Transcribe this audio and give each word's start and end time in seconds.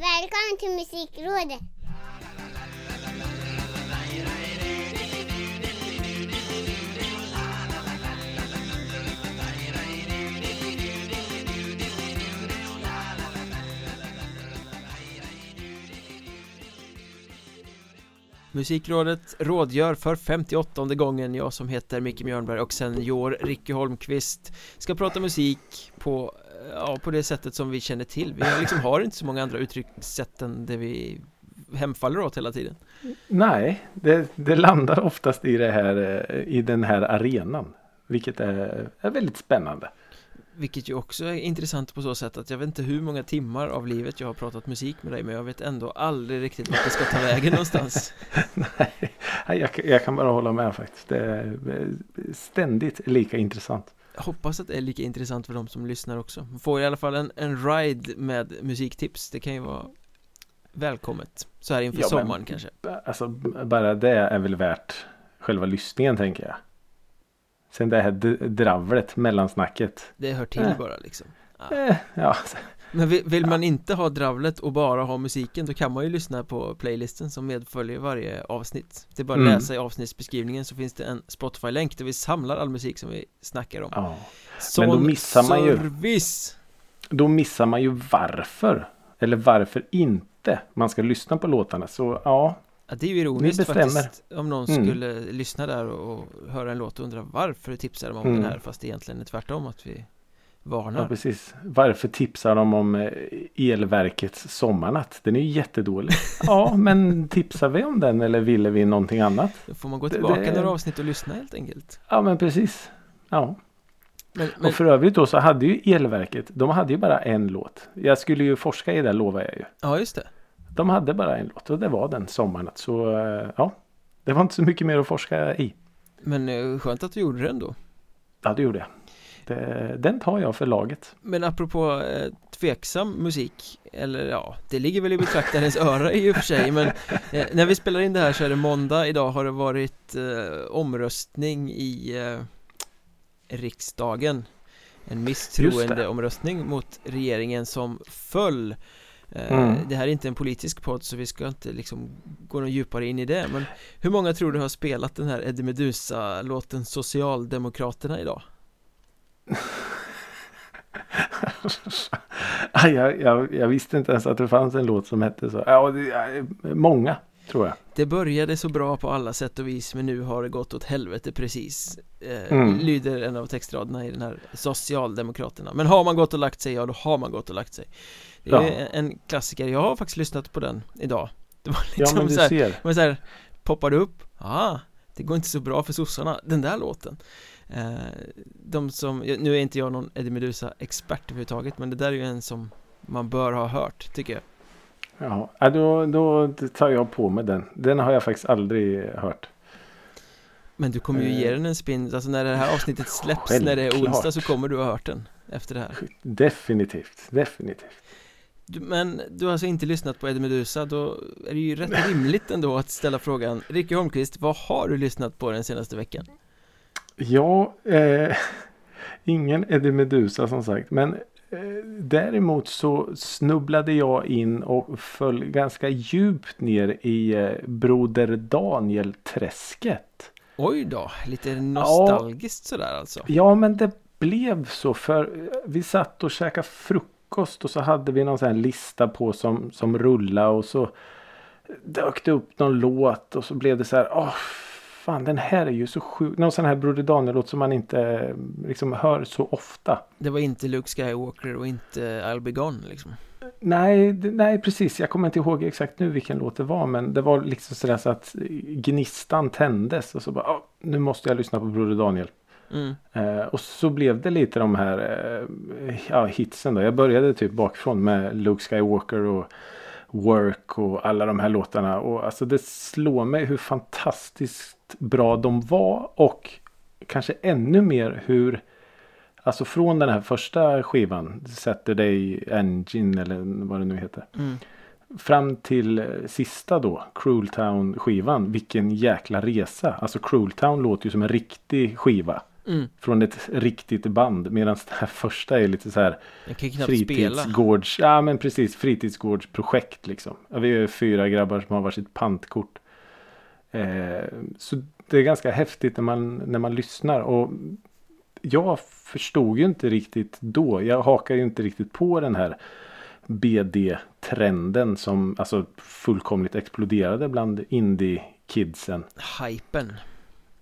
Välkommen 0.00 0.56
till 0.58 0.70
Musikrådet! 0.70 1.60
Musikrådet 18.52 19.36
rådgör 19.38 19.94
för 19.94 20.16
58 20.16 20.84
gången 20.84 21.34
Jag 21.34 21.52
som 21.52 21.68
heter 21.68 22.00
Micke 22.00 22.22
Mjörnberg 22.22 22.60
och 22.60 22.72
senior 22.72 23.38
Ricky 23.40 23.72
Holmqvist 23.72 24.52
Ska 24.78 24.94
prata 24.94 25.20
musik 25.20 25.92
på, 25.98 26.34
ja, 26.74 26.96
på 27.02 27.10
det 27.10 27.22
sättet 27.22 27.54
som 27.54 27.70
vi 27.70 27.80
känner 27.80 28.04
till. 28.04 28.34
Vi 28.34 28.44
liksom 28.60 28.80
har 28.80 29.00
inte 29.00 29.16
så 29.16 29.26
många 29.26 29.42
andra 29.42 29.58
uttryckssätt 29.58 30.42
än 30.42 30.66
det 30.66 30.76
vi 30.76 31.20
hemfaller 31.74 32.20
åt 32.20 32.36
hela 32.36 32.52
tiden. 32.52 32.76
Nej, 33.28 33.86
det, 33.94 34.28
det 34.34 34.56
landar 34.56 35.00
oftast 35.00 35.44
i 35.44 35.56
det 35.56 35.70
här 35.70 36.26
eh, 36.28 36.36
i 36.56 36.62
den 36.62 36.84
här 36.84 37.02
arenan 37.02 37.74
Vilket 38.06 38.40
är, 38.40 38.90
är 39.00 39.10
väldigt 39.10 39.36
spännande. 39.36 39.90
Vilket 40.56 40.88
ju 40.88 40.94
också 40.94 41.24
är 41.24 41.34
intressant 41.34 41.94
på 41.94 42.02
så 42.02 42.14
sätt 42.14 42.36
att 42.36 42.50
jag 42.50 42.58
vet 42.58 42.66
inte 42.66 42.82
hur 42.82 43.00
många 43.00 43.22
timmar 43.22 43.68
av 43.68 43.86
livet 43.86 44.20
jag 44.20 44.26
har 44.26 44.34
pratat 44.34 44.66
musik 44.66 44.96
med 45.00 45.12
dig 45.12 45.22
Men 45.22 45.34
jag 45.34 45.42
vet 45.42 45.60
ändå 45.60 45.90
aldrig 45.90 46.42
riktigt 46.42 46.68
vart 46.68 46.84
det 46.84 46.90
ska 46.90 47.04
ta 47.04 47.18
vägen 47.18 47.50
någonstans. 47.50 48.14
Nej, 48.54 49.12
jag, 49.46 49.70
jag 49.84 50.04
kan 50.04 50.16
bara 50.16 50.30
hålla 50.30 50.52
med 50.52 50.74
faktiskt. 50.74 51.08
Det 51.08 51.18
är 51.18 51.58
ständigt 52.32 53.06
lika 53.06 53.36
intressant 53.36 53.94
jag 54.14 54.22
hoppas 54.22 54.60
att 54.60 54.66
det 54.66 54.76
är 54.76 54.80
lika 54.80 55.02
intressant 55.02 55.46
för 55.46 55.54
de 55.54 55.68
som 55.68 55.86
lyssnar 55.86 56.16
också 56.16 56.46
Man 56.50 56.58
får 56.58 56.80
i 56.80 56.84
alla 56.84 56.96
fall 56.96 57.14
en, 57.14 57.32
en 57.36 57.64
ride 57.64 58.16
med 58.16 58.54
musiktips 58.62 59.30
Det 59.30 59.40
kan 59.40 59.54
ju 59.54 59.60
vara 59.60 59.86
välkommet 60.72 61.46
Så 61.60 61.74
här 61.74 61.82
inför 61.82 62.00
ja, 62.00 62.08
sommaren 62.08 62.44
kanske 62.44 62.68
Alltså 63.04 63.28
bara 63.64 63.94
det 63.94 64.10
är 64.10 64.38
väl 64.38 64.56
värt 64.56 65.06
själva 65.38 65.66
lyssningen 65.66 66.16
tänker 66.16 66.46
jag 66.46 66.56
Sen 67.70 67.88
det 67.88 68.02
här 68.02 68.10
dravlet, 68.48 69.16
mellansnacket 69.16 70.12
Det 70.16 70.32
hör 70.32 70.46
till 70.46 70.62
äh. 70.62 70.78
bara 70.78 70.96
liksom 70.96 71.26
ja. 71.58 71.76
Äh, 71.76 71.96
ja. 72.14 72.36
Men 72.92 73.08
vill, 73.08 73.22
vill 73.24 73.46
man 73.46 73.64
inte 73.64 73.94
ha 73.94 74.08
dravlet 74.08 74.58
och 74.58 74.72
bara 74.72 75.02
ha 75.02 75.16
musiken 75.16 75.66
Då 75.66 75.74
kan 75.74 75.92
man 75.92 76.04
ju 76.04 76.10
lyssna 76.10 76.44
på 76.44 76.74
playlisten 76.74 77.30
som 77.30 77.46
medföljer 77.46 77.98
varje 77.98 78.44
avsnitt 78.44 79.06
Det 79.16 79.22
är 79.22 79.24
bara 79.24 79.34
att 79.34 79.40
mm. 79.40 79.54
läsa 79.54 79.74
i 79.74 79.78
avsnittsbeskrivningen 79.78 80.64
så 80.64 80.76
finns 80.76 80.92
det 80.92 81.04
en 81.04 81.22
Spotify-länk 81.28 81.98
där 81.98 82.04
vi 82.04 82.12
samlar 82.12 82.56
all 82.56 82.68
musik 82.68 82.98
som 82.98 83.10
vi 83.10 83.24
snackar 83.40 83.82
om 83.82 83.90
ja. 83.94 84.16
Sån 84.58 84.86
Men 84.88 84.98
då 84.98 85.04
missar 85.04 85.42
man 85.42 85.64
ju 85.64 85.76
service! 85.76 86.56
Då 87.08 87.28
missar 87.28 87.66
man 87.66 87.82
ju 87.82 87.88
varför 87.88 88.88
Eller 89.18 89.36
varför 89.36 89.86
inte 89.90 90.60
man 90.74 90.88
ska 90.88 91.02
lyssna 91.02 91.36
på 91.36 91.46
låtarna 91.46 91.86
så 91.86 92.20
ja 92.24 92.56
Ja, 92.90 92.96
det 93.00 93.06
är 93.06 93.10
ju 93.10 93.20
ironiskt 93.20 93.66
faktiskt 93.66 94.22
Om 94.34 94.48
någon 94.48 94.64
mm. 94.64 94.84
skulle 94.84 95.20
lyssna 95.20 95.66
där 95.66 95.86
och, 95.86 96.24
höra 96.48 96.72
en 96.72 96.78
låt 96.78 96.98
och 96.98 97.04
undra 97.04 97.22
varför 97.22 97.76
tipsar 97.76 98.08
de 98.08 98.16
om 98.16 98.26
mm. 98.26 98.42
den 98.42 98.50
här 98.50 98.58
Fast 98.58 98.84
egentligen 98.84 99.20
är 99.20 99.24
tvärtom 99.24 99.66
att 99.66 99.86
vi 99.86 100.04
varnar 100.62 101.00
Ja 101.00 101.08
precis 101.08 101.54
Varför 101.64 102.08
tipsar 102.08 102.54
de 102.54 102.74
om 102.74 102.94
eh, 102.94 103.10
elverkets 103.56 104.48
sommarnatt? 104.48 105.20
Den 105.22 105.36
är 105.36 105.40
ju 105.40 105.46
jättedålig 105.46 106.14
Ja 106.46 106.74
men 106.76 107.28
tipsar 107.28 107.68
vi 107.68 107.84
om 107.84 108.00
den 108.00 108.20
eller 108.20 108.40
ville 108.40 108.70
vi 108.70 108.84
någonting 108.84 109.20
annat? 109.20 109.50
Då 109.66 109.74
får 109.74 109.88
man 109.88 110.00
gå 110.00 110.08
tillbaka 110.08 110.40
det, 110.40 110.46
det... 110.46 110.52
några 110.52 110.70
avsnitt 110.70 110.98
och 110.98 111.04
lyssna 111.04 111.34
helt 111.34 111.54
enkelt 111.54 112.00
Ja 112.08 112.22
men 112.22 112.38
precis 112.38 112.90
Ja 113.28 113.56
men, 114.32 114.48
men... 114.58 114.66
Och 114.66 114.74
för 114.74 114.84
övrigt 114.84 115.14
då 115.14 115.26
så 115.26 115.38
hade 115.38 115.66
ju 115.66 115.94
elverket 115.94 116.46
De 116.48 116.70
hade 116.70 116.92
ju 116.92 116.98
bara 116.98 117.18
en 117.18 117.46
låt 117.46 117.88
Jag 117.94 118.18
skulle 118.18 118.44
ju 118.44 118.56
forska 118.56 118.92
i 118.92 119.02
det 119.02 119.12
lovar 119.12 119.40
jag 119.40 119.54
ju 119.56 119.64
Ja 119.80 119.98
just 119.98 120.14
det 120.14 120.26
de 120.74 120.88
hade 120.88 121.14
bara 121.14 121.36
en 121.36 121.50
låt 121.54 121.70
och 121.70 121.78
det 121.78 121.88
var 121.88 122.08
den 122.08 122.28
sommaren. 122.28 122.70
Så 122.74 123.18
eh, 123.18 123.50
ja, 123.56 123.72
det 124.24 124.32
var 124.32 124.42
inte 124.42 124.54
så 124.54 124.62
mycket 124.62 124.86
mer 124.86 124.98
att 124.98 125.06
forska 125.06 125.56
i. 125.56 125.74
Men 126.20 126.48
eh, 126.48 126.78
skönt 126.78 127.02
att 127.02 127.12
du 127.12 127.20
gjorde 127.20 127.42
det 127.42 127.48
ändå. 127.48 127.74
Ja, 128.42 128.54
det 128.54 128.62
gjorde 128.62 128.78
jag. 128.78 128.86
Det, 129.50 129.96
den 129.98 130.20
tar 130.20 130.38
jag 130.38 130.56
för 130.56 130.66
laget. 130.66 131.14
Men 131.20 131.44
apropå 131.44 132.02
eh, 132.02 132.32
tveksam 132.60 133.12
musik, 133.12 133.80
eller 133.92 134.28
ja, 134.28 134.56
det 134.70 134.78
ligger 134.78 135.00
väl 135.00 135.12
i 135.12 135.18
betraktarens 135.18 135.76
öra 135.80 136.12
i 136.12 136.30
och 136.30 136.36
för 136.36 136.42
sig, 136.42 136.70
men 136.70 136.86
eh, 137.32 137.46
när 137.52 137.66
vi 137.66 137.74
spelar 137.74 138.00
in 138.00 138.12
det 138.12 138.20
här 138.20 138.32
så 138.32 138.44
är 138.44 138.48
det 138.48 138.56
måndag, 138.56 139.08
idag 139.08 139.30
har 139.30 139.44
det 139.44 139.50
varit 139.50 140.14
eh, 140.14 140.70
omröstning 140.70 141.70
i 141.70 142.16
eh, 142.16 142.44
riksdagen. 143.56 144.44
En 145.04 145.24
misstroendeomröstning 145.24 146.66
mot 146.66 147.00
regeringen 147.04 147.66
som 147.66 148.00
föll 148.08 148.74
Eh, 149.32 149.52
mm. 149.52 149.88
Det 149.88 149.96
här 149.96 150.08
är 150.08 150.12
inte 150.12 150.28
en 150.28 150.34
politisk 150.34 150.82
podd 150.82 151.02
så 151.02 151.16
vi 151.16 151.26
ska 151.26 151.48
inte 151.48 151.72
liksom 151.72 152.10
gå 152.48 152.60
något 152.60 152.70
djupare 152.70 153.06
in 153.06 153.18
i 153.18 153.24
det 153.24 153.48
Men 153.52 153.64
hur 154.00 154.10
många 154.10 154.32
tror 154.32 154.52
du 154.52 154.58
har 154.58 154.68
spelat 154.68 155.14
den 155.14 155.28
här 155.28 155.48
Eddie 155.48 155.62
Meduza-låten 155.62 156.84
Socialdemokraterna 156.84 158.20
idag? 158.20 158.42
Jag, 162.72 163.20
jag, 163.20 163.54
jag, 163.54 163.68
visste 163.68 163.96
inte 163.96 164.12
ens 164.12 164.26
att 164.26 164.38
det 164.38 164.48
fanns 164.48 164.74
en 164.74 164.86
låt 164.86 165.06
som 165.06 165.22
hette 165.22 165.50
så. 165.50 165.62
Ja, 165.66 165.90
det, 165.90 166.46
många 166.62 167.16
tror 167.50 167.66
jag. 167.66 167.76
Det 167.94 168.06
började 168.06 168.56
så 168.56 168.68
bra 168.68 168.96
på 168.96 169.10
alla 169.10 169.32
sätt 169.32 169.58
och 169.58 169.68
vis 169.68 169.94
men 169.94 170.06
nu 170.06 170.20
har 170.20 170.42
det 170.42 170.48
gått 170.48 170.74
åt 170.74 170.84
helvete 170.84 171.32
precis. 171.32 171.98
Eh, 172.20 172.52
mm. 172.52 172.78
Lyder 172.78 173.22
en 173.22 173.36
av 173.36 173.46
textraderna 173.46 174.06
i 174.06 174.10
den 174.10 174.22
här 174.22 174.38
Socialdemokraterna. 174.54 175.72
Men 175.74 175.86
har 175.86 176.04
man 176.04 176.16
gått 176.16 176.32
och 176.34 176.40
lagt 176.40 176.60
sig, 176.60 176.72
ja 176.72 176.86
då 176.86 176.92
har 176.92 177.18
man 177.18 177.30
gått 177.30 177.48
och 177.48 177.54
lagt 177.54 177.74
sig. 177.74 177.88
Det 178.42 178.50
är 178.50 178.62
ja. 178.62 178.86
en 178.92 179.18
klassiker, 179.26 179.68
jag 179.68 179.82
har 179.82 179.96
faktiskt 179.96 180.16
lyssnat 180.16 180.52
på 180.52 180.60
den 180.60 180.82
idag. 180.94 181.28
Det 181.62 181.70
var 181.70 181.84
liksom 181.96 182.16
ja, 182.16 182.22
men 182.22 182.26
du 182.26 182.34
så 182.34 182.40
här, 182.40 182.48
ser. 182.48 182.76
Men 182.82 182.94
så 182.94 183.00
här, 183.00 183.16
poppade 183.62 183.96
upp, 183.96 184.22
ah, 184.38 184.78
det 185.16 185.22
går 185.22 185.36
inte 185.36 185.48
så 185.48 185.60
bra 185.60 185.82
för 185.82 185.92
sossarna, 185.92 186.40
den 186.44 186.60
där 186.60 186.76
låten 186.76 187.16
De 188.64 188.90
som, 188.90 189.18
nu 189.18 189.54
är 189.54 189.58
inte 189.58 189.78
jag 189.78 189.92
någon 189.92 190.10
Eddie 190.14 190.30
Meduza 190.30 190.74
expert 190.78 191.22
överhuvudtaget 191.30 191.78
men 191.78 191.90
det 191.90 191.96
där 191.96 192.06
är 192.06 192.12
ju 192.12 192.24
en 192.24 192.42
som 192.42 192.70
man 193.00 193.28
bör 193.28 193.52
ha 193.52 193.66
hört, 193.66 194.14
tycker 194.14 194.32
jag. 194.32 194.42
Ja, 195.58 195.70
då, 195.70 196.06
då 196.06 196.54
tar 196.74 196.88
jag 196.88 197.10
på 197.10 197.28
mig 197.28 197.44
den. 197.44 197.64
Den 197.74 197.98
har 197.98 198.12
jag 198.12 198.22
faktiskt 198.22 198.46
aldrig 198.46 199.04
hört. 199.04 199.48
Men 200.76 200.90
du 200.90 201.00
kommer 201.00 201.22
ju 201.22 201.30
ge 201.30 201.46
eh. 201.46 201.52
den 201.52 201.66
en 201.66 201.74
spin, 201.74 202.14
alltså 202.14 202.30
när 202.30 202.44
det 202.44 202.56
här 202.56 202.74
avsnittet 202.74 203.08
släpps 203.08 203.48
Självklart. 203.48 203.76
när 203.76 203.76
det 203.76 203.82
är 203.82 204.04
onsdag 204.04 204.32
så 204.32 204.40
kommer 204.40 204.68
du 204.68 204.76
ha 204.76 204.84
hört 204.84 205.06
den 205.06 205.28
efter 205.48 205.74
det 205.74 205.80
här. 205.80 205.94
Definitivt, 206.22 207.20
definitivt. 207.30 208.02
Men 208.66 209.20
du 209.30 209.44
har 209.44 209.52
alltså 209.52 209.66
inte 209.66 209.86
lyssnat 209.86 210.20
på 210.20 210.28
Eddie 210.28 210.40
Meduza, 210.40 210.84
då 210.84 211.18
är 211.46 211.54
det 211.54 211.60
ju 211.60 211.76
rätt 211.76 212.08
rimligt 212.08 212.50
ändå 212.50 212.76
att 212.76 212.90
ställa 212.90 213.18
frågan. 213.18 213.62
Ricky 213.68 213.94
Holmqvist, 213.94 214.40
vad 214.40 214.56
har 214.56 214.88
du 214.88 214.96
lyssnat 214.96 215.38
på 215.38 215.50
den 215.50 215.64
senaste 215.64 215.96
veckan? 215.96 216.26
Ja, 217.20 217.74
eh, 217.84 218.36
ingen 219.24 219.72
Eddie 219.72 219.92
Meduza 219.92 220.48
som 220.48 220.64
sagt, 220.64 220.90
men 220.90 221.14
eh, 221.50 221.60
däremot 222.00 222.68
så 222.68 223.08
snubblade 223.16 223.92
jag 223.92 224.26
in 224.26 224.62
och 224.62 225.00
föll 225.00 225.44
ganska 225.44 225.88
djupt 225.88 226.60
ner 226.60 226.98
i 227.00 227.34
eh, 227.34 227.50
Broder 227.66 228.36
Daniel-träsket. 228.36 230.32
Oj 230.56 230.84
då, 230.84 231.10
lite 231.26 231.54
nostalgiskt 231.54 232.66
ja, 232.72 232.76
sådär 232.76 232.98
alltså. 232.98 233.20
Ja, 233.26 233.54
men 233.54 233.76
det 233.76 233.90
blev 234.18 234.64
så 234.64 234.94
för 234.94 235.50
vi 235.64 235.82
satt 235.82 236.24
och 236.24 236.30
käkade 236.30 236.66
frukost 236.66 237.64
och 237.64 237.70
så 237.70 237.80
hade 237.80 238.12
vi 238.12 238.24
någon 238.24 238.38
sån 238.38 238.48
här 238.48 238.54
lista 238.54 239.08
på 239.08 239.32
som, 239.32 239.70
som 239.72 239.98
rulla 239.98 240.48
och 240.48 240.64
så 240.64 240.90
dök 241.84 242.24
det 242.24 242.30
upp 242.32 242.58
någon 242.58 242.80
låt 242.80 243.36
och 243.36 243.44
så 243.44 243.54
blev 243.54 243.78
det 243.78 243.84
så 243.84 243.96
här. 243.96 244.08
Åh, 244.12 244.34
fan 245.00 245.24
den 245.24 245.38
här 245.38 245.66
är 245.66 245.70
ju 245.70 245.86
så 245.86 246.00
sjuk. 246.00 246.38
Någon 246.38 246.52
sån 246.52 246.64
här 246.64 246.76
Broder 246.76 247.02
Daniel-låt 247.02 247.48
som 247.48 247.58
man 247.58 247.72
inte 247.72 248.30
liksom 248.66 248.92
hör 248.92 249.24
så 249.24 249.48
ofta. 249.50 249.98
Det 250.18 250.30
var 250.30 250.38
inte 250.38 250.68
Luke 250.68 250.88
Skywalker 250.88 251.56
och 251.56 251.66
inte 251.66 252.00
I'll 252.00 252.40
Be 252.40 252.52
Gone 252.52 252.78
liksom. 252.88 253.12
Nej, 253.60 254.12
nej 254.12 254.60
precis. 254.60 255.00
Jag 255.00 255.10
kommer 255.10 255.28
inte 255.28 255.38
ihåg 255.38 255.62
exakt 255.62 255.98
nu 255.98 256.08
vilken 256.08 256.38
låt 256.38 256.56
det 256.56 256.62
var. 256.62 256.86
Men 256.86 257.14
det 257.14 257.20
var 257.20 257.40
liksom 257.40 257.76
sådär 257.76 257.96
så 257.96 258.10
att 258.10 258.34
gnistan 258.62 259.50
tändes. 259.50 260.14
Och 260.14 260.22
så 260.22 260.32
bara, 260.32 260.56
nu 260.80 260.98
måste 260.98 261.28
jag 261.28 261.36
lyssna 261.36 261.60
på 261.60 261.66
Broder 261.66 261.96
Daniel. 261.96 262.30
Mm. 262.72 262.94
Eh, 263.12 263.46
och 263.46 263.60
så 263.60 263.90
blev 263.90 264.20
det 264.20 264.30
lite 264.30 264.58
de 264.58 264.74
här 264.74 264.98
eh, 264.98 266.00
ja, 266.08 266.26
hitsen 266.26 266.74
då. 266.74 266.82
Jag 266.82 266.94
började 266.94 267.34
typ 267.34 267.52
bakifrån 267.52 268.04
med 268.04 268.36
Luke 268.36 268.64
Skywalker 268.64 269.20
och 269.20 269.52
Work 270.10 270.78
och 270.78 271.06
alla 271.06 271.26
de 271.26 271.40
här 271.40 271.48
låtarna. 271.48 272.00
Och 272.00 272.24
alltså 272.24 272.44
det 272.44 272.62
slår 272.62 273.24
mig 273.24 273.44
hur 273.44 273.56
fantastiskt 273.56 274.76
bra 274.98 275.36
de 275.36 275.60
var. 275.60 276.10
Och 276.14 276.50
kanske 277.06 277.34
ännu 277.42 277.82
mer 277.82 278.22
hur 278.26 278.60
Alltså 279.42 279.64
från 279.64 279.98
den 279.98 280.08
här 280.08 280.20
första 280.20 280.82
skivan 280.82 281.44
Saturday 281.46 282.44
Engine 282.50 283.22
eller 283.22 283.64
vad 283.64 283.80
det 283.80 283.84
nu 283.84 283.96
heter. 283.96 284.24
Mm. 284.38 284.56
Fram 285.18 285.56
till 285.56 286.04
sista 286.26 286.78
då 286.78 287.04
Cruel 287.14 287.48
Town 287.48 287.98
skivan. 287.98 288.52
Vilken 288.52 288.90
jäkla 288.90 289.40
resa. 289.40 289.92
Alltså 289.92 290.18
Cruel 290.18 290.50
Town 290.50 290.82
låter 290.82 291.06
ju 291.06 291.10
som 291.10 291.22
en 291.22 291.28
riktig 291.28 291.98
skiva. 291.98 292.42
Mm. 292.66 292.86
Från 293.00 293.22
ett 293.22 293.48
riktigt 293.52 294.06
band. 294.06 294.52
Medan 294.52 294.74
det 294.74 294.94
här 294.94 295.06
första 295.06 295.60
är 295.60 295.68
lite 295.68 295.90
så 295.90 296.00
här 296.00 296.18
spela. 296.54 296.86
fritidsgårds, 296.86 297.98
ja 297.98 298.20
men 298.20 298.38
precis 298.38 298.76
fritidsgårdsprojekt 298.76 300.06
liksom. 300.06 300.36
Vi 300.48 300.76
är 300.76 300.86
fyra 300.86 301.28
grabbar 301.28 301.60
som 301.60 301.74
har 301.74 301.82
varsitt 301.82 302.14
pantkort. 302.14 302.78
Eh, 303.70 304.24
så 304.58 304.76
det 305.06 305.18
är 305.18 305.22
ganska 305.22 305.50
häftigt 305.50 305.96
när 305.96 306.04
man, 306.04 306.36
när 306.36 306.58
man 306.58 306.74
lyssnar 306.74 307.20
och 307.20 307.52
jag 308.42 308.80
förstod 308.80 309.58
ju 309.58 309.64
inte 309.64 309.88
riktigt 309.88 310.36
då. 310.40 310.82
Jag 310.82 311.02
hakar 311.02 311.34
ju 311.34 311.42
inte 311.42 311.62
riktigt 311.62 311.92
på 311.92 312.20
den 312.20 312.36
här 312.36 312.56
BD-trenden 313.26 314.96
som 314.96 315.34
alltså 315.38 315.66
fullkomligt 315.76 316.54
exploderade 316.54 317.28
bland 317.28 317.64
indie-kidsen. 317.68 319.04
Hypen. 319.40 319.92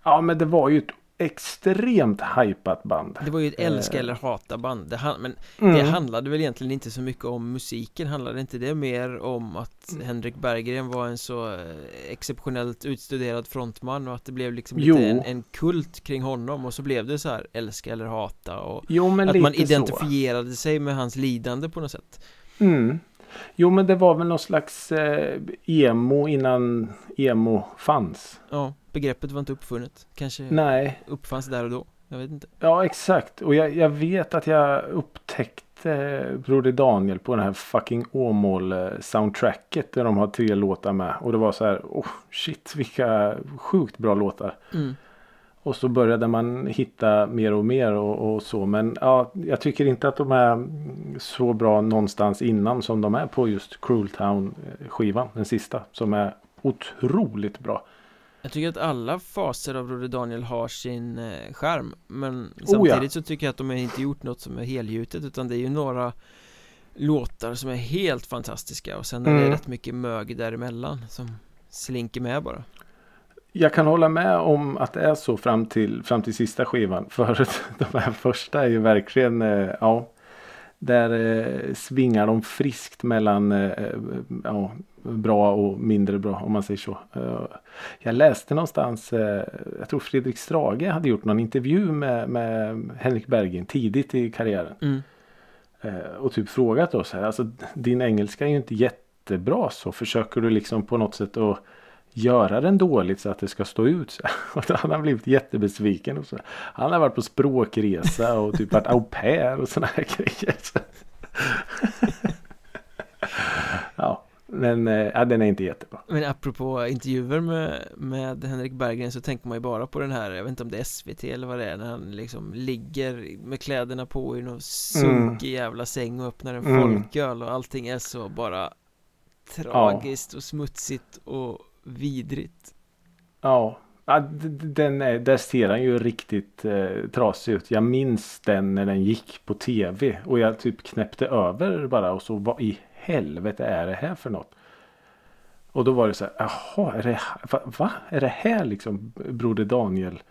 Ja 0.02 0.20
men 0.20 0.38
det 0.38 0.44
var 0.44 0.68
ju 0.68 0.78
ett 0.78 0.90
extremt 1.18 2.20
hypat 2.36 2.82
band. 2.82 3.18
Det 3.24 3.30
var 3.30 3.40
ju 3.40 3.48
ett 3.48 3.54
älska 3.60 3.98
eller 3.98 4.14
hata 4.14 4.58
band. 4.58 4.90
Det, 4.90 5.00
men 5.20 5.36
Mm. 5.58 5.74
det 5.74 5.82
handlade 5.82 6.30
väl 6.30 6.40
egentligen 6.40 6.70
inte 6.72 6.90
så 6.90 7.00
mycket 7.00 7.24
om 7.24 7.52
musiken. 7.52 8.06
Handlade 8.08 8.40
inte 8.40 8.58
det 8.58 8.74
mer 8.74 9.18
om 9.18 9.56
att 9.56 9.94
Henrik 10.02 10.36
Berggren 10.36 10.88
var 10.88 11.06
en 11.06 11.18
så 11.18 11.54
eh, 11.54 11.60
exceptionellt 12.10 12.84
utstuderad 12.84 13.46
frontman 13.46 14.08
och 14.08 14.14
att 14.14 14.24
det 14.24 14.32
blev 14.32 14.52
liksom 14.52 14.78
lite 14.78 15.04
en, 15.06 15.20
en 15.20 15.42
kult 15.42 16.00
kring 16.04 16.22
honom 16.22 16.64
och 16.64 16.74
så 16.74 16.82
blev 16.82 17.06
det 17.06 17.18
så 17.18 17.28
här 17.28 17.46
älska 17.52 17.92
eller 17.92 18.06
hata 18.06 18.58
och 18.60 18.84
Jo 18.88 19.06
att 19.20 19.36
man 19.40 19.52
så. 19.54 19.60
identifierade 19.60 20.52
sig 20.52 20.78
med 20.78 20.96
hans 20.96 21.16
lidande 21.16 21.68
på 21.68 21.80
något 21.80 21.90
sätt. 21.90 22.24
Mm. 22.58 22.98
Jo 23.56 23.70
men 23.70 23.86
det 23.86 23.94
var 23.94 24.14
väl 24.14 24.26
någon 24.26 24.38
slags 24.38 24.92
eh, 24.92 25.40
emo 25.66 26.28
innan 26.28 26.92
emo 27.16 27.64
fanns. 27.78 28.40
Ja, 28.50 28.74
begreppet 29.00 29.32
var 29.32 29.40
inte 29.40 29.52
uppfunnet. 29.52 30.06
Kanske 30.14 30.42
Nej, 30.50 31.02
uppfanns 31.06 31.46
där 31.46 31.64
och 31.64 31.70
då. 31.70 31.84
Jag 32.08 32.18
vet 32.18 32.30
inte. 32.30 32.46
ja 32.58 32.84
exakt. 32.84 33.42
Och 33.42 33.54
jag, 33.54 33.76
jag 33.76 33.88
vet 33.88 34.34
att 34.34 34.46
jag 34.46 34.84
upptäckte 34.84 36.24
Broder 36.46 36.72
Daniel 36.72 37.18
på 37.18 37.36
den 37.36 37.44
här 37.44 37.52
fucking 37.52 38.04
Åmål 38.12 38.72
eh, 38.72 38.88
soundtracket 39.00 39.92
där 39.92 40.04
de 40.04 40.16
har 40.16 40.26
tre 40.26 40.54
låtar 40.54 40.92
med. 40.92 41.14
Och 41.20 41.32
det 41.32 41.38
var 41.38 41.52
så 41.52 41.64
här, 41.64 41.80
oh 41.84 42.06
shit 42.30 42.74
vilka 42.76 43.34
sjukt 43.56 43.98
bra 43.98 44.14
låtar. 44.14 44.56
Mm. 44.74 44.96
Och 45.62 45.76
så 45.76 45.88
började 45.88 46.26
man 46.26 46.66
hitta 46.66 47.26
mer 47.26 47.52
och 47.52 47.64
mer 47.64 47.92
och, 47.92 48.34
och 48.34 48.42
så. 48.42 48.66
Men 48.66 48.96
ja, 49.00 49.30
jag 49.34 49.60
tycker 49.60 49.86
inte 49.86 50.08
att 50.08 50.16
de 50.16 50.32
är 50.32 50.66
så 51.18 51.52
bra 51.52 51.80
någonstans 51.80 52.42
innan 52.42 52.82
som 52.82 53.00
de 53.00 53.14
är 53.14 53.26
på 53.26 53.48
just 53.48 53.80
Cruel 53.80 54.08
Town 54.08 54.54
skivan. 54.88 55.28
Den 55.32 55.44
sista. 55.44 55.82
Som 55.92 56.14
är 56.14 56.34
otroligt 56.62 57.58
bra. 57.58 57.84
Jag 58.42 58.52
tycker 58.52 58.68
att 58.68 58.76
alla 58.76 59.18
faser 59.18 59.74
av 59.74 59.86
Broder 59.86 60.08
Daniel 60.08 60.42
har 60.42 60.68
sin 60.68 61.18
eh, 61.18 61.52
charm 61.52 61.94
Men 62.06 62.44
Oh, 62.44 62.48
ja. 62.58 62.66
samtidigt 62.66 63.12
så 63.12 63.22
tycker 63.22 63.46
jag 63.46 63.50
att 63.50 63.56
de 63.56 63.68
har 63.68 63.76
inte 63.76 64.02
gjort 64.02 64.22
något 64.22 64.40
som 64.40 64.58
är 64.58 64.64
helgjutet 64.64 65.24
Utan 65.24 65.48
det 65.48 65.54
är 65.54 65.58
ju 65.58 65.68
några 65.68 66.12
låtar 66.94 67.54
som 67.54 67.70
är 67.70 67.74
helt 67.76 68.26
fantastiska 68.26 68.98
Och 68.98 69.06
sen 69.06 69.26
är 69.26 69.30
det 69.34 69.38
Mm. 69.40 69.50
rätt 69.50 69.66
mycket 69.66 69.94
mög 69.94 70.36
däremellan 70.36 71.04
som 71.08 71.30
slinker 71.70 72.20
med 72.20 72.42
bara 72.42 72.64
Jag 73.52 73.74
kan 73.74 73.86
hålla 73.86 74.08
med 74.08 74.36
om 74.36 74.78
att 74.78 74.92
det 74.92 75.00
är 75.00 75.14
så 75.14 75.36
fram 75.36 75.66
till, 75.66 76.02
fram 76.02 76.22
till 76.22 76.34
sista 76.34 76.64
skivan. 76.64 77.06
För 77.10 77.46
de 77.78 77.98
här 77.98 78.12
första 78.12 78.64
är 78.64 78.68
ju 78.68 78.78
verkligen, 78.78 79.42
eh, 79.42 79.70
ja. 79.80 80.10
Där 80.78 81.10
eh, 81.10 81.74
svingar 81.74 82.26
de 82.26 82.42
friskt 82.42 83.02
mellan 83.02 83.52
eh, 83.52 83.70
ja, 84.44 84.72
bra 85.08 85.52
och 85.52 85.80
mindre 85.80 86.18
bra 86.18 86.36
om 86.36 86.52
man 86.52 86.62
säger 86.62 86.78
så. 86.78 86.98
Eh, 87.12 87.46
jag 87.98 88.14
läste 88.14 88.54
någonstans, 88.54 89.12
eh, 89.12 89.44
jag 89.78 89.88
tror 89.88 90.00
Fredrik 90.00 90.38
Strage 90.38 90.82
hade 90.82 91.08
gjort 91.08 91.24
någon 91.24 91.40
intervju 91.40 91.92
med, 91.92 92.28
med 92.28 92.90
Henrik 92.98 93.26
Berggren 93.26 93.66
tidigt 93.66 94.14
i 94.14 94.30
karriären. 94.30 94.74
mm. 94.80 95.02
Eh, 95.80 96.16
och 96.18 96.32
typ 96.32 96.48
frågat 96.48 96.94
oss 96.94 97.12
här, 97.12 97.22
alltså 97.22 97.50
din 97.74 98.02
engelska 98.02 98.44
är 98.44 98.50
ju 98.50 98.56
inte 98.56 98.74
jättebra 98.74 99.70
så 99.70 99.92
försöker 99.92 100.40
du 100.40 100.50
liksom 100.50 100.82
på 100.82 100.96
något 100.96 101.14
sätt 101.14 101.36
att 101.36 101.58
göra 102.12 102.60
den 102.60 102.78
dåligt 102.78 103.20
så 103.20 103.30
att 103.30 103.38
det 103.38 103.48
ska 103.48 103.64
stå 103.64 103.86
ut. 103.86 104.10
Så. 104.10 104.22
Och 104.58 104.64
då 104.68 104.74
hade 104.74 104.94
han 104.94 105.02
blivit 105.02 105.26
jättebesviken. 105.26 106.18
Och 106.18 106.26
så. 106.26 106.38
Han 106.50 106.92
har 106.92 106.98
varit 106.98 107.14
på 107.14 107.22
språkresa 107.22 108.38
och 108.38 108.54
typ 108.54 108.72
varit 108.72 108.86
au 108.86 109.00
pair 109.00 109.60
och 109.60 109.68
sådana 109.68 109.92
här 109.94 110.04
grejer. 110.16 110.56
Så. 110.62 110.78
ja, 113.96 114.24
men 114.52 114.88
eh, 114.88 114.94
ja, 114.94 115.24
den 115.24 115.42
är 115.42 115.46
inte 115.46 115.64
jättebra. 115.64 116.00
Men 116.08 116.24
apropå 116.24 116.86
intervjuer 116.86 117.40
med, 117.40 117.88
med 117.96 118.44
Henrik 118.44 118.72
Berggren 118.72 119.12
så 119.12 119.20
tänker 119.20 119.48
man 119.48 119.56
ju 119.56 119.60
bara 119.60 119.86
på 119.86 119.98
den 120.00 120.12
här 120.12 120.30
Jag 120.30 120.42
vet 120.44 120.50
inte 120.50 120.62
om 120.62 120.70
det 120.70 120.78
är 120.78 120.84
SVT 120.84 121.24
eller 121.24 121.46
vad 121.46 121.58
det 121.58 121.64
är 121.70 121.76
När 121.76 121.86
han 121.90 122.10
liksom 122.10 122.54
ligger 122.54 123.38
med 123.46 123.60
kläderna 123.60 124.06
på 124.06 124.38
i 124.38 124.42
någon 124.42 124.60
sunkig 124.60 125.50
jävla 125.50 125.86
säng 125.86 126.20
och 126.20 126.26
öppnar 126.26 126.54
en 126.54 126.66
Mm. 126.66 126.82
folköl 127.02 127.42
och 127.42 127.50
allting 127.50 127.88
är 127.88 127.98
så 127.98 128.28
bara 128.28 128.72
Tragiskt 129.56 130.34
och 130.34 130.42
smutsigt 130.42 131.20
och 131.24 131.58
vidrigt 131.84 132.74
Ja, 133.40 133.78
ja 134.04 134.20
den 134.20 135.02
är, 135.02 135.18
där 135.18 135.36
ser 135.36 135.68
han 135.68 135.82
ju 135.82 135.98
riktigt 135.98 136.64
eh, 136.64 137.08
trasig 137.12 137.52
ut. 137.52 137.70
Jag 137.70 137.82
minns 137.82 138.40
den 138.40 138.74
när 138.74 138.86
den 138.86 139.02
gick 139.04 139.40
på 139.44 139.54
tv. 139.54 140.18
Och 140.24 140.38
jag 140.38 140.58
typ 140.58 140.82
knäppte 140.82 141.26
över 141.26 141.86
bara 141.86 142.12
och 142.12 142.22
så 142.22 142.36
vad 142.36 142.60
i 142.60 142.78
helvete 143.08 143.64
är 143.64 143.86
det 143.86 143.94
här 143.94 144.14
för 144.14 144.30
något? 144.30 144.54
Och 145.72 145.84
då 145.84 145.92
var 145.92 146.08
det 146.08 146.14
så 146.14 146.24
här, 146.24 146.32
jaha, 146.38 146.94
är 146.94 147.02
det, 147.02 147.20
va, 147.50 147.60
va? 147.78 147.92
Är 148.08 148.20
det 148.20 148.28
här 148.28 148.64
liksom 148.64 149.12
Broder 149.14 149.64
Daniel? 149.64 150.22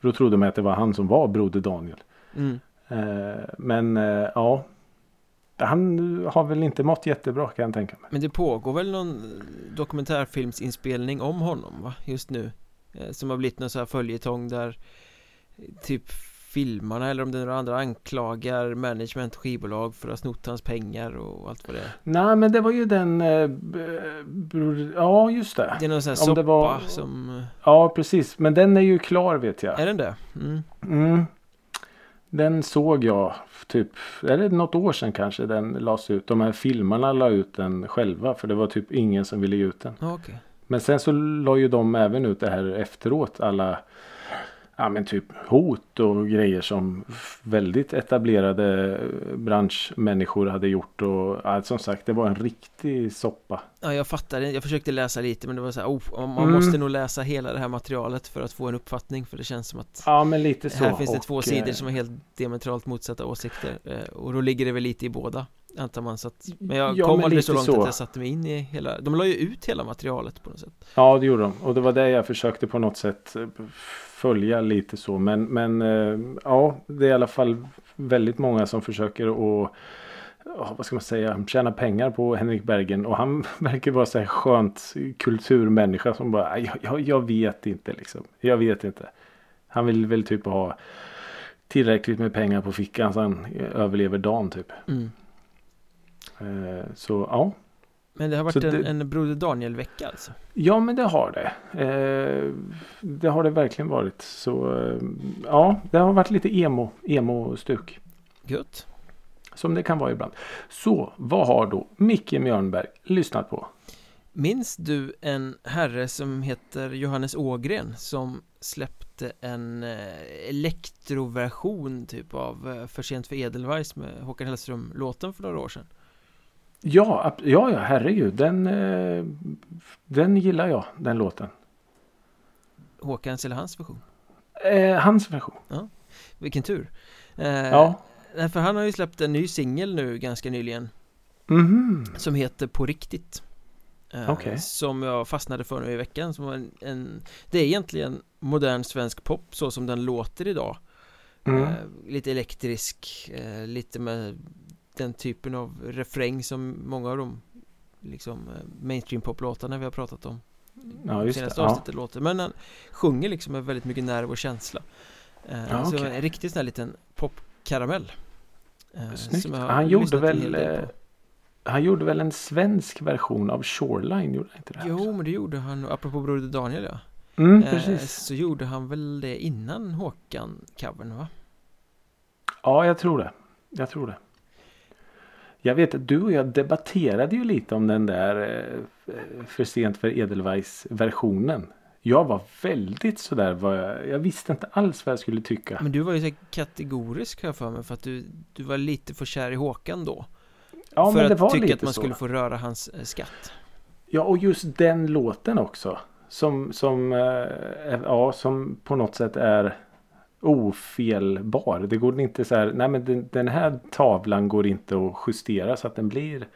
Då 0.00 0.12
trodde 0.12 0.36
man 0.36 0.48
att 0.48 0.54
det 0.54 0.62
var 0.62 0.74
han 0.74 0.94
som 0.94 1.06
var 1.06 1.28
Broder 1.28 1.60
Daniel. 1.60 2.02
mm. 2.36 2.60
Eh, 2.88 3.44
men 3.58 3.96
eh, 3.96 4.28
ja, 4.34 4.64
han 5.56 5.98
har 6.32 6.44
väl 6.44 6.62
inte 6.62 6.82
mått 6.82 7.06
jättebra 7.06 7.48
kan 7.48 7.64
jag 7.64 7.74
tänka 7.74 7.96
mig. 8.00 8.08
Men 8.12 8.20
det 8.20 8.28
pågår 8.28 8.72
väl 8.72 8.90
någon 8.90 9.42
dokumentärfilmsinspelning 9.76 11.20
om 11.20 11.40
honom 11.40 11.82
va? 11.82 11.94
Just 12.04 12.30
nu 12.30 12.50
Eh, 13.00 13.10
Som 13.10 13.30
har 13.30 13.36
blivit 13.36 13.58
någon 13.58 13.70
så 13.70 13.78
här 13.78 13.86
följetong 13.86 14.48
där 14.48 14.78
eh, 15.56 15.64
Typ 15.82 16.02
filmarna 16.56 17.10
eller 17.10 17.22
om 17.22 17.32
det 17.32 17.38
är 17.38 17.44
några 17.44 17.58
andra 17.58 17.78
anklagar 17.78 18.74
management 18.74 19.34
och 19.36 19.42
skivbolag 19.42 19.94
för 19.94 20.08
att 20.08 20.12
ha 20.12 20.16
snott 20.16 20.46
hans 20.46 20.62
pengar 20.62 21.16
och 21.16 21.48
allt 21.50 21.68
vad 21.68 21.76
det 21.76 21.80
är 21.80 21.90
Nej 22.02 22.36
men 22.36 22.52
det 22.52 22.60
var 22.60 22.70
ju 22.70 22.84
den, 22.84 23.20
eh, 23.20 23.50
ja 24.94 25.30
just 25.30 25.56
det. 25.56 25.76
Det 25.80 25.84
är 25.84 25.88
någon 25.88 26.02
sån 26.02 26.10
här 26.10 26.22
Om 26.22 26.26
soppa 26.26 26.42
var- 26.42 26.78
som... 26.86 27.38
eh, 27.38 27.44
Ja 27.64 27.88
precis, 27.88 28.38
men 28.38 28.54
den 28.54 28.76
är 28.76 28.80
ju 28.80 28.98
klar 28.98 29.36
vet 29.36 29.62
jag. 29.62 29.80
Är 29.80 29.86
den 29.86 29.96
det? 29.96 30.14
Mm. 30.36 30.62
Mm. 30.82 31.26
Den 32.30 32.62
såg 32.62 33.04
jag 33.04 33.34
typ, 33.66 33.88
det 34.22 34.48
något 34.48 34.74
år 34.74 34.92
sedan 34.92 35.12
kanske 35.12 35.46
den 35.46 35.72
lades 35.72 36.10
ut. 36.10 36.26
De 36.26 36.40
här 36.40 36.52
filmerna 36.52 37.12
la 37.12 37.28
ut 37.28 37.56
den 37.56 37.88
själva 37.88 38.34
för 38.34 38.48
det 38.48 38.54
var 38.54 38.66
typ 38.66 38.92
ingen 38.92 39.24
som 39.24 39.40
ville 39.40 39.56
ge 39.56 39.64
ut 39.64 39.80
den. 39.80 39.94
Okej 40.00 40.38
Men 40.66 40.80
sen 40.80 40.98
så 40.98 41.12
la 41.12 41.56
ju 41.56 41.68
de 41.68 41.94
även 41.94 42.26
ut 42.26 42.40
det 42.40 42.50
här 42.50 42.64
efteråt. 42.68 43.40
Alla 43.40 43.78
ja, 44.76 44.88
men 44.88 45.04
typ 45.04 45.24
hot 45.48 46.00
och 46.00 46.28
grejer 46.28 46.60
som 46.60 47.04
väldigt 47.42 47.92
etablerade 47.92 49.00
branschmänniskor 49.36 50.46
hade 50.46 50.68
gjort. 50.68 51.02
Och 51.02 51.40
ja, 51.44 51.62
som 51.62 51.78
sagt 51.78 52.06
det 52.06 52.12
var 52.12 52.26
en 52.26 52.34
riktig 52.34 53.12
soppa. 53.12 53.62
Ja, 53.80 53.94
jag 53.94 54.06
fattar 54.06 54.40
det. 54.40 54.50
Jag 54.50 54.62
försökte 54.62 54.92
läsa 54.92 55.20
lite 55.20 55.46
men 55.46 55.56
det 55.56 55.62
var 55.62 55.70
så 55.70 55.80
här, 55.80 55.86
oh, 55.88 56.26
man 56.28 56.38
Mm. 56.38 56.54
måste 56.54 56.78
nog 56.78 56.90
läsa 56.90 57.22
hela 57.22 57.52
det 57.52 57.58
här 57.58 57.68
materialet 57.68 58.28
för 58.28 58.40
att 58.40 58.52
få 58.52 58.68
en 58.68 58.74
uppfattning 58.74 59.26
för 59.26 59.36
det 59.36 59.44
känns 59.44 59.68
som 59.68 59.80
att 59.80 60.02
Ja 60.06 60.24
men 60.24 60.42
lite 60.42 60.70
så. 60.70 60.84
här 60.84 60.94
finns 60.96 61.10
det 61.10 61.16
Och, 61.18 61.22
två 61.24 61.36
eh, 61.38 61.42
sidor 61.42 61.72
som 61.72 61.86
har 61.86 61.92
helt 61.92 62.10
diametralt 62.36 62.86
motsatta 62.86 63.24
åsikter 63.26 63.78
eh, 63.84 64.08
och 64.12 64.32
då 64.32 64.40
ligger 64.40 64.64
det 64.64 64.72
väl 64.72 64.82
lite 64.82 65.06
i 65.06 65.08
båda 65.08 65.46
antar 65.78 66.02
man 66.02 66.18
så 66.18 66.28
att 66.28 66.46
Men 66.58 66.76
jag 66.76 66.98
Ja, 66.98 67.06
kom 67.06 67.16
men 67.16 67.24
aldrig 67.24 67.44
så 67.44 67.52
långt 67.52 67.64
så. 67.66 67.80
att 67.80 67.86
jag 67.86 67.94
satte 67.94 68.18
mig 68.18 68.28
in 68.28 68.46
i 68.46 68.58
hela 68.58 69.00
De 69.00 69.14
la 69.14 69.26
ju 69.26 69.34
ut 69.34 69.66
hela 69.66 69.84
materialet 69.84 70.42
på 70.42 70.50
något 70.50 70.58
sätt 70.60 70.72
Ja 70.94 71.18
det 71.18 71.26
gjorde 71.26 71.42
de. 71.42 71.52
Och 71.62 71.74
det 71.74 71.80
var 71.80 71.92
det 71.92 72.08
jag 72.10 72.26
försökte 72.26 72.66
på 72.66 72.78
något 72.78 72.96
sätt 72.96 73.36
eh, 73.36 73.46
följa 74.26 74.60
lite 74.60 74.96
så. 74.96 75.18
Men, 75.18 75.44
men 75.44 75.82
eh, 75.82 76.18
ja 76.44 76.76
det 76.86 77.04
är 77.06 77.10
i 77.10 77.12
alla 77.12 77.26
fall 77.26 77.66
väldigt 77.96 78.38
många 78.38 78.66
som 78.66 78.82
försöker 78.82 79.26
att 79.26 79.70
vad 80.76 80.86
ska 80.86 80.94
man 80.96 81.02
säga, 81.02 81.44
tjäna 81.46 81.72
pengar 81.72 82.10
på 82.10 82.36
Henrik 82.36 82.62
Bergen. 82.62 83.06
Och 83.06 83.16
han 83.16 83.44
verkar 83.58 83.90
vara 83.90 84.06
så 84.06 84.18
här 84.18 84.26
skönt 84.26 84.94
kulturmänniska 85.18 86.14
som 86.14 86.30
bara, 86.30 86.58
jag, 86.58 86.76
jag, 86.80 87.00
jag 87.00 87.26
vet 87.26 87.66
inte 87.66 87.92
liksom. 87.92 88.24
Jag 88.40 88.56
vet 88.56 88.84
inte. 88.84 89.08
Han 89.68 89.86
vill 89.86 90.06
väl 90.06 90.24
typ 90.24 90.44
ha 90.44 90.78
tillräckligt 91.68 92.18
med 92.18 92.32
pengar 92.32 92.60
på 92.60 92.72
fickan 92.72 93.12
så 93.12 93.20
han 93.20 93.46
överlever 93.74 94.18
dagen 94.18 94.50
typ. 94.50 94.72
mm. 94.88 95.10
Eh, 96.40 96.84
så 96.94 97.28
ja. 97.30 97.52
Men 98.18 98.30
det 98.30 98.36
har 98.36 98.44
varit 98.44 98.56
en, 98.64 98.82
det- 98.82 98.88
en 98.88 99.08
Broder 99.08 99.34
Daniel-vecka 99.34 100.08
alltså 100.08 100.32
Ja 100.54 100.80
men 100.80 100.96
det 100.96 101.02
har 101.02 101.30
det. 101.32 101.52
Eh, 101.84 102.52
det 103.00 103.28
har 103.28 103.42
det 103.42 103.50
verkligen 103.50 103.88
varit. 103.88 104.22
Så 104.22 104.78
eh, 104.78 104.98
ja, 105.44 105.80
det 105.90 105.98
har 105.98 106.12
varit 106.12 106.30
lite 106.30 106.56
emo, 106.58 106.90
emo-stuk. 107.02 108.00
Gött 108.44 108.86
Som 109.54 109.74
det 109.74 109.82
kan 109.82 109.98
vara 109.98 110.12
ibland. 110.12 110.32
Så 110.70 111.12
vad 111.16 111.46
har 111.46 111.66
då 111.66 111.86
Micke 111.96 112.32
Mjörnberg 112.32 112.86
lyssnat 113.02 113.50
på? 113.50 113.66
Minns 114.32 114.76
du 114.76 115.14
en 115.20 115.56
herre 115.64 116.08
som 116.08 116.42
heter 116.42 116.90
Johannes 116.90 117.34
Ågren 117.34 117.94
som 117.96 118.42
släppte 118.60 119.32
en 119.40 119.82
eh, 119.82 120.48
elektroversion 120.48 122.06
typ 122.06 122.34
av 122.34 122.68
eh, 122.80 122.86
För 122.86 123.02
sent 123.02 123.26
för 123.26 123.36
Edelweiss 123.36 123.96
med 123.96 124.22
Håkan 124.22 124.46
Hellström-låten 124.46 125.32
för 125.32 125.42
några 125.42 125.58
år 125.58 125.68
sedan? 125.68 125.86
Ja, 126.88 127.36
ja, 127.44 127.70
ja, 127.70 127.78
herregud. 127.78 128.34
Den, 128.34 128.66
eh, 128.66 129.24
den 130.04 130.36
gillar 130.36 130.68
jag, 130.68 130.84
den 130.98 131.18
låten. 131.18 131.48
Håkans 133.00 133.44
eller 133.44 133.56
hans 133.56 133.80
version? 133.80 134.02
Eh, 134.64 134.96
hans 134.96 135.30
version. 135.30 135.56
Ja, 135.68 135.88
vilken 136.38 136.62
tur. 136.62 136.90
Eh, 137.36 137.48
ja. 137.48 138.02
För 138.52 138.60
han 138.60 138.76
har 138.76 138.82
ju 138.82 138.92
släppt 138.92 139.20
en 139.20 139.32
ny 139.32 139.48
singel 139.48 139.94
nu 139.94 140.18
ganska 140.18 140.50
nyligen. 140.50 140.88
Mm. 141.50 142.04
Som 142.16 142.34
heter 142.34 142.66
På 142.66 142.86
riktigt. 142.86 143.42
Eh, 144.12 144.30
okay. 144.30 144.58
Som 144.58 145.02
jag 145.02 145.28
fastnade 145.28 145.64
för 145.64 145.80
nu 145.80 145.92
i 145.92 145.96
veckan. 145.96 146.34
Som 146.34 146.48
en, 146.48 146.70
en, 146.80 147.22
det 147.50 147.58
är 147.58 147.64
egentligen 147.64 148.22
modern 148.38 148.84
svensk 148.84 149.24
pop 149.24 149.54
så 149.54 149.70
som 149.70 149.86
den 149.86 150.04
låter 150.04 150.46
idag. 150.46 150.76
Mm. 151.44 151.62
Eh, 151.62 151.74
lite 152.06 152.30
elektrisk, 152.30 153.30
eh, 153.34 153.66
lite 153.66 153.98
med 153.98 154.38
den 154.96 155.14
typen 155.14 155.54
av 155.54 155.82
refräng 155.84 156.42
som 156.42 156.76
många 156.84 157.10
av 157.10 157.16
de 157.16 157.42
liksom 158.00 158.48
eh, 158.48 158.64
mainstream 158.82 159.22
poplåtarna 159.22 159.78
vi 159.78 159.84
har 159.84 159.90
pratat 159.90 160.26
om 160.26 160.40
Ja 161.04 161.24
just 161.24 161.38
senaste 161.38 161.60
det, 161.60 161.66
avsnittet 161.66 161.94
ja. 161.94 162.00
låter 162.00 162.20
Men 162.20 162.38
han 162.38 162.52
sjunger 162.92 163.28
liksom 163.28 163.52
med 163.52 163.64
väldigt 163.64 163.84
mycket 163.84 164.04
nerv 164.04 164.30
och 164.30 164.38
känsla 164.38 164.82
eh, 165.44 165.70
ja, 165.70 165.84
Så 165.84 165.96
okay. 165.96 166.16
en 166.16 166.22
riktigt 166.22 166.52
sån 166.52 166.58
här 166.58 166.64
liten 166.64 166.96
popkaramell 167.14 168.12
eh, 168.92 169.14
Snyggt, 169.14 169.56
han 169.56 169.88
gjorde 169.88 170.16
väl 170.16 170.56
Han 171.64 171.82
gjorde 171.82 172.04
väl 172.04 172.20
en 172.20 172.32
svensk 172.32 173.02
version 173.02 173.50
av 173.50 173.62
Shoreline, 173.62 174.34
gjorde 174.34 174.48
han 174.52 174.58
inte 174.58 174.72
det? 174.72 174.82
Jo 174.86 175.12
men 175.12 175.24
det 175.24 175.30
gjorde 175.30 175.58
han, 175.58 175.86
apropå 175.86 176.20
Broder 176.20 176.48
Daniel 176.48 176.84
ja 176.84 176.98
mm, 177.36 177.62
eh, 177.62 177.70
precis. 177.70 178.12
Så 178.12 178.34
gjorde 178.34 178.64
han 178.64 178.88
väl 178.88 179.20
det 179.20 179.36
innan 179.36 179.90
Håkan-covern 179.94 181.16
va? 181.16 181.28
Ja 182.62 182.86
jag 182.86 182.98
tror 182.98 183.18
det 183.18 183.32
Jag 183.70 183.90
tror 183.90 184.06
det 184.06 184.16
jag 185.66 185.74
vet 185.74 185.94
att 185.94 186.08
du 186.08 186.22
och 186.22 186.32
jag 186.32 186.46
debatterade 186.46 187.36
ju 187.36 187.44
lite 187.44 187.74
om 187.74 187.86
den 187.86 188.06
där 188.06 188.64
eh, 189.06 189.14
för 189.46 189.64
sent 189.64 189.96
för 189.96 190.18
Edelweiss 190.18 190.86
versionen. 190.90 191.66
Jag 192.02 192.24
var 192.24 192.40
väldigt 192.62 193.18
sådär, 193.18 193.52
vad 193.52 193.78
jag, 193.78 194.08
jag 194.08 194.18
visste 194.18 194.52
inte 194.52 194.66
alls 194.72 195.06
vad 195.06 195.12
jag 195.12 195.18
skulle 195.18 195.40
tycka. 195.40 195.78
Men 195.82 195.92
du 195.92 196.00
var 196.00 196.12
ju 196.12 196.30
så 196.30 196.36
kategorisk 196.50 197.42
här 197.42 197.52
för 197.52 197.70
mig 197.70 197.82
för 197.82 197.94
att 197.94 198.02
du, 198.02 198.24
du 198.52 198.62
var 198.62 198.78
lite 198.78 199.14
för 199.14 199.24
kär 199.24 199.50
i 199.50 199.54
Håkan 199.54 200.04
då. 200.04 200.24
Ja, 200.94 201.12
för 201.12 201.18
men 201.18 201.28
det 201.28 201.34
var 201.34 201.46
att 201.46 201.52
tycka 201.52 201.66
lite 201.66 201.74
att 201.74 201.82
man 201.82 201.92
så. 201.92 202.00
skulle 202.00 202.14
få 202.14 202.28
röra 202.28 202.56
hans 202.56 202.88
eh, 202.88 203.02
skatt. 203.02 203.52
Ja, 204.06 204.22
och 204.22 204.38
just 204.38 204.76
den 204.76 205.06
låten 205.06 205.58
också. 205.58 205.98
Som, 206.28 206.72
som, 206.72 207.12
eh, 207.12 207.98
ja, 208.04 208.32
som 208.32 208.80
på 208.84 208.96
något 208.96 209.14
sätt 209.14 209.36
är 209.36 209.76
ofelbar. 210.40 211.80
Det 211.80 211.96
går 211.96 212.20
inte 212.20 212.44
så 212.44 212.54
här, 212.54 212.72
nej 212.72 212.88
men 212.88 213.04
den, 213.04 213.28
den, 213.32 213.48
här 213.48 213.78
tavlan 213.90 214.48
går 214.48 214.66
inte 214.66 214.96
att 214.96 215.14
justera 215.26 215.76
så 215.76 215.86
att 215.86 215.96
den 215.96 216.08
blir 216.08 216.48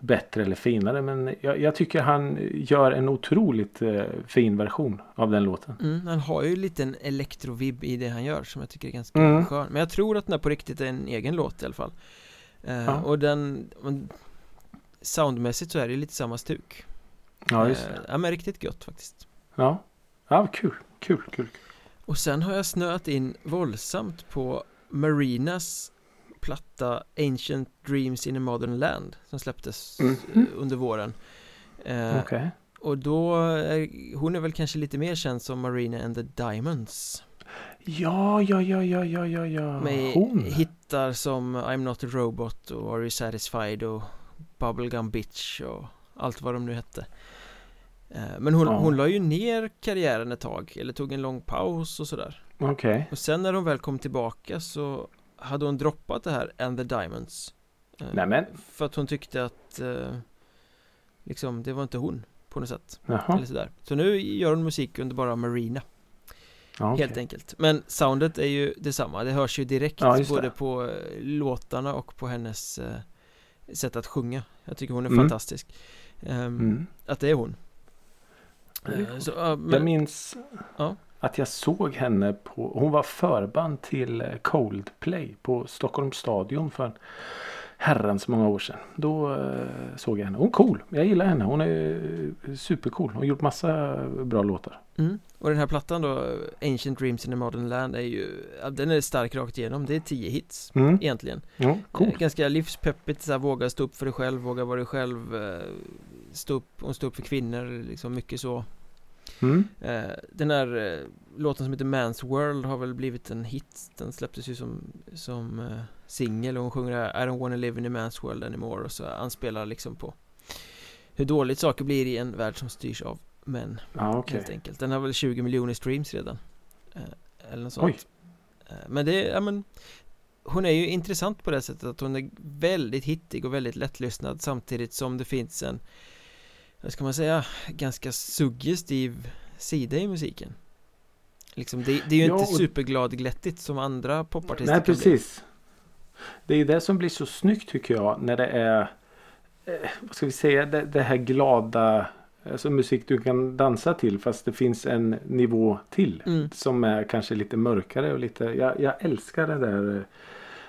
bättre 0.00 0.42
eller 0.42 0.56
finare. 0.56 1.02
Men 1.02 1.34
jag, 1.40 1.60
jag 1.60 1.74
tycker 1.74 2.00
han 2.02 2.38
gör 2.52 2.92
en 2.92 3.08
otroligt 3.08 3.82
eh, 3.82 4.02
fin 4.26 4.56
version 4.56 5.02
av 5.14 5.30
den 5.30 5.44
låten. 5.44 5.74
Mm, 5.82 6.06
han 6.06 6.20
har 6.20 6.42
ju 6.42 6.52
en 6.52 6.60
liten 6.60 6.96
elektrovibb 7.00 7.84
i 7.84 7.96
det 7.96 8.08
han 8.08 8.24
gör 8.24 8.44
som 8.44 8.62
jag 8.62 8.68
tycker 8.68 8.88
är 8.88 8.92
ganska 8.92 9.18
Mm. 9.20 9.44
skön. 9.44 9.66
Men 9.70 9.80
jag 9.80 9.90
tror 9.90 10.16
att 10.16 10.26
den 10.26 10.32
här 10.32 10.38
på 10.38 10.48
riktigt 10.48 10.80
är 10.80 10.86
en 10.86 11.08
egen 11.08 11.34
låt 11.36 11.62
i 11.62 11.64
alla 11.64 11.74
fall. 11.74 11.92
Eh, 12.62 12.84
Ja. 12.84 13.00
Och 13.02 13.18
den, 13.18 13.68
soundmässigt 15.00 15.70
så 15.72 15.78
är 15.78 15.88
det 15.88 15.96
lite 15.96 16.12
samma 16.12 16.38
stuk. 16.38 16.84
Ja, 17.50 17.68
just 17.68 17.86
Eh, 17.88 17.94
det. 17.94 18.00
Ja 18.08 18.18
men 18.18 18.30
riktigt 18.30 18.64
gött 18.64 18.84
faktiskt. 18.84 19.26
Ja, 19.54 19.82
ja 20.28 20.46
kul, 20.52 20.74
kul, 20.98 21.22
kul. 21.30 21.48
Och 22.06 22.18
sen 22.18 22.42
har 22.42 22.54
jag 22.54 22.66
snöat 22.66 23.08
in 23.08 23.34
våldsamt 23.42 24.28
på 24.30 24.64
Marinas 24.90 25.92
platta 26.40 27.02
Ancient 27.18 27.68
Dreams 27.86 28.26
in 28.26 28.36
a 28.36 28.40
Modern 28.40 28.78
Land 28.78 29.16
som 29.30 29.38
släpptes 29.38 29.98
Mhm. 30.00 30.16
eh, 30.34 30.42
under 30.56 30.76
våren. 30.76 31.12
Eh, 31.84 32.18
Okej. 32.20 32.50
Och 32.80 32.98
då, 32.98 33.36
är, 33.36 34.16
hon 34.16 34.36
är 34.36 34.40
väl 34.40 34.52
kanske 34.52 34.78
lite 34.78 34.98
mer 34.98 35.14
känd 35.14 35.42
som 35.42 35.60
Marina 35.60 36.04
and 36.04 36.14
the 36.14 36.22
Diamonds. 36.22 37.22
Ja, 37.84 38.42
ja, 38.42 38.62
ja, 38.62 38.82
ja, 38.84 39.04
ja, 39.04 39.26
ja, 39.26 39.46
ja. 39.46 39.80
Med 39.80 40.14
Hon. 40.14 40.44
hittar 40.44 41.12
som 41.12 41.56
I'm 41.56 41.76
not 41.76 42.04
a 42.04 42.06
robot 42.10 42.70
och 42.70 42.92
Are 42.94 43.00
you 43.00 43.10
satisfied 43.10 43.82
och 43.82 44.02
Bubblegum 44.58 45.10
bitch 45.10 45.60
och 45.60 45.84
allt 46.16 46.42
vad 46.42 46.54
de 46.54 46.66
nu 46.66 46.74
hette. 46.74 47.06
Eh, 48.10 48.20
Men 48.38 48.54
hon, 48.54 48.66
Ja. 48.66 48.78
hon 48.78 48.96
la 48.96 49.08
ju 49.08 49.18
ner 49.18 49.70
karriären 49.80 50.32
ett 50.32 50.40
tag, 50.40 50.76
eller 50.76 50.92
tog 50.92 51.12
en 51.12 51.22
lång 51.22 51.40
paus 51.40 52.00
och 52.00 52.08
sådär. 52.08 52.42
Okej. 52.58 53.08
Och 53.10 53.18
sen 53.18 53.42
när 53.42 53.52
hon 53.52 53.64
väl 53.64 53.78
kom 53.78 53.98
tillbaka 53.98 54.60
så 54.60 55.08
hade 55.36 55.66
hon 55.66 55.76
droppat 55.78 56.24
det 56.24 56.30
här 56.30 56.52
And 56.58 56.78
the 56.78 56.84
Diamonds. 56.84 57.54
Eh, 58.00 58.06
Nämen. 58.12 58.44
För 58.72 58.84
att 58.86 58.94
hon 58.94 59.06
tyckte 59.06 59.44
att 59.44 59.80
eh, 59.80 60.16
liksom, 61.24 61.62
det 61.62 61.72
var 61.72 61.82
inte 61.82 61.98
hon 61.98 62.24
på 62.48 62.60
något 62.60 62.68
sätt. 62.68 63.00
Jaha. 63.06 63.34
Eller 63.36 63.46
sådär. 63.46 63.70
Så 63.82 63.94
nu 63.94 64.20
gör 64.20 64.50
hon 64.50 64.64
musik 64.64 64.98
under 64.98 65.16
bara 65.16 65.36
Marina. 65.36 65.82
Ja, 66.78 66.92
okej. 66.92 67.06
Helt 67.06 67.18
enkelt. 67.18 67.54
Men 67.58 67.82
soundet 67.86 68.38
är 68.38 68.46
ju 68.46 68.74
detsamma. 68.76 69.24
Det 69.24 69.30
hörs 69.30 69.58
ju 69.58 69.64
direkt 69.64 70.00
Ja, 70.00 70.18
både 70.28 70.50
på 70.50 70.90
låtarna 71.20 71.94
och 71.94 72.16
på 72.16 72.26
hennes 72.26 72.80
sätt 73.72 73.96
att 73.96 74.06
sjunga. 74.06 74.42
Jag 74.64 74.76
tycker 74.76 74.94
hon 74.94 75.06
är 75.06 75.10
Mm. 75.10 75.18
fantastisk. 75.24 75.74
Ehm, 76.20 76.46
Mm. 76.46 76.86
Att 77.06 77.20
det 77.20 77.30
är 77.30 77.34
hon. 77.34 77.56
Eh, 78.92 79.18
så, 79.18 79.30
Jag 79.36 79.58
men, 79.58 79.84
minns 79.84 80.36
Ja. 80.76 80.96
att 81.20 81.38
jag 81.38 81.48
såg 81.48 81.94
henne 81.94 82.32
på, 82.32 82.70
hon 82.74 82.92
var 82.92 83.02
förband 83.02 83.82
till 83.82 84.20
eh, 84.20 84.28
Coldplay 84.42 85.36
på 85.42 85.66
Stockholms 85.66 86.16
stadion 86.16 86.70
för 86.70 86.92
herrans 87.78 88.28
många 88.28 88.48
år 88.48 88.58
sedan. 88.58 88.76
Då 88.96 89.34
eh, 89.34 89.66
såg 89.96 90.18
jag 90.18 90.24
henne. 90.24 90.38
Hon 90.38 90.46
är 90.46 90.50
cool. 90.52 90.82
Jag 90.88 91.06
gillar 91.06 91.26
henne. 91.26 91.44
Hon 91.44 91.60
är 91.60 92.00
supercool. 92.56 93.10
Hon 93.10 93.16
har 93.16 93.24
gjort 93.24 93.40
massa 93.40 93.96
bra 94.08 94.42
låtar. 94.42 94.80
mm. 94.96 95.18
Och 95.38 95.48
den 95.48 95.58
här 95.58 95.66
plattan 95.66 96.02
då, 96.02 96.24
Ancient 96.62 96.98
Dreams 96.98 97.26
in 97.26 97.32
a 97.32 97.36
Modern 97.36 97.68
Land 97.68 97.94
är 97.96 98.00
ju, 98.00 98.28
den 98.70 98.90
är 98.90 99.00
stark 99.00 99.34
rakt 99.34 99.58
igenom. 99.58 99.86
Det 99.86 99.96
är 99.96 100.00
tio 100.00 100.30
hits 100.30 100.72
Mm. 100.74 100.94
egentligen. 100.94 101.42
Ja, 101.56 101.78
cool. 101.92 102.12
Ganska 102.18 102.48
livspeppigt, 102.48 103.22
så 103.22 103.32
här, 103.32 103.38
våga 103.38 103.70
stå 103.70 103.84
upp 103.84 103.96
för 103.96 104.06
dig 104.06 104.12
själv, 104.12 104.40
våga 104.40 104.64
vara 104.64 104.76
dig 104.76 104.86
själv, 104.86 105.18
stå 106.32 106.54
upp, 106.54 106.68
hon 106.80 106.94
står 106.94 107.08
upp 107.08 107.16
för 107.16 107.22
kvinnor, 107.22 107.84
liksom 107.88 108.14
mycket 108.14 108.40
så. 108.40 108.64
Mm. 109.42 109.64
Eh, 109.80 110.10
Den 110.32 110.50
här 110.50 110.76
eh, 110.76 111.06
låten 111.38 111.66
som 111.66 111.72
heter 111.72 111.84
Man's 111.84 112.26
World 112.28 112.64
har 112.64 112.76
väl 112.76 112.94
blivit 112.94 113.30
en 113.30 113.44
hit 113.44 113.90
Den 113.96 114.12
släpptes 114.12 114.48
ju 114.48 114.54
som, 114.54 114.92
som 115.14 115.58
eh, 115.60 115.80
singel 116.06 116.56
och 116.56 116.62
hon 116.62 116.70
sjunger 116.70 117.08
I 117.08 117.26
don't 117.28 117.38
wanna 117.38 117.56
live 117.56 117.80
in 117.80 117.96
a 117.96 117.98
man's 118.08 118.22
world 118.22 118.44
anymore 118.44 118.84
och 118.84 118.92
så 118.92 119.06
anspelar 119.06 119.66
liksom 119.66 119.96
på 119.96 120.14
hur 121.14 121.24
dåligt 121.24 121.58
saker 121.58 121.84
blir 121.84 122.06
i 122.06 122.16
en 122.16 122.36
värld 122.36 122.58
som 122.58 122.68
styrs 122.68 123.02
av 123.02 123.18
män 123.44 123.80
Ja, 123.92 124.18
okej. 124.18 124.36
helt 124.36 124.50
enkelt 124.50 124.78
Den 124.78 124.90
har 124.90 125.00
väl 125.00 125.12
20 125.14 125.42
miljoner 125.42 125.74
streams 125.74 126.14
redan 126.14 126.38
Eller 127.52 127.62
något 127.64 127.78
Oj. 127.78 127.92
sånt 127.92 128.06
Eh, 128.68 128.76
Men 128.88 129.06
det, 129.06 129.22
ja 129.24 129.40
men 129.40 129.64
Hon 130.42 130.66
är 130.66 130.70
ju 130.70 130.86
intressant 130.88 131.42
på 131.42 131.50
det 131.50 131.62
sättet 131.62 131.84
att 131.84 132.00
hon 132.00 132.16
är 132.16 132.30
väldigt 132.42 133.04
hittig 133.04 133.44
och 133.44 133.54
väldigt 133.54 133.76
lättlyssnad 133.76 134.42
samtidigt 134.42 134.92
som 134.92 135.18
det 135.18 135.24
finns 135.24 135.62
en 135.62 135.80
Vad 136.86 136.92
ska 136.92 137.04
man 137.04 137.14
säga 137.14 137.44
Ganska 137.68 138.12
suggestiv 138.12 139.30
sida 139.58 139.96
i 139.96 140.08
musiken 140.08 140.54
Liksom 141.54 141.82
det, 141.82 142.02
det 142.08 142.14
är 142.14 142.18
ju 142.18 142.24
Ja, 142.26 142.32
inte 142.38 142.50
och- 142.52 142.56
supergladglättigt 142.56 143.58
som 143.58 143.78
andra 143.78 144.24
popartister 144.24 144.72
Nej, 144.74 144.84
kan 144.84 144.94
bli. 144.94 145.02
precis. 145.04 145.44
Det 146.46 146.54
är 146.54 146.64
det 146.64 146.80
som 146.80 146.98
blir 146.98 147.08
så 147.08 147.26
snyggt 147.26 147.68
tycker 147.68 147.94
jag 147.94 148.22
när 148.22 148.36
det 148.36 148.46
är 148.46 148.80
eh, 149.64 149.74
vad 150.00 150.14
ska 150.16 150.26
vi 150.26 150.32
säga, 150.32 150.66
det, 150.66 150.82
det 150.82 151.02
här 151.02 151.16
glada 151.16 152.06
alltså 152.50 152.70
musik 152.70 153.08
du 153.08 153.18
kan 153.20 153.56
dansa 153.56 153.94
till 153.94 154.18
fast 154.18 154.44
det 154.44 154.52
finns 154.52 154.86
en 154.86 155.10
nivå 155.26 155.78
till 155.90 156.22
Mm. 156.26 156.50
som 156.52 156.84
är 156.84 157.04
kanske 157.04 157.34
lite 157.34 157.56
mörkare 157.56 158.12
och 158.12 158.18
lite 158.18 158.44
jag, 158.44 158.80
jag 158.80 158.94
älskar 159.04 159.46
den 159.46 159.60
där 159.60 159.96
eh, 159.96 160.02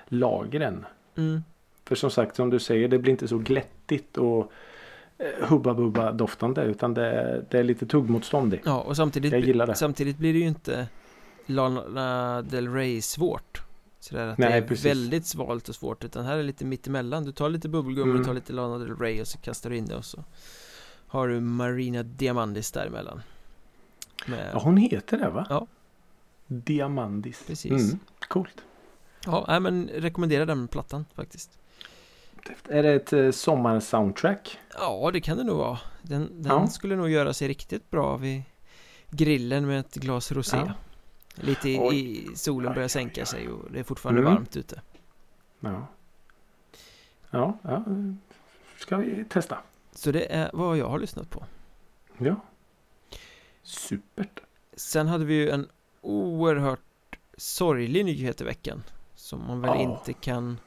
lagren. 0.08 0.86
Mm. 1.18 1.44
För 1.86 1.96
som 1.96 2.12
sagt 2.12 2.36
som 2.36 2.50
du 2.50 2.60
säger 2.60 2.88
det 2.88 3.00
blir 3.00 3.12
inte 3.12 3.28
så 3.28 3.38
glättigt 3.38 4.18
och 4.18 4.52
hubba 5.42 5.74
bubba 5.74 6.12
doftande 6.12 6.64
utan 6.64 6.94
det, 6.94 7.46
det 7.50 7.60
är 7.60 7.64
lite 7.64 7.86
tuggmotståndigt. 7.86 8.64
Ja 8.66 8.82
och 8.82 8.96
samtidigt, 8.96 9.32
Jag 9.32 9.42
gillar 9.42 9.68
det. 9.68 9.76
samtidigt 9.76 10.18
blir 10.18 10.34
det 10.34 10.40
ju 10.40 10.48
inte 10.48 10.88
Lana 11.46 12.42
Del 12.42 12.74
Rey 12.74 13.02
svårt 13.02 13.62
Sådär 14.00 14.28
att 14.28 14.38
Nej, 14.38 14.50
det 14.50 14.56
är 14.58 14.62
precis. 14.68 14.86
väldigt 14.86 15.26
svalt 15.26 15.70
och 15.70 15.76
svårt 15.76 16.04
Utan 16.04 16.26
här 16.26 16.38
är 16.38 16.44
lite 16.44 16.66
mittemellan 16.66 17.24
Du 17.24 17.32
tar 17.32 17.50
lite 17.50 17.70
bubbelgum 17.70 18.02
och 18.04 18.08
Mm. 18.10 18.18
du 18.22 18.26
tar 18.26 18.34
lite 18.34 18.54
Lana 18.54 18.78
Del 18.78 18.96
Rey 18.98 19.22
och 19.22 19.28
så 19.28 19.38
kastar 19.38 19.70
du 19.70 19.78
in 19.78 19.86
det 19.86 19.96
och 19.96 20.06
så 20.06 20.24
Har 21.08 21.28
du 21.28 21.40
Marina 21.40 22.04
Diamandis 22.04 22.72
däremellan 22.72 23.22
Med, 24.28 24.50
Ja, 24.54 24.60
hon 24.60 24.78
heter 24.78 25.18
det 25.18 25.30
va? 25.30 25.46
Ja. 25.50 25.68
Diamandis. 26.48 27.44
Precis. 27.48 27.72
Mm, 27.72 28.00
coolt. 28.28 28.62
Ja, 29.26 29.46
nej, 29.48 29.60
men 29.60 29.88
rekommenderar 29.94 30.46
den 30.46 30.68
plattan 30.68 31.06
faktiskt 31.16 31.60
Är 32.70 32.84
det 32.84 32.94
ett 32.94 33.14
eh, 33.14 33.32
sommarsoundtrack? 33.32 34.60
Ja, 34.78 35.10
det 35.14 35.22
kan 35.22 35.38
det 35.38 35.44
nog 35.44 35.58
vara. 35.58 35.80
Den, 36.02 36.42
den 36.44 36.52
Ja. 36.52 36.68
skulle 36.68 36.96
nog 36.96 37.10
göra 37.10 37.34
sig 37.34 37.48
riktigt 37.48 37.90
bra 37.92 38.18
vid 38.18 38.42
grillen 39.10 39.68
med 39.68 39.80
ett 39.80 39.96
glas 39.96 40.32
rosé. 40.32 40.58
Ja. 40.58 40.74
Lite 41.36 41.70
i, 41.70 41.76
i 41.76 42.36
solen 42.36 42.74
börjar 42.74 42.88
sänka 42.88 43.26
sig 43.26 43.50
och 43.50 43.72
det 43.72 43.80
är 43.80 43.84
fortfarande 43.84 44.22
Mm. 44.22 44.34
varmt 44.34 44.58
ute. 44.58 44.82
Ja. 45.60 45.88
Ja, 47.30 47.58
ja. 47.62 47.84
Ska 48.78 48.98
vi 48.98 49.26
testa? 49.30 49.58
Så 49.92 50.12
det 50.12 50.34
är 50.34 50.50
vad 50.54 50.78
jag 50.78 50.90
har 50.90 51.00
lyssnat 51.00 51.30
på. 51.30 51.44
Ja. 52.18 52.36
Supert. 53.64 54.40
Sen 54.76 55.08
hade 55.08 55.26
vi 55.26 55.34
ju 55.34 55.50
en 55.50 55.68
oerhört 56.02 56.80
sorglig 57.38 58.06
nyhet 58.06 58.42
i 58.42 58.44
veckan 58.44 58.84
Som 59.16 59.48
man 59.48 59.62
väl 59.62 59.70
Ja. 59.76 59.82
inte 59.82 60.14
kan 60.14 60.60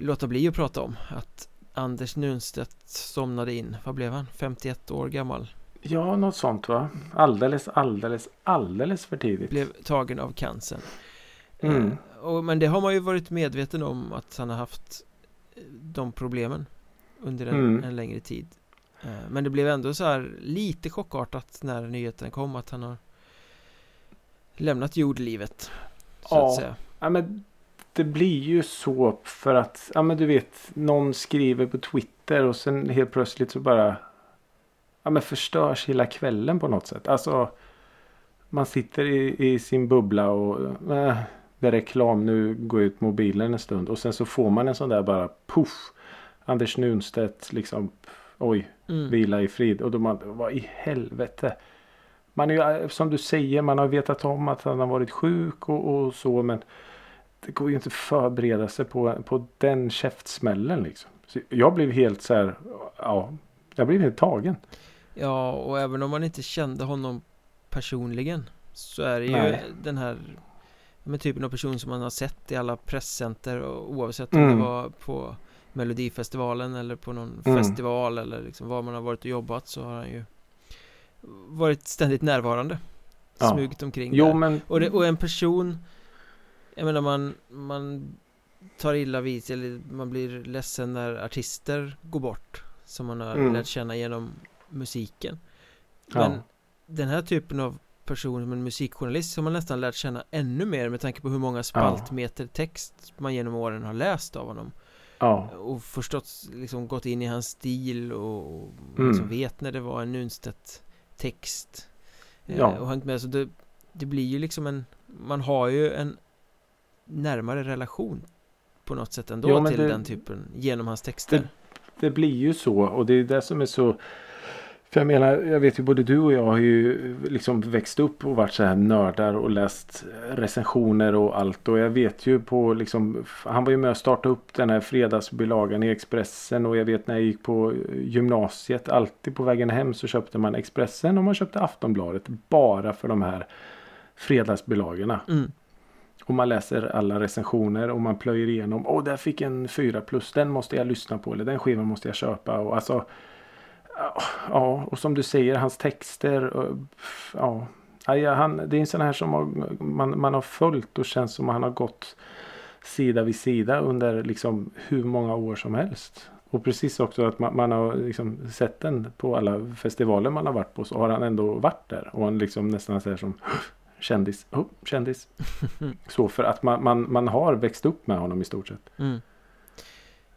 låta 0.00 0.26
bli 0.26 0.48
att 0.48 0.54
prata 0.54 0.82
om 0.82 0.96
Att 1.08 1.48
Anders 1.74 2.16
Nunstedt 2.16 2.88
somnade 2.88 3.52
in, 3.52 3.76
vad 3.84 3.94
blev 3.94 4.12
han? 4.12 4.26
51 4.36 4.90
år 4.90 5.08
gammal 5.08 5.48
Ja, 5.82 6.16
något 6.16 6.36
sånt 6.36 6.68
va? 6.68 6.88
Alldeles, 7.14 7.68
alldeles, 7.68 8.28
alldeles 8.44 9.06
för 9.06 9.16
tidigt. 9.16 9.50
Blev 9.50 9.72
tagen 9.84 10.18
av 10.18 10.32
cancern 10.32 10.80
Mm. 11.60 11.86
eh, 11.86 12.18
och, 12.18 12.44
Men 12.44 12.58
det 12.58 12.66
har 12.66 12.80
man 12.80 12.92
ju 12.94 13.00
varit 13.00 13.30
medveten 13.30 13.82
om 13.82 14.12
att 14.12 14.36
han 14.38 14.50
har 14.50 14.56
haft 14.56 15.02
eh, 15.56 15.62
de 15.72 16.12
problemen 16.12 16.66
Under 17.20 17.46
en, 17.46 17.54
Mm. 17.54 17.84
en 17.84 17.96
längre 17.96 18.20
tid 18.20 18.46
eh, 19.02 19.10
Men 19.30 19.44
det 19.44 19.50
blev 19.50 19.68
ändå 19.68 19.94
så 19.94 20.04
här 20.04 20.30
lite 20.40 20.90
chockartat 20.90 21.58
när 21.62 21.86
nyheten 21.86 22.30
kom 22.30 22.56
att 22.56 22.70
han 22.70 22.82
har 22.82 22.96
Lämnat 24.56 24.96
jordlivet 24.96 25.70
Så 26.22 26.34
Ja. 26.36 26.48
att 26.48 26.54
säga 26.56 26.76
Ja, 26.98 27.10
men 27.10 27.44
det 27.92 28.04
blir 28.04 28.38
ju 28.38 28.62
så 28.62 29.18
för 29.24 29.54
att, 29.54 29.90
ja 29.94 30.02
men 30.02 30.16
du 30.16 30.26
vet, 30.26 30.70
någon 30.74 31.14
skriver 31.14 31.66
på 31.66 31.78
Twitter 31.78 32.44
och 32.44 32.56
sen 32.56 32.88
helt 32.88 33.10
plötsligt 33.10 33.50
så 33.50 33.60
bara, 33.60 33.96
ja 35.02 35.10
men 35.10 35.22
förstörs 35.22 35.88
hela 35.88 36.06
kvällen 36.06 36.60
på 36.60 36.68
något 36.68 36.86
sätt. 36.86 37.08
Alltså, 37.08 37.50
man 38.48 38.66
sitter 38.66 39.04
i, 39.04 39.52
i 39.54 39.58
sin 39.58 39.88
bubbla 39.88 40.30
och, 40.30 40.60
äh, 40.96 41.16
det 41.58 41.66
är 41.66 41.72
reklam, 41.72 42.26
nu 42.26 42.54
går 42.54 42.80
jag 42.80 42.86
ut 42.86 43.00
mobilen 43.00 43.52
en 43.52 43.58
stund 43.58 43.88
och 43.88 43.98
sen 43.98 44.12
så 44.12 44.24
får 44.24 44.50
man 44.50 44.68
en 44.68 44.74
sån 44.74 44.88
där 44.88 45.02
bara, 45.02 45.28
puff, 45.46 45.92
Anders 46.44 46.76
Nunstedt 46.76 47.52
liksom, 47.52 47.90
oj, 48.38 48.68
mm. 48.88 49.10
vila 49.10 49.42
i 49.42 49.48
frid. 49.48 49.82
Och 49.82 49.90
då 49.90 49.98
man, 49.98 50.18
vad 50.24 50.52
i 50.52 50.68
helvete. 50.74 51.56
Man 52.34 52.50
är 52.50 52.82
ju, 52.82 52.88
som 52.88 53.10
du 53.10 53.18
säger, 53.18 53.62
man 53.62 53.78
har 53.78 53.86
vetat 53.86 54.24
om 54.24 54.48
att 54.48 54.62
han 54.62 54.80
har 54.80 54.86
varit 54.86 55.10
sjuk 55.10 55.68
och, 55.68 55.94
och 55.94 56.14
så. 56.14 56.42
Men 56.42 56.62
det 57.46 57.52
går 57.52 57.68
ju 57.70 57.74
inte 57.76 57.86
att 57.86 57.92
förbereda 57.92 58.68
sig 58.68 58.84
på, 58.84 59.22
på 59.22 59.46
den 59.58 59.90
käftsmällen 59.90 60.82
liksom. 60.82 61.10
Så 61.26 61.40
jag 61.48 61.74
blev 61.74 61.90
helt 61.90 62.22
så 62.22 62.34
här, 62.34 62.54
ja, 62.96 63.32
jag 63.74 63.86
blev 63.86 64.00
helt 64.00 64.16
tagen. 64.16 64.56
Ja, 65.14 65.52
och 65.52 65.80
även 65.80 66.02
om 66.02 66.10
man 66.10 66.24
inte 66.24 66.42
kände 66.42 66.84
honom 66.84 67.20
personligen 67.70 68.50
Så 68.72 69.02
är 69.02 69.20
det 69.20 69.26
ju 69.26 69.32
Nej. 69.32 69.62
den 69.82 69.98
här 69.98 70.16
men 71.02 71.18
typen 71.18 71.44
av 71.44 71.48
person 71.48 71.78
som 71.78 71.90
man 71.90 72.02
har 72.02 72.10
sett 72.10 72.52
i 72.52 72.56
alla 72.56 72.76
presscenter 72.76 73.60
och 73.60 73.90
oavsett 73.92 74.34
om 74.34 74.40
Mm. 74.42 74.56
det 74.58 74.64
var 74.64 74.88
på 74.88 75.36
Melodifestivalen 75.72 76.74
eller 76.74 76.96
på 76.96 77.12
någon 77.12 77.42
Mm. 77.46 77.58
festival 77.58 78.18
eller 78.18 78.42
liksom 78.42 78.68
var 78.68 78.82
man 78.82 78.94
har 78.94 79.00
varit 79.00 79.20
och 79.20 79.26
jobbat 79.26 79.68
så 79.68 79.82
har 79.84 79.94
han 79.96 80.08
ju 80.08 80.24
varit 81.48 81.88
ständigt 81.88 82.22
närvarande 82.22 82.78
Ja. 83.38 83.48
Smugit 83.48 83.82
omkring 83.82 84.10
Jo 84.14 84.26
där. 84.26 84.34
men, 84.34 84.60
Och, 84.68 84.80
det, 84.80 84.90
och 84.90 85.06
en 85.06 85.16
person 85.16 85.78
Jag 86.78 86.84
menar 86.86 87.00
man, 87.00 87.34
man 87.48 88.14
tar 88.78 88.94
illa 88.94 89.20
vid 89.20 89.44
sig 89.44 89.54
eller 89.54 89.80
man 89.90 90.10
blir 90.10 90.44
ledsen 90.44 90.92
när 90.92 91.24
artister 91.24 91.96
går 92.02 92.20
bort 92.20 92.62
Som 92.84 93.06
man 93.06 93.20
har 93.20 93.34
Mm. 93.36 93.52
lärt 93.52 93.66
känna 93.66 93.96
genom 93.96 94.30
musiken 94.68 95.38
ja, 96.06 96.28
Men 96.28 96.40
den 96.86 97.08
här 97.08 97.22
typen 97.22 97.60
av 97.60 97.78
person 98.04 98.42
som 98.42 98.52
en 98.52 98.64
musikjournalist 98.64 99.32
som 99.34 99.44
man 99.44 99.52
nästan 99.52 99.80
lärt 99.80 99.94
känna 99.94 100.24
ännu 100.30 100.64
mer 100.64 100.88
med 100.88 101.00
tanke 101.00 101.20
på 101.20 101.28
hur 101.28 101.38
många 101.38 101.62
spaltmeter 101.62 102.46
text 102.46 103.12
man 103.16 103.34
genom 103.34 103.54
åren 103.54 103.82
har 103.82 103.94
läst 103.94 104.36
av 104.36 104.46
honom 104.46 104.72
ja, 105.18 105.48
och 105.48 105.82
förstått, 105.82 106.28
liksom 106.52 106.88
gått 106.88 107.06
in 107.06 107.22
i 107.22 107.26
hans 107.26 107.46
stil 107.48 108.12
och, 108.12 108.54
och 108.56 108.72
Mm. 108.96 109.08
liksom 109.08 109.28
vet 109.28 109.60
när 109.60 109.72
det 109.72 109.80
var 109.80 110.02
en 110.02 110.12
Nunstedt 110.12 110.82
text 111.16 111.88
eh, 112.46 112.58
Ja. 112.58 112.78
och 112.78 112.88
hängt 112.88 113.04
med 113.04 113.20
så 113.20 113.26
det, 113.26 113.48
det 113.92 114.06
blir 114.06 114.24
ju 114.26 114.38
liksom 114.38 114.66
en 114.66 114.84
man 115.06 115.40
har 115.40 115.68
ju 115.68 115.92
en 115.92 116.16
närmare 117.08 117.62
relation 117.62 118.22
på 118.84 118.94
något 118.94 119.12
sätt 119.12 119.30
ändå 119.30 119.48
Jo, 119.50 119.66
till 119.66 119.76
det- 119.78 119.88
den 119.88 120.04
typen 120.04 120.46
genom 120.54 120.86
hans 120.86 121.02
texter 121.02 121.48
det 122.00 122.10
blir 122.10 122.34
ju 122.36 122.54
så 122.54 122.78
och 122.80 123.06
det 123.06 123.14
är 123.14 123.24
det 123.24 123.42
som 123.42 123.60
är 123.60 123.66
så 123.66 123.96
för 124.90 125.00
jag 125.00 125.06
menar, 125.06 125.36
jag 125.36 125.60
vet 125.60 125.78
ju 125.78 125.82
både 125.82 126.02
du 126.02 126.18
och 126.18 126.32
jag 126.32 126.44
har 126.44 126.58
ju 126.58 127.16
liksom 127.28 127.60
växt 127.60 128.00
upp 128.00 128.24
och 128.24 128.36
varit 128.36 128.52
så 128.52 128.64
här 128.64 128.76
nördar 128.76 129.34
och 129.34 129.50
läst 129.50 130.04
recensioner 130.30 131.14
och 131.14 131.38
allt 131.40 131.68
och 131.68 131.78
jag 131.78 131.90
vet 131.90 132.26
ju 132.26 132.40
på 132.40 132.74
liksom 132.74 133.24
Han 133.28 133.64
var 133.64 133.70
ju 133.70 133.76
med 133.76 133.90
och 133.90 133.96
startade 133.96 134.28
upp 134.32 134.54
den 134.54 134.70
här 134.70 134.80
fredagsbilagan 134.80 135.82
i 135.82 135.88
Expressen 135.88 136.66
och 136.66 136.76
jag 136.76 136.84
vet 136.84 137.06
när 137.06 137.14
jag 137.14 137.24
gick 137.24 137.42
på 137.42 137.72
gymnasiet 137.94 138.88
alltid 138.88 139.34
på 139.36 139.42
vägen 139.42 139.70
hem 139.70 139.94
så 139.94 140.06
köpte 140.06 140.38
man 140.38 140.54
Expressen 140.54 141.18
och 141.18 141.24
man 141.24 141.34
köpte 141.34 141.60
Aftonbladet 141.60 142.22
bara 142.48 142.92
för 142.92 143.08
de 143.08 143.22
här 143.22 143.46
fredagsbilagorna. 144.16 145.20
mm. 145.28 145.52
Och 146.28 146.34
man 146.34 146.48
läser 146.48 146.96
alla 146.96 147.20
recensioner 147.20 147.90
och 147.90 148.00
man 148.00 148.18
plöjer 148.18 148.48
igenom. 148.48 148.86
Åh, 148.86 149.04
där 149.04 149.16
fick 149.16 149.40
en 149.40 149.68
4 149.68 150.00
plus. 150.00 150.32
Den 150.32 150.50
måste 150.50 150.76
jag 150.76 150.86
lyssna 150.86 151.18
på. 151.18 151.32
Eller 151.32 151.44
den 151.44 151.58
skivan 151.58 151.84
måste 151.86 152.08
jag 152.08 152.14
köpa. 152.14 152.58
Och 152.58 152.74
alltså. 152.74 153.04
Ja, 154.50 154.84
och 154.86 154.98
som 154.98 155.14
du 155.14 155.22
säger, 155.22 155.54
hans 155.54 155.76
texter. 155.76 156.42
Eh, 156.42 156.76
ja, 157.34 157.66
Ja, 158.06 158.34
han, 158.34 158.56
det 158.56 158.76
är 158.76 158.80
en 158.80 158.86
sån 158.86 159.00
här 159.00 159.12
som 159.12 159.64
man, 159.80 160.20
man 160.20 160.34
har 160.34 160.40
följt 160.40 160.98
och 160.98 161.04
känns 161.04 161.34
som 161.34 161.48
han 161.48 161.62
har 161.62 161.70
gått 161.70 162.16
sida 162.84 163.22
vid 163.22 163.36
sida 163.36 163.80
under 163.80 164.22
liksom 164.22 164.70
hur 164.74 165.04
många 165.04 165.34
år 165.34 165.56
som 165.56 165.74
helst. 165.74 166.30
Och 166.50 166.64
precis 166.64 167.00
också 167.00 167.26
att 167.26 167.38
man, 167.38 167.56
man 167.56 167.72
har 167.72 167.94
liksom 167.94 168.38
sett 168.50 168.80
den 168.80 169.12
på 169.16 169.36
alla 169.36 169.74
festivaler 169.76 170.30
man 170.30 170.46
har 170.46 170.52
varit 170.52 170.74
på 170.74 170.84
så 170.84 170.98
har 170.98 171.08
han 171.08 171.22
ändå 171.22 171.54
varit 171.54 171.88
där. 171.88 172.10
Och 172.12 172.24
han 172.24 172.38
liksom 172.38 172.68
nästan 172.68 173.00
säger 173.00 173.16
som 173.16 173.34
kändis, 174.00 174.46
oh, 174.50 174.64
kändis. 174.84 175.28
Så 176.08 176.28
för 176.28 176.44
att 176.44 176.62
man, 176.62 176.84
man, 176.84 177.12
man 177.12 177.28
har 177.28 177.54
växt 177.54 177.86
upp 177.86 178.06
med 178.06 178.18
honom 178.18 178.40
i 178.40 178.44
stort 178.44 178.68
sett. 178.68 178.90
Mm. 178.98 179.20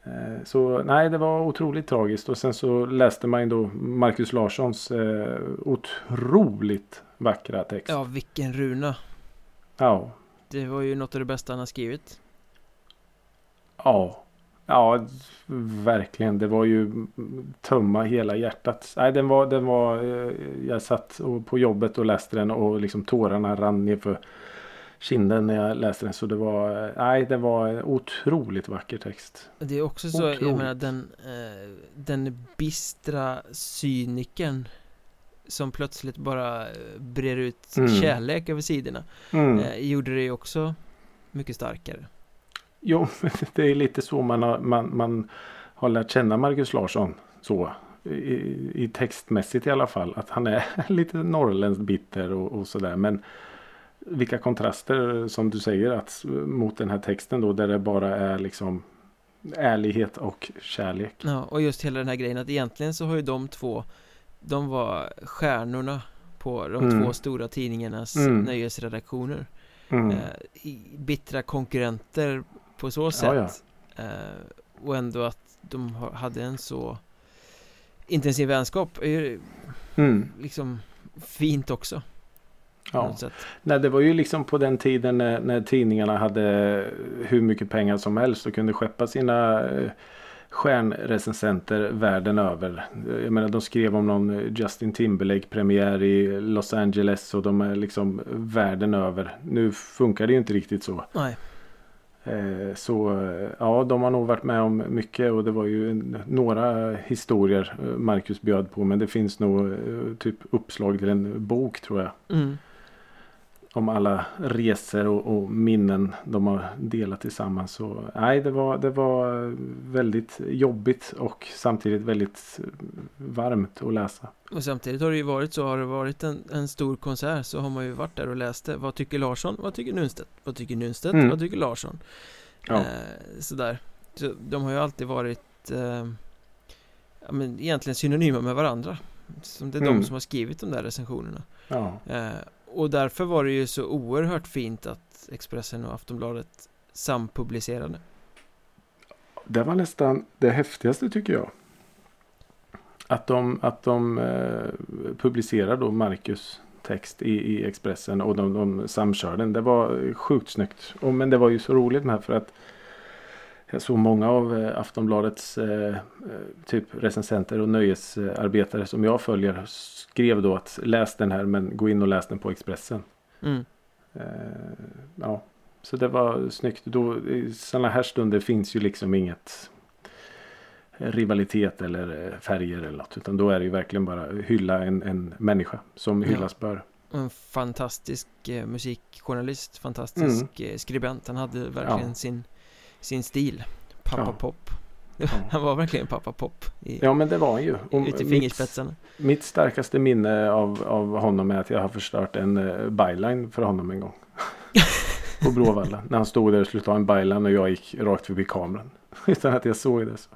Eh, 0.03 0.43
Så 0.45 0.83
nej, 0.83 1.09
det 1.09 1.17
var 1.17 1.41
otroligt 1.41 1.87
tragiskt. 1.87 2.29
Och 2.29 2.37
sen 2.37 2.53
så 2.53 2.85
läste 2.85 3.27
man 3.27 3.41
ju 3.41 3.47
då 3.49 3.67
Marcus 3.73 4.33
Larssons 4.33 4.91
eh, 4.91 5.39
otroligt 5.59 7.03
vackra 7.17 7.63
text. 7.63 7.89
ja 7.89 8.03
vilken 8.03 8.53
runa 8.53 8.95
Ja. 9.77 10.11
det 10.47 10.65
var 10.67 10.81
ju 10.81 10.95
något 10.95 11.15
av 11.15 11.19
det 11.19 11.25
bästa 11.25 11.53
han 11.53 11.59
har 11.59 11.65
skrivit 11.65 12.19
Ja. 13.83 14.23
Ja, 14.71 15.05
verkligen. 15.85 16.37
Det 16.37 16.47
var 16.47 16.65
ju 16.65 16.91
tömma 17.61 18.03
hela 18.03 18.35
hjärtat. 18.35 18.93
Nej, 18.97 19.11
den 19.11 19.27
var, 19.27 19.45
den 19.45 19.65
var, 19.65 19.97
eh, 20.03 20.31
jag 20.67 20.81
satt 20.81 21.21
på 21.45 21.59
jobbet 21.59 21.97
och 21.97 22.05
läste 22.05 22.35
den 22.35 22.51
och 22.51 22.81
liksom 22.81 23.03
tårarna 23.05 23.55
rann 23.55 23.85
ner 23.85 23.97
för 23.97 24.19
kinden 24.99 25.47
när 25.47 25.55
jag 25.67 25.77
läste 25.77 26.05
den. 26.05 26.13
Så 26.13 26.25
det 26.25 26.35
var, 26.35 26.85
eh, 26.87 26.91
nej, 26.97 27.25
det 27.25 27.37
var 27.37 27.67
en 27.67 27.83
otroligt 27.83 28.67
vacker 28.67 28.97
text. 28.97 29.49
Det 29.59 29.77
är 29.77 29.81
också 29.81 30.09
så, 30.09 30.23
jag 30.23 30.31
Otroligt. 30.33 30.57
menar 30.57 30.73
den, 30.73 31.07
eh, 31.25 31.69
den 31.95 32.45
bistra 32.57 33.37
cynikern 33.51 34.67
som 35.47 35.71
plötsligt 35.71 36.17
bara 36.17 36.65
brer 36.97 37.37
ut 37.37 37.77
Mm. 37.77 37.89
kärlek 38.01 38.49
över 38.49 38.61
sidorna 38.61 39.03
Mm. 39.33 39.63
gjorde 39.89 40.15
det 40.15 40.21
ju 40.21 40.31
också 40.31 40.75
mycket 41.31 41.55
starkare. 41.55 42.05
Jo, 42.81 43.07
det 43.53 43.71
är 43.71 43.75
lite 43.75 44.01
så 44.01 44.21
man 44.21 44.43
har, 44.43 44.59
man, 44.59 44.97
man 44.97 45.29
har 45.75 45.89
lärt 45.89 46.11
känna 46.11 46.37
Marcus 46.37 46.73
Larsson. 46.73 47.13
Så. 47.41 47.71
I, 48.03 48.13
I 48.83 48.89
textmässigt 48.93 49.67
i 49.67 49.69
alla 49.69 49.87
fall. 49.87 50.13
Att 50.15 50.29
han 50.29 50.47
är 50.47 50.63
lite 50.87 51.17
norrländskt 51.17 51.83
bitter 51.83 52.31
och, 52.33 52.51
och 52.51 52.67
sådär. 52.67 52.95
Men 52.95 53.23
vilka 53.99 54.37
kontraster 54.37 55.27
som 55.27 55.49
du 55.49 55.59
säger 55.59 55.91
att 55.91 56.25
mot 56.45 56.77
den 56.77 56.89
här 56.89 56.97
texten 56.97 57.41
då 57.41 57.53
där 57.53 57.67
det 57.67 57.79
bara 57.79 58.15
är 58.15 58.39
liksom 58.39 58.83
ärlighet 59.57 60.17
och 60.17 60.51
kärlek. 60.61 61.15
Ja, 61.21 61.43
och 61.43 61.61
just 61.61 61.85
hela 61.85 61.99
den 61.99 62.07
här 62.07 62.15
grejen 62.15 62.37
att 62.37 62.49
egentligen 62.49 62.93
så 62.93 63.05
har 63.05 63.15
ju 63.15 63.21
de 63.21 63.47
två 63.47 63.83
De 64.39 64.67
var 64.67 65.13
stjärnorna 65.23 66.01
på 66.39 66.67
de 66.67 66.83
Mm. 66.83 67.03
två 67.03 67.13
stora 67.13 67.47
tidningarnas 67.47 68.15
Mm. 68.15 68.41
nöjesredaktioner 68.41 69.45
Mm. 69.89 70.09
eh, 70.11 70.17
Bittra 70.97 71.41
konkurrenter 71.41 72.43
på 72.81 72.91
så 72.91 73.11
sätt 73.11 73.63
eh, 73.95 74.05
Och 74.85 74.95
ändå 74.97 75.23
att 75.23 75.37
de 75.61 75.95
hade 76.13 76.43
en 76.43 76.57
så 76.57 76.97
intensiv 78.07 78.47
vänskap 78.47 78.97
är 79.01 79.07
ju 79.07 79.39
Mm. 79.95 80.31
liksom 80.39 80.79
fint 81.21 81.71
också 81.71 82.01
Ja. 82.93 83.15
Nej, 83.63 83.79
det 83.79 83.89
var 83.89 83.99
ju 83.99 84.13
liksom 84.13 84.43
på 84.43 84.57
den 84.57 84.77
tiden 84.77 85.17
när, 85.17 85.39
när, 85.39 85.61
tidningarna 85.61 86.17
hade 86.17 86.41
hur 87.27 87.41
mycket 87.41 87.69
pengar 87.69 87.97
som 87.97 88.17
helst 88.17 88.45
och 88.45 88.53
kunde 88.53 88.73
skeppa 88.73 89.07
sina 89.07 89.69
eh, 89.69 89.91
stjärnrecensenter 90.49 91.89
världen 91.91 92.39
över. 92.39 92.85
Jag 93.23 93.33
menar 93.33 93.49
de 93.49 93.61
skrev 93.61 93.95
om 93.95 94.07
någon 94.07 94.55
Justin 94.55 94.93
Timberlake 94.93 95.47
premiär 95.47 96.03
i 96.03 96.41
Los 96.41 96.73
Angeles 96.73 97.33
och 97.33 97.41
de 97.41 97.61
är 97.61 97.75
liksom 97.75 98.21
världen 98.31 98.93
över. 98.93 99.37
Nu 99.43 99.71
funkar 99.71 100.27
det 100.27 100.33
ju 100.33 100.39
inte 100.39 100.53
riktigt 100.53 100.83
så. 100.83 101.05
Nej. 101.13 101.37
Eh, 102.23 102.75
så 102.75 103.19
eh, 103.21 103.49
ja, 103.59 103.83
de 103.83 104.01
har 104.01 104.09
nog 104.09 104.27
varit 104.27 104.43
med 104.43 104.61
om 104.61 104.83
mycket 104.89 105.31
och 105.31 105.43
det 105.43 105.51
var 105.51 105.65
ju 105.65 106.03
några 106.27 106.95
historier 106.95 107.73
eh, 107.83 107.97
Marcus 107.97 108.41
bjöd 108.41 108.71
på. 108.71 108.83
Men 108.83 108.99
det 108.99 109.07
finns 109.07 109.39
nog 109.39 109.75
typ 110.19 110.35
uppslag 110.51 110.99
till 110.99 111.09
en 111.09 111.47
bok 111.47 111.79
tror 111.81 112.01
jag. 112.01 112.37
Mm 112.37 112.57
om 113.73 113.89
alla 113.89 114.25
resor 114.37 115.07
och, 115.07 115.37
och, 115.37 115.51
minnen 115.51 116.15
de 116.23 116.47
har 116.47 116.69
delat 116.77 117.21
tillsammans. 117.21 117.71
Så, 117.71 118.03
nej, 118.15 118.41
det 118.41 118.51
var, 118.51 118.77
det 118.77 118.89
var 118.89 119.55
väldigt 119.91 120.39
jobbigt 120.47 121.13
och 121.17 121.47
samtidigt 121.55 122.01
väldigt 122.01 122.59
varmt 123.17 123.81
att 123.81 123.93
läsa. 123.93 124.27
Och 124.51 124.63
samtidigt 124.63 125.01
har 125.01 125.11
det 125.11 125.17
ju 125.17 125.23
varit 125.23 125.53
så, 125.53 125.67
har 125.67 125.77
det 125.77 125.85
varit 125.85 126.23
en, 126.23 126.43
en 126.51 126.67
stor 126.67 126.95
konsert 126.95 127.45
så 127.45 127.59
har 127.59 127.69
man 127.69 127.85
ju 127.85 127.91
varit 127.91 128.15
där 128.15 128.27
och 128.27 128.35
läst 128.35 128.65
det. 128.65 128.77
Vad 128.77 128.95
tycker 128.95 129.19
Larsson? 129.19 129.57
Vad 129.59 129.73
tycker 129.73 129.93
Nunstedt? 129.93 130.29
Vad 130.43 130.55
tycker 130.55 130.75
Nunstedt? 130.75 131.13
Mm. 131.13 131.29
Vad 131.29 131.39
tycker 131.39 131.57
Larsson? 131.57 131.99
Ja. 132.67 132.75
Eh, 132.75 132.83
sådär. 133.39 133.77
Så 134.15 134.33
de 134.49 134.63
har 134.63 134.71
ju 134.71 134.77
alltid 134.77 135.07
varit 135.07 135.71
eh, 135.71 136.07
ja, 137.19 137.31
men 137.31 137.59
egentligen 137.59 137.95
synonyma 137.95 138.41
med 138.41 138.55
varandra. 138.55 138.97
Som 139.41 139.71
det 139.71 139.77
är 139.77 139.81
mm. 139.81 139.93
de 139.93 140.03
som 140.03 140.13
har 140.13 140.19
skrivit 140.19 140.59
de 140.59 140.71
där 140.71 140.83
recensionerna. 140.83 141.43
Ja. 141.67 141.99
Eh, 142.05 142.29
och 142.73 142.89
därför 142.89 143.25
var 143.25 143.43
det 143.43 143.51
ju 143.51 143.67
så 143.67 143.85
oerhört 143.85 144.47
fint 144.47 144.85
att 144.85 145.29
Expressen 145.31 145.85
och 145.85 145.93
Aftonbladet 145.93 146.69
sampublicerade. 146.93 147.99
Det 149.45 149.63
var 149.63 149.75
nästan 149.75 150.25
det 150.37 150.49
häftigaste 150.49 151.09
tycker 151.09 151.33
jag. 151.33 151.49
Att 153.07 153.27
de, 153.27 153.59
att 153.61 153.83
de 153.83 154.17
eh, 154.17 155.15
publicerade 155.17 155.75
då 155.75 155.91
Marcus 155.91 156.61
text 156.81 157.21
i, 157.21 157.31
i 157.31 157.65
Expressen 157.65 158.21
och 158.21 158.35
de, 158.35 158.53
de 158.53 158.87
samkörde 158.87 159.37
den. 159.37 159.53
Det 159.53 159.61
var 159.61 160.13
sjukt 160.13 160.49
snyggt. 160.49 160.95
Och, 160.99 161.13
men 161.13 161.29
det 161.29 161.37
var 161.37 161.49
ju 161.49 161.59
så 161.59 161.73
roligt 161.73 162.03
med 162.03 162.15
här 162.15 162.21
för 162.21 162.33
att 162.33 162.53
jag 163.71 163.81
såg 163.81 163.97
många 163.97 164.29
av 164.29 164.57
eh, 164.57 164.79
Aftonbladets 164.79 165.57
eh, 165.57 165.95
eh, 165.95 165.95
typ 166.65 166.85
recensenter 166.91 167.59
och 167.59 167.69
nöjesarbetare 167.69 168.85
som 168.85 169.03
jag 169.03 169.21
följer 169.21 169.63
skrev 169.65 170.41
då 170.41 170.55
att 170.55 170.79
läs 170.83 171.17
den 171.17 171.31
här 171.31 171.45
men 171.45 171.77
gå 171.77 171.89
in 171.89 172.01
och 172.01 172.07
läs 172.07 172.27
den 172.27 172.39
på 172.39 172.51
Expressen. 172.51 173.03
Mm. 173.41 173.65
Eh, 174.13 174.21
ja, 175.15 175.43
så 175.81 175.97
det 175.97 176.07
var 176.07 176.49
snyggt. 176.49 176.85
Då, 176.85 177.17
I 177.17 177.53
sådana 177.53 177.89
här 177.89 178.03
stunder 178.03 178.39
finns 178.39 178.75
ju 178.75 178.79
liksom 178.79 179.13
inget 179.13 179.69
rivalitet 180.97 181.81
eller 181.81 182.37
färger 182.41 182.77
eller 182.77 182.97
något. 182.97 183.17
Utan 183.17 183.37
då 183.37 183.49
är 183.49 183.59
det 183.59 183.65
ju 183.65 183.71
verkligen 183.71 184.05
bara 184.05 184.31
hylla 184.31 184.85
en, 184.85 185.03
en 185.03 185.33
människa 185.37 185.79
som 185.95 186.23
hyllas 186.23 186.55
ja. 186.59 186.67
bör. 186.67 186.83
En 187.13 187.29
fantastisk 187.29 188.27
eh, 188.49 188.65
musikjournalist, 188.65 189.77
fantastisk 189.77 190.59
mm. 190.59 190.79
skribent. 190.79 191.27
Han 191.27 191.37
hade 191.37 191.59
verkligen 191.59 192.07
ja. 192.07 192.13
sin 192.13 192.43
sin 193.01 193.23
stil. 193.23 193.63
Pappa 194.03 194.23
ja. 194.25 194.31
Pop. 194.31 194.69
Ja. 195.17 195.27
Han 195.51 195.61
var 195.61 195.75
verkligen 195.75 196.07
pappa 196.07 196.31
Pop 196.31 196.65
i, 196.79 196.99
Ja 197.01 197.13
men 197.13 197.29
det 197.29 197.37
var 197.37 197.51
han 197.53 197.63
ju. 197.63 197.75
Och 197.91 198.07
Ut 198.07 198.21
i 198.21 198.25
fingerspetsarna. 198.25 198.95
mitt, 199.17 199.25
mitt 199.25 199.43
starkaste 199.43 199.99
minne 199.99 200.51
av, 200.51 200.83
av 200.87 201.17
honom 201.19 201.51
är 201.51 201.57
att 201.57 201.69
jag 201.69 201.81
har 201.81 201.89
förstört 201.89 202.35
en 202.35 202.57
uh, 202.57 202.89
byline 202.89 203.51
för 203.51 203.61
honom 203.61 203.91
en 203.91 203.99
gång. 203.99 204.13
På 205.41 205.51
Bråvalla. 205.51 206.03
När 206.09 206.17
han 206.17 206.25
stod 206.25 206.53
där 206.53 206.61
och 206.61 206.67
skulle 206.67 206.83
ta 206.83 206.95
en 206.95 207.05
byline 207.05 207.45
och 207.45 207.51
jag 207.51 207.69
gick 207.69 207.95
rakt 207.99 208.25
förbi 208.25 208.45
kameran. 208.45 208.91
Utan 209.27 209.53
att 209.53 209.65
jag 209.65 209.75
såg 209.75 210.07
det. 210.07 210.17
Så 210.17 210.29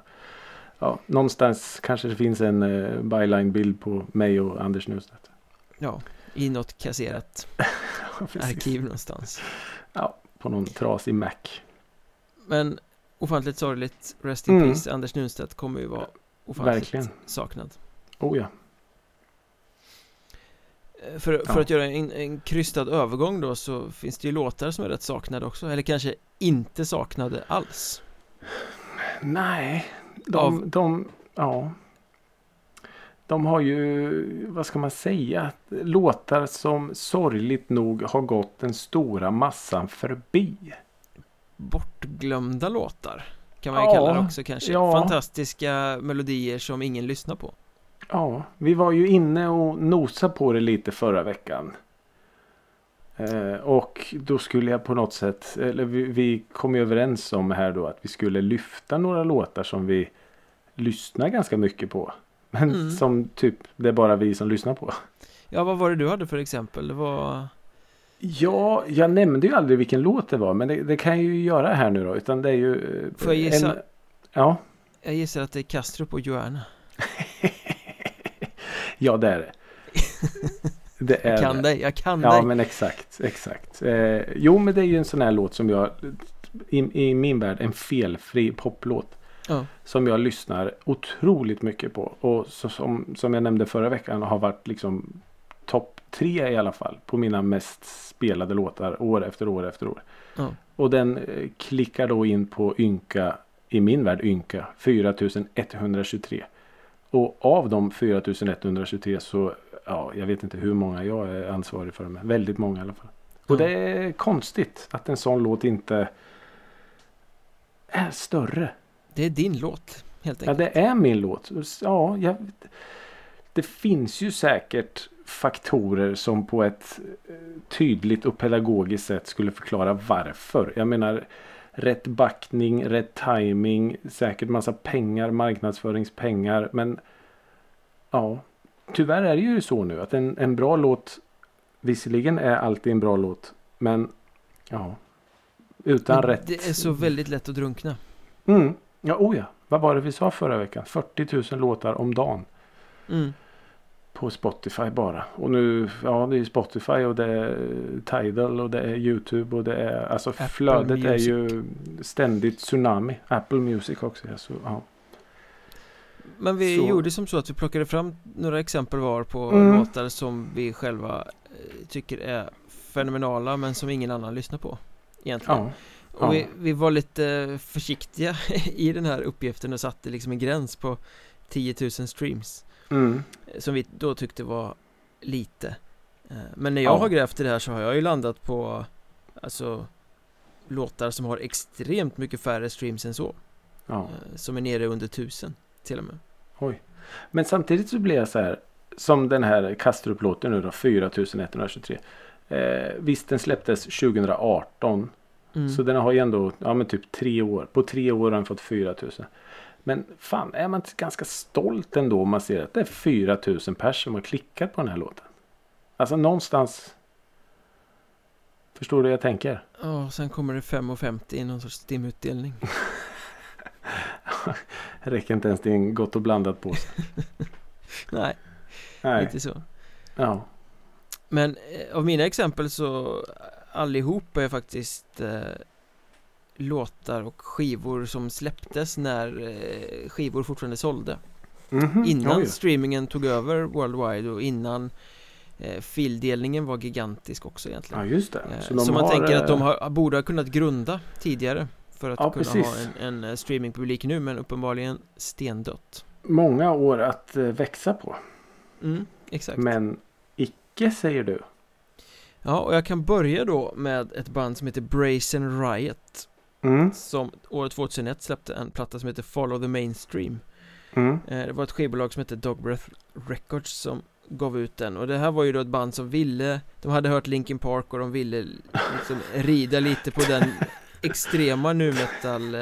Ja, 0.78 0.98
någonstans 1.06 1.80
kanske 1.82 2.08
det 2.08 2.16
finns 2.16 2.40
en 2.40 2.62
uh, 2.62 3.02
byline-bild 3.02 3.80
på 3.80 4.04
mig 4.12 4.40
och 4.40 4.60
Anders 4.64 4.88
Nusstedt 4.88 5.30
Ja, 5.78 6.00
i 6.34 6.50
något 6.50 6.78
kasserat 6.78 7.46
arkiv 8.40 8.82
någonstans. 8.82 9.40
Ja, 9.92 10.16
på 10.38 10.48
någon 10.48 10.64
trasig 10.64 11.14
Mac 11.14 11.30
men 12.46 12.78
ofantligt 13.18 13.58
sorgligt 13.58 14.16
Rest 14.20 14.48
in 14.48 14.56
mm. 14.56 14.68
peace. 14.68 14.92
Anders 14.92 15.14
Nunstedt 15.14 15.54
kommer 15.54 15.80
ju 15.80 15.86
vara 15.86 16.06
ofantligt 16.44 16.94
Verkligen. 16.94 17.08
saknad. 17.26 17.74
Oh 18.18 18.38
ja. 18.38 18.46
Eh, 21.02 21.18
för, 21.18 21.38
för 21.38 21.54
ja. 21.54 21.60
att 21.60 21.70
göra 21.70 21.84
en, 21.84 22.12
en 22.12 22.40
krystad 22.40 22.88
övergång 22.88 23.40
då 23.40 23.54
så 23.54 23.90
finns 23.90 24.18
det 24.18 24.28
ju 24.28 24.32
låtar 24.32 24.70
som 24.70 24.84
är 24.84 24.88
rätt 24.88 25.02
saknade 25.02 25.46
också. 25.46 25.66
Eller 25.66 25.82
kanske 25.82 26.14
inte 26.38 26.86
saknade 26.86 27.44
alls. 27.46 28.02
Nej 29.20 29.86
De, 30.26 30.38
Av... 30.38 30.68
de 30.68 31.08
ja. 31.34 31.70
De 33.26 33.46
har 33.46 33.60
ju, 33.60 34.46
vad 34.50 34.66
ska 34.66 34.78
man 34.78 34.90
säga, 34.90 35.52
låtar 35.68 36.46
som 36.46 36.94
sorgligt 36.94 37.68
nog 37.68 38.02
har 38.02 38.20
gått 38.20 38.58
den 38.58 38.74
stora 38.74 39.30
massan 39.30 39.88
förbi 39.88 40.56
bortglömda 41.56 42.68
låtar 42.68 43.24
Kan 43.60 43.74
man 43.74 43.82
ju 43.82 43.88
ja, 43.88 43.94
kalla 43.94 44.14
det 44.14 44.20
också 44.20 44.42
kanske 44.42 44.72
ja. 44.72 44.92
Fantastiska 44.92 45.98
melodier 46.02 46.58
som 46.58 46.82
ingen 46.82 47.06
lyssnar 47.06 47.36
på 47.36 47.54
Ja, 48.08 48.42
vi 48.58 48.74
var 48.74 48.92
ju 48.92 49.08
inne 49.08 49.48
och 49.48 49.78
nosade 49.78 50.32
på 50.32 50.52
det 50.52 50.60
lite 50.60 50.92
förra 50.92 51.22
veckan 51.22 51.72
eh, 53.16 53.54
Och 53.54 54.14
då 54.20 54.38
skulle 54.38 54.70
jag 54.70 54.84
på 54.84 54.94
något 54.94 55.12
sätt 55.12 55.56
Eller 55.60 55.84
vi, 55.84 56.02
vi 56.02 56.42
kom 56.52 56.74
ju 56.74 56.82
överens 56.82 57.32
om 57.32 57.50
här 57.50 57.72
då 57.72 57.86
att 57.86 57.98
vi 58.02 58.08
skulle 58.08 58.40
lyfta 58.40 58.98
några 58.98 59.24
låtar 59.24 59.62
som 59.62 59.86
vi 59.86 60.10
Lyssnar 60.78 61.28
ganska 61.28 61.56
mycket 61.56 61.90
på 61.90 62.12
Men 62.50 62.74
mm. 62.74 62.90
som 62.90 63.28
typ 63.28 63.56
det 63.76 63.88
är 63.88 63.92
bara 63.92 64.16
vi 64.16 64.34
som 64.34 64.48
lyssnar 64.48 64.74
på 64.74 64.92
Ja, 65.48 65.64
vad 65.64 65.78
var 65.78 65.90
det 65.90 65.96
du 65.96 66.08
hade 66.08 66.26
för 66.26 66.38
exempel? 66.38 66.88
Det 66.88 66.94
var 66.94 67.48
Ja, 68.18 68.84
jag 68.88 69.10
nämnde 69.10 69.46
ju 69.46 69.54
aldrig 69.54 69.78
vilken 69.78 70.00
låt 70.00 70.28
det 70.28 70.36
var. 70.36 70.54
Men 70.54 70.68
det, 70.68 70.82
det, 70.82 70.96
kan 70.96 71.16
jag 71.16 71.24
ju 71.24 71.42
göra 71.42 71.74
här 71.74 71.90
nu 71.90 72.04
då. 72.04 72.16
Utan 72.16 72.42
det 72.42 72.48
är 72.48 72.54
ju... 72.54 72.80
Får 73.18 73.34
jag 73.34 73.42
gissa? 73.42 73.72
En, 73.72 73.78
ja. 74.32 74.56
Jag 75.02 75.14
gissar 75.14 75.42
att 75.42 75.52
det 75.52 75.60
är 75.60 75.62
Kastrup 75.62 76.12
och 76.12 76.20
Joanna. 76.20 76.60
ja, 78.98 79.16
det 79.16 79.28
är 79.28 79.38
det. 79.38 79.52
det 80.98 81.14
är 81.24 81.30
jag 81.30 81.40
kan 81.40 81.62
dig, 81.62 81.80
jag 81.80 81.94
kan 81.94 82.20
ja, 82.20 82.30
dig. 82.30 82.38
Ja, 82.38 82.42
men 82.42 82.60
exakt, 82.60 83.20
exakt. 83.20 83.82
Eh, 83.82 84.20
jo, 84.36 84.58
men 84.58 84.74
det 84.74 84.80
är 84.80 84.84
ju 84.84 84.98
en 84.98 85.04
sån 85.04 85.22
här 85.22 85.32
låt 85.32 85.54
som 85.54 85.70
jag... 85.70 85.90
I, 86.68 86.78
i 86.78 87.14
min 87.14 87.40
värld 87.40 87.56
en 87.60 87.72
felfri 87.72 88.52
poplåt. 88.52 89.18
Ja. 89.48 89.66
Som 89.84 90.06
jag 90.06 90.20
lyssnar 90.20 90.74
otroligt 90.84 91.62
mycket 91.62 91.94
på. 91.94 92.14
Och 92.20 92.46
så, 92.46 92.68
som, 92.68 93.14
som 93.16 93.34
jag 93.34 93.42
nämnde 93.42 93.66
förra 93.66 93.88
veckan 93.88 94.22
har 94.22 94.38
varit 94.38 94.68
liksom 94.68 95.22
topp 95.66 96.00
tre 96.16 96.50
i 96.50 96.56
alla 96.56 96.72
fall 96.72 96.98
på 97.06 97.16
mina 97.16 97.42
mest 97.42 98.08
spelade 98.08 98.54
låtar 98.54 99.02
år 99.02 99.24
efter 99.24 99.48
år 99.48 99.68
efter 99.68 99.88
år. 99.88 100.02
Ja. 100.36 100.54
Och 100.76 100.90
den 100.90 101.16
eh, 101.18 101.48
klickar 101.56 102.08
då 102.08 102.26
in 102.26 102.46
på 102.46 102.74
ynka, 102.78 103.38
i 103.68 103.80
min 103.80 104.04
värld 104.04 104.20
ynka, 104.24 104.66
4123. 104.78 106.44
Och 107.10 107.36
av 107.40 107.68
de 107.68 107.90
4123 107.90 109.20
så, 109.20 109.54
ja, 109.84 110.12
jag 110.14 110.26
vet 110.26 110.42
inte 110.42 110.56
hur 110.56 110.74
många 110.74 111.04
jag 111.04 111.28
är 111.28 111.48
ansvarig 111.48 111.94
för, 111.94 112.04
men 112.04 112.28
väldigt 112.28 112.58
många 112.58 112.78
i 112.78 112.82
alla 112.82 112.94
fall. 112.94 113.08
Och 113.46 113.58
det 113.58 113.70
är 113.70 114.12
konstigt 114.12 114.88
att 114.90 115.08
en 115.08 115.16
sån 115.16 115.42
låt 115.42 115.64
inte 115.64 116.08
är 117.88 118.10
större. 118.10 118.70
Det 119.14 119.24
är 119.24 119.30
din 119.30 119.58
låt, 119.58 120.04
helt 120.22 120.42
enkelt. 120.42 120.58
Ja, 120.60 120.64
det 120.64 120.80
är 120.80 120.94
min 120.94 121.20
låt. 121.20 121.50
Ja, 121.82 122.16
jag, 122.16 122.36
det 123.52 123.62
finns 123.62 124.20
ju 124.20 124.30
säkert 124.32 125.08
faktorer 125.26 126.14
som 126.14 126.46
på 126.46 126.64
ett 126.64 127.00
eh, 127.28 127.34
tydligt 127.68 128.26
och 128.26 128.38
pedagogiskt 128.38 129.06
sätt 129.06 129.26
skulle 129.26 129.50
förklara 129.50 129.92
varför. 129.92 130.72
Jag 130.76 130.88
menar 130.88 131.26
rätt 131.70 132.06
backning, 132.06 132.84
rätt 132.84 133.14
timing, 133.14 133.96
säkert 134.10 134.48
massa 134.48 134.72
pengar, 134.72 135.30
marknadsföringspengar. 135.30 136.70
Men 136.72 137.00
ja, 138.10 138.38
tyvärr 138.92 139.22
är 139.22 139.36
det 139.36 139.42
ju 139.42 139.60
så 139.60 139.84
nu 139.84 140.00
att 140.00 140.14
en, 140.14 140.38
en 140.38 140.56
bra 140.56 140.76
låt 140.76 141.18
visserligen 141.80 142.38
är 142.38 142.56
alltid 142.56 142.92
en 142.92 143.00
bra 143.00 143.16
låt. 143.16 143.54
Men 143.78 144.12
ja, 144.68 144.94
utan 145.84 146.16
men 146.16 146.22
rätt. 146.22 146.46
Det 146.46 146.68
är 146.68 146.72
så 146.72 146.92
väldigt 146.92 147.28
lätt 147.28 147.48
att 147.48 147.54
drunkna. 147.54 147.96
Mm. 148.46 148.74
Ja, 149.00 149.16
oh 149.16 149.36
ja. 149.36 149.44
Vad 149.68 149.80
var 149.80 149.94
det 149.94 150.00
vi 150.00 150.12
sa 150.12 150.30
förra 150.30 150.58
veckan? 150.58 150.84
40 150.86 151.54
000 151.54 151.60
låtar 151.60 152.00
om 152.00 152.14
dagen. 152.14 152.44
Mm 153.08 153.32
på 154.18 154.30
Spotify 154.30 154.90
bara. 154.90 155.24
Och 155.34 155.50
nu, 155.50 155.90
ja 156.04 156.26
det 156.30 156.38
är 156.38 156.44
Spotify 156.44 156.92
och 156.92 157.14
det 157.14 157.24
är 157.24 157.58
Tidal 158.04 158.60
och 158.60 158.70
det 158.70 158.80
är 158.80 158.94
YouTube 158.96 159.56
och 159.56 159.64
det 159.64 159.74
är 159.76 160.06
alltså 160.06 160.30
Apple 160.30 160.48
flödet 160.48 160.98
Music. 160.98 161.06
är 161.28 161.30
ju 161.32 161.64
ständigt 162.00 162.58
tsunami. 162.58 163.20
Apple 163.28 163.58
Music 163.58 164.02
också. 164.02 164.28
Alltså, 164.32 164.52
ja. 164.64 164.82
Men 166.38 166.56
vi 166.56 166.78
Så- 166.78 166.86
gjorde 166.88 167.10
som 167.10 167.26
så 167.26 167.36
att 167.38 167.50
vi 167.50 167.54
plockade 167.54 167.86
fram 167.86 168.16
några 168.36 168.60
exempel 168.60 169.00
var 169.00 169.24
på 169.24 169.50
Mm. 169.50 169.78
låtar 169.78 170.08
som 170.08 170.48
vi 170.54 170.72
själva 170.72 171.26
eh, 171.44 171.86
tycker 171.88 172.18
är 172.18 172.50
fenomenala 172.68 173.56
men 173.56 173.74
som 173.74 173.88
ingen 173.90 174.10
annan 174.10 174.34
lyssnar 174.34 174.58
på 174.58 174.78
egentligen. 175.24 175.60
Ja. 175.60 175.70
Och 176.26 176.34
vi, 176.34 176.46
vi 176.58 176.72
var 176.72 176.90
lite 176.90 177.58
försiktiga 177.62 178.36
i 178.76 178.92
den 178.92 179.04
här 179.04 179.20
uppgiften 179.22 179.72
och 179.72 179.80
satte 179.80 180.10
liksom 180.10 180.32
en 180.32 180.38
gräns 180.38 180.76
på 180.76 180.96
10 181.48 181.74
000 181.80 181.90
streams 181.90 182.64
Mm. 182.90 183.22
som 183.58 183.74
vi 183.74 183.86
då 183.98 184.14
tyckte 184.14 184.44
var 184.44 184.74
lite. 185.20 185.76
Eh, 186.30 186.36
Men 186.54 186.74
när 186.74 186.82
jag 186.82 186.92
Ja. 186.92 186.98
har 186.98 187.08
grävt 187.08 187.40
i 187.40 187.42
det 187.42 187.48
här 187.48 187.58
så 187.58 187.72
har 187.72 187.80
jag 187.80 187.94
ju 187.94 188.00
landat 188.00 188.42
på 188.42 188.84
alltså 189.42 189.86
låtar 190.68 191.10
som 191.10 191.26
har 191.26 191.36
extremt 191.38 192.16
mycket 192.18 192.40
färre 192.40 192.70
streams 192.70 193.04
än 193.04 193.14
så. 193.14 193.34
ja. 193.86 194.02
eh, 194.02 194.36
Som 194.36 194.56
är 194.56 194.60
nere 194.60 194.86
under 194.86 195.06
1000 195.06 195.54
till 195.84 195.98
och 195.98 196.04
med. 196.04 196.18
Oj. 196.58 196.80
Men 197.30 197.44
samtidigt 197.44 197.88
så 197.88 197.98
blir 197.98 198.14
jag 198.14 198.28
så 198.28 198.38
här. 198.38 198.60
Som 198.96 199.28
den 199.28 199.44
här 199.44 199.74
Kastrup-låten 199.74 200.52
nu 200.52 200.60
då. 200.62 200.70
4123. 200.70 201.98
Eh, 202.48 202.92
visst 202.98 203.28
den 203.28 203.38
släpptes 203.38 203.82
2018. 203.84 205.10
Mm. 205.54 205.68
Så 205.68 205.82
den 205.82 205.96
har 205.96 206.12
ju 206.12 206.18
ändå 206.18 206.52
ja, 206.58 206.74
men 206.74 206.86
typ 206.86 207.12
tre 207.12 207.42
år. 207.42 207.68
På 207.72 207.82
tre 207.82 208.12
år 208.12 208.24
har 208.24 208.30
den 208.30 208.44
fått 208.44 208.60
4000. 208.60 209.26
Men 209.88 210.04
fan 210.18 210.54
är 210.54 210.68
man 210.68 210.80
inte 210.80 210.90
ganska 210.96 211.24
stolt 211.24 211.96
ändå 211.96 212.22
om 212.22 212.28
man 212.28 212.40
ser 212.40 212.62
att 212.62 212.74
det 212.74 212.80
är 212.80 212.84
4000 212.84 213.74
pers 213.74 214.04
som 214.04 214.14
har 214.14 214.20
klickat 214.20 214.74
på 214.74 214.80
den 214.80 214.88
här 214.88 214.96
låten. 214.96 215.24
Alltså 215.96 216.16
någonstans. 216.16 216.94
Förstår 218.74 218.96
du 218.96 219.02
vad 219.02 219.12
jag 219.12 219.20
tänker? 219.20 219.64
Ja, 219.82 220.10
sen 220.10 220.28
kommer 220.28 220.54
det 220.54 220.60
5,50 220.60 221.34
i 221.34 221.44
någon 221.44 221.60
sorts 221.60 221.74
stimutdelning. 221.74 222.54
Räcker 225.00 225.34
inte 225.34 225.48
ens 225.48 225.60
till 225.60 225.72
en 225.72 225.94
gott 225.94 226.16
och 226.16 226.22
blandat 226.22 226.60
påse. 226.60 226.88
Nej, 228.12 228.36
Nej. 229.02 229.24
inte 229.24 229.40
så. 229.40 229.62
Ja. 230.16 230.44
Men 231.28 231.56
eh, 231.56 231.96
av 231.96 232.04
mina 232.04 232.24
exempel 232.24 232.70
så 232.70 233.20
allihop 233.72 234.36
är 234.36 234.48
faktiskt 234.48 235.20
eh, 235.20 235.40
låtar 236.56 237.22
och 237.22 237.40
skivor 237.42 238.04
som 238.04 238.30
släpptes 238.30 238.98
när 238.98 239.40
eh, 239.48 240.08
skivor 240.08 240.42
fortfarande 240.42 240.76
sålde. 240.76 241.18
Mhm, 241.70 242.04
Innan 242.06 242.38
oj. 242.40 242.46
streamingen 242.46 243.06
tog 243.06 243.24
över 243.24 243.62
worldwide 243.62 244.30
och 244.30 244.42
innan 244.42 244.90
eh, 245.58 245.80
fildelningen 245.80 246.66
var 246.66 246.78
gigantisk 246.78 247.46
också 247.46 247.68
egentligen. 247.68 248.02
Ja 248.06 248.10
just 248.14 248.32
det. 248.32 248.38
Eh, 248.38 248.60
Så, 248.60 248.78
Så, 248.78 248.92
man 248.92 249.02
har, 249.04 249.10
tänker 249.10 249.36
att 249.36 249.46
de 249.46 249.60
har, 249.60 249.90
borde 249.90 250.16
ha 250.16 250.22
kunnat 250.22 250.46
grunda 250.46 251.00
tidigare 251.20 251.68
för 251.90 252.10
att 252.10 252.20
Ja, 252.20 252.30
kunna 252.32 252.44
precis. 252.44 252.66
ha 252.66 253.06
en, 253.06 253.24
en 253.24 253.36
streamingpublik 253.36 254.04
nu 254.04 254.20
men 254.20 254.38
uppenbarligen 254.38 254.98
stendött. 255.16 256.04
många 256.22 256.72
år 256.72 256.98
att 257.02 257.36
växa 257.36 257.94
på. 257.94 258.16
Mm, 258.82 259.06
exakt. 259.30 259.58
Men 259.58 259.96
icke 260.36 260.90
säger 260.90 261.24
du. 261.24 261.38
Ja, 262.42 262.60
och 262.60 262.74
jag 262.74 262.84
kan 262.86 263.04
börja 263.04 263.44
då 263.44 263.72
med 263.76 264.12
ett 264.12 264.28
band 264.28 264.56
som 264.58 264.66
heter 264.66 264.80
Brazen 264.80 265.62
Riot 265.62 266.28
Mm. 266.66 266.92
som 266.92 267.30
år 267.50 267.68
2001 267.68 268.22
släppte 268.22 268.54
en 268.54 268.70
platta 268.70 268.98
som 268.98 269.06
heter 269.06 269.22
Follow 269.22 269.60
the 269.60 269.68
Mainstream. 269.68 270.40
Mm. 270.92 271.18
Eh, 271.28 271.46
Det 271.46 271.52
var 271.52 271.64
ett 271.64 271.70
skivbolag 271.72 272.12
som 272.12 272.20
hette 272.20 272.36
Dog 272.36 272.62
Breath 272.62 272.88
Records 273.28 273.70
som 273.72 274.02
gav 274.28 274.58
ut 274.58 274.76
den 274.76 274.96
och 274.96 275.06
det 275.06 275.18
här 275.18 275.30
var 275.30 275.44
ju 275.44 275.52
då 275.52 275.60
ett 275.60 275.66
band 275.66 275.94
som 275.94 276.10
ville 276.10 276.60
De 276.82 276.92
hade 276.92 277.08
hört 277.08 277.26
Linkin 277.26 277.58
Park 277.58 277.92
och 277.92 277.98
de 277.98 278.12
ville 278.12 278.42
liksom 278.96 279.16
rida 279.34 279.80
lite 279.80 280.10
på 280.10 280.20
den 280.20 280.42
extrema 281.02 281.72
nu 281.72 281.92
metal 281.92 282.56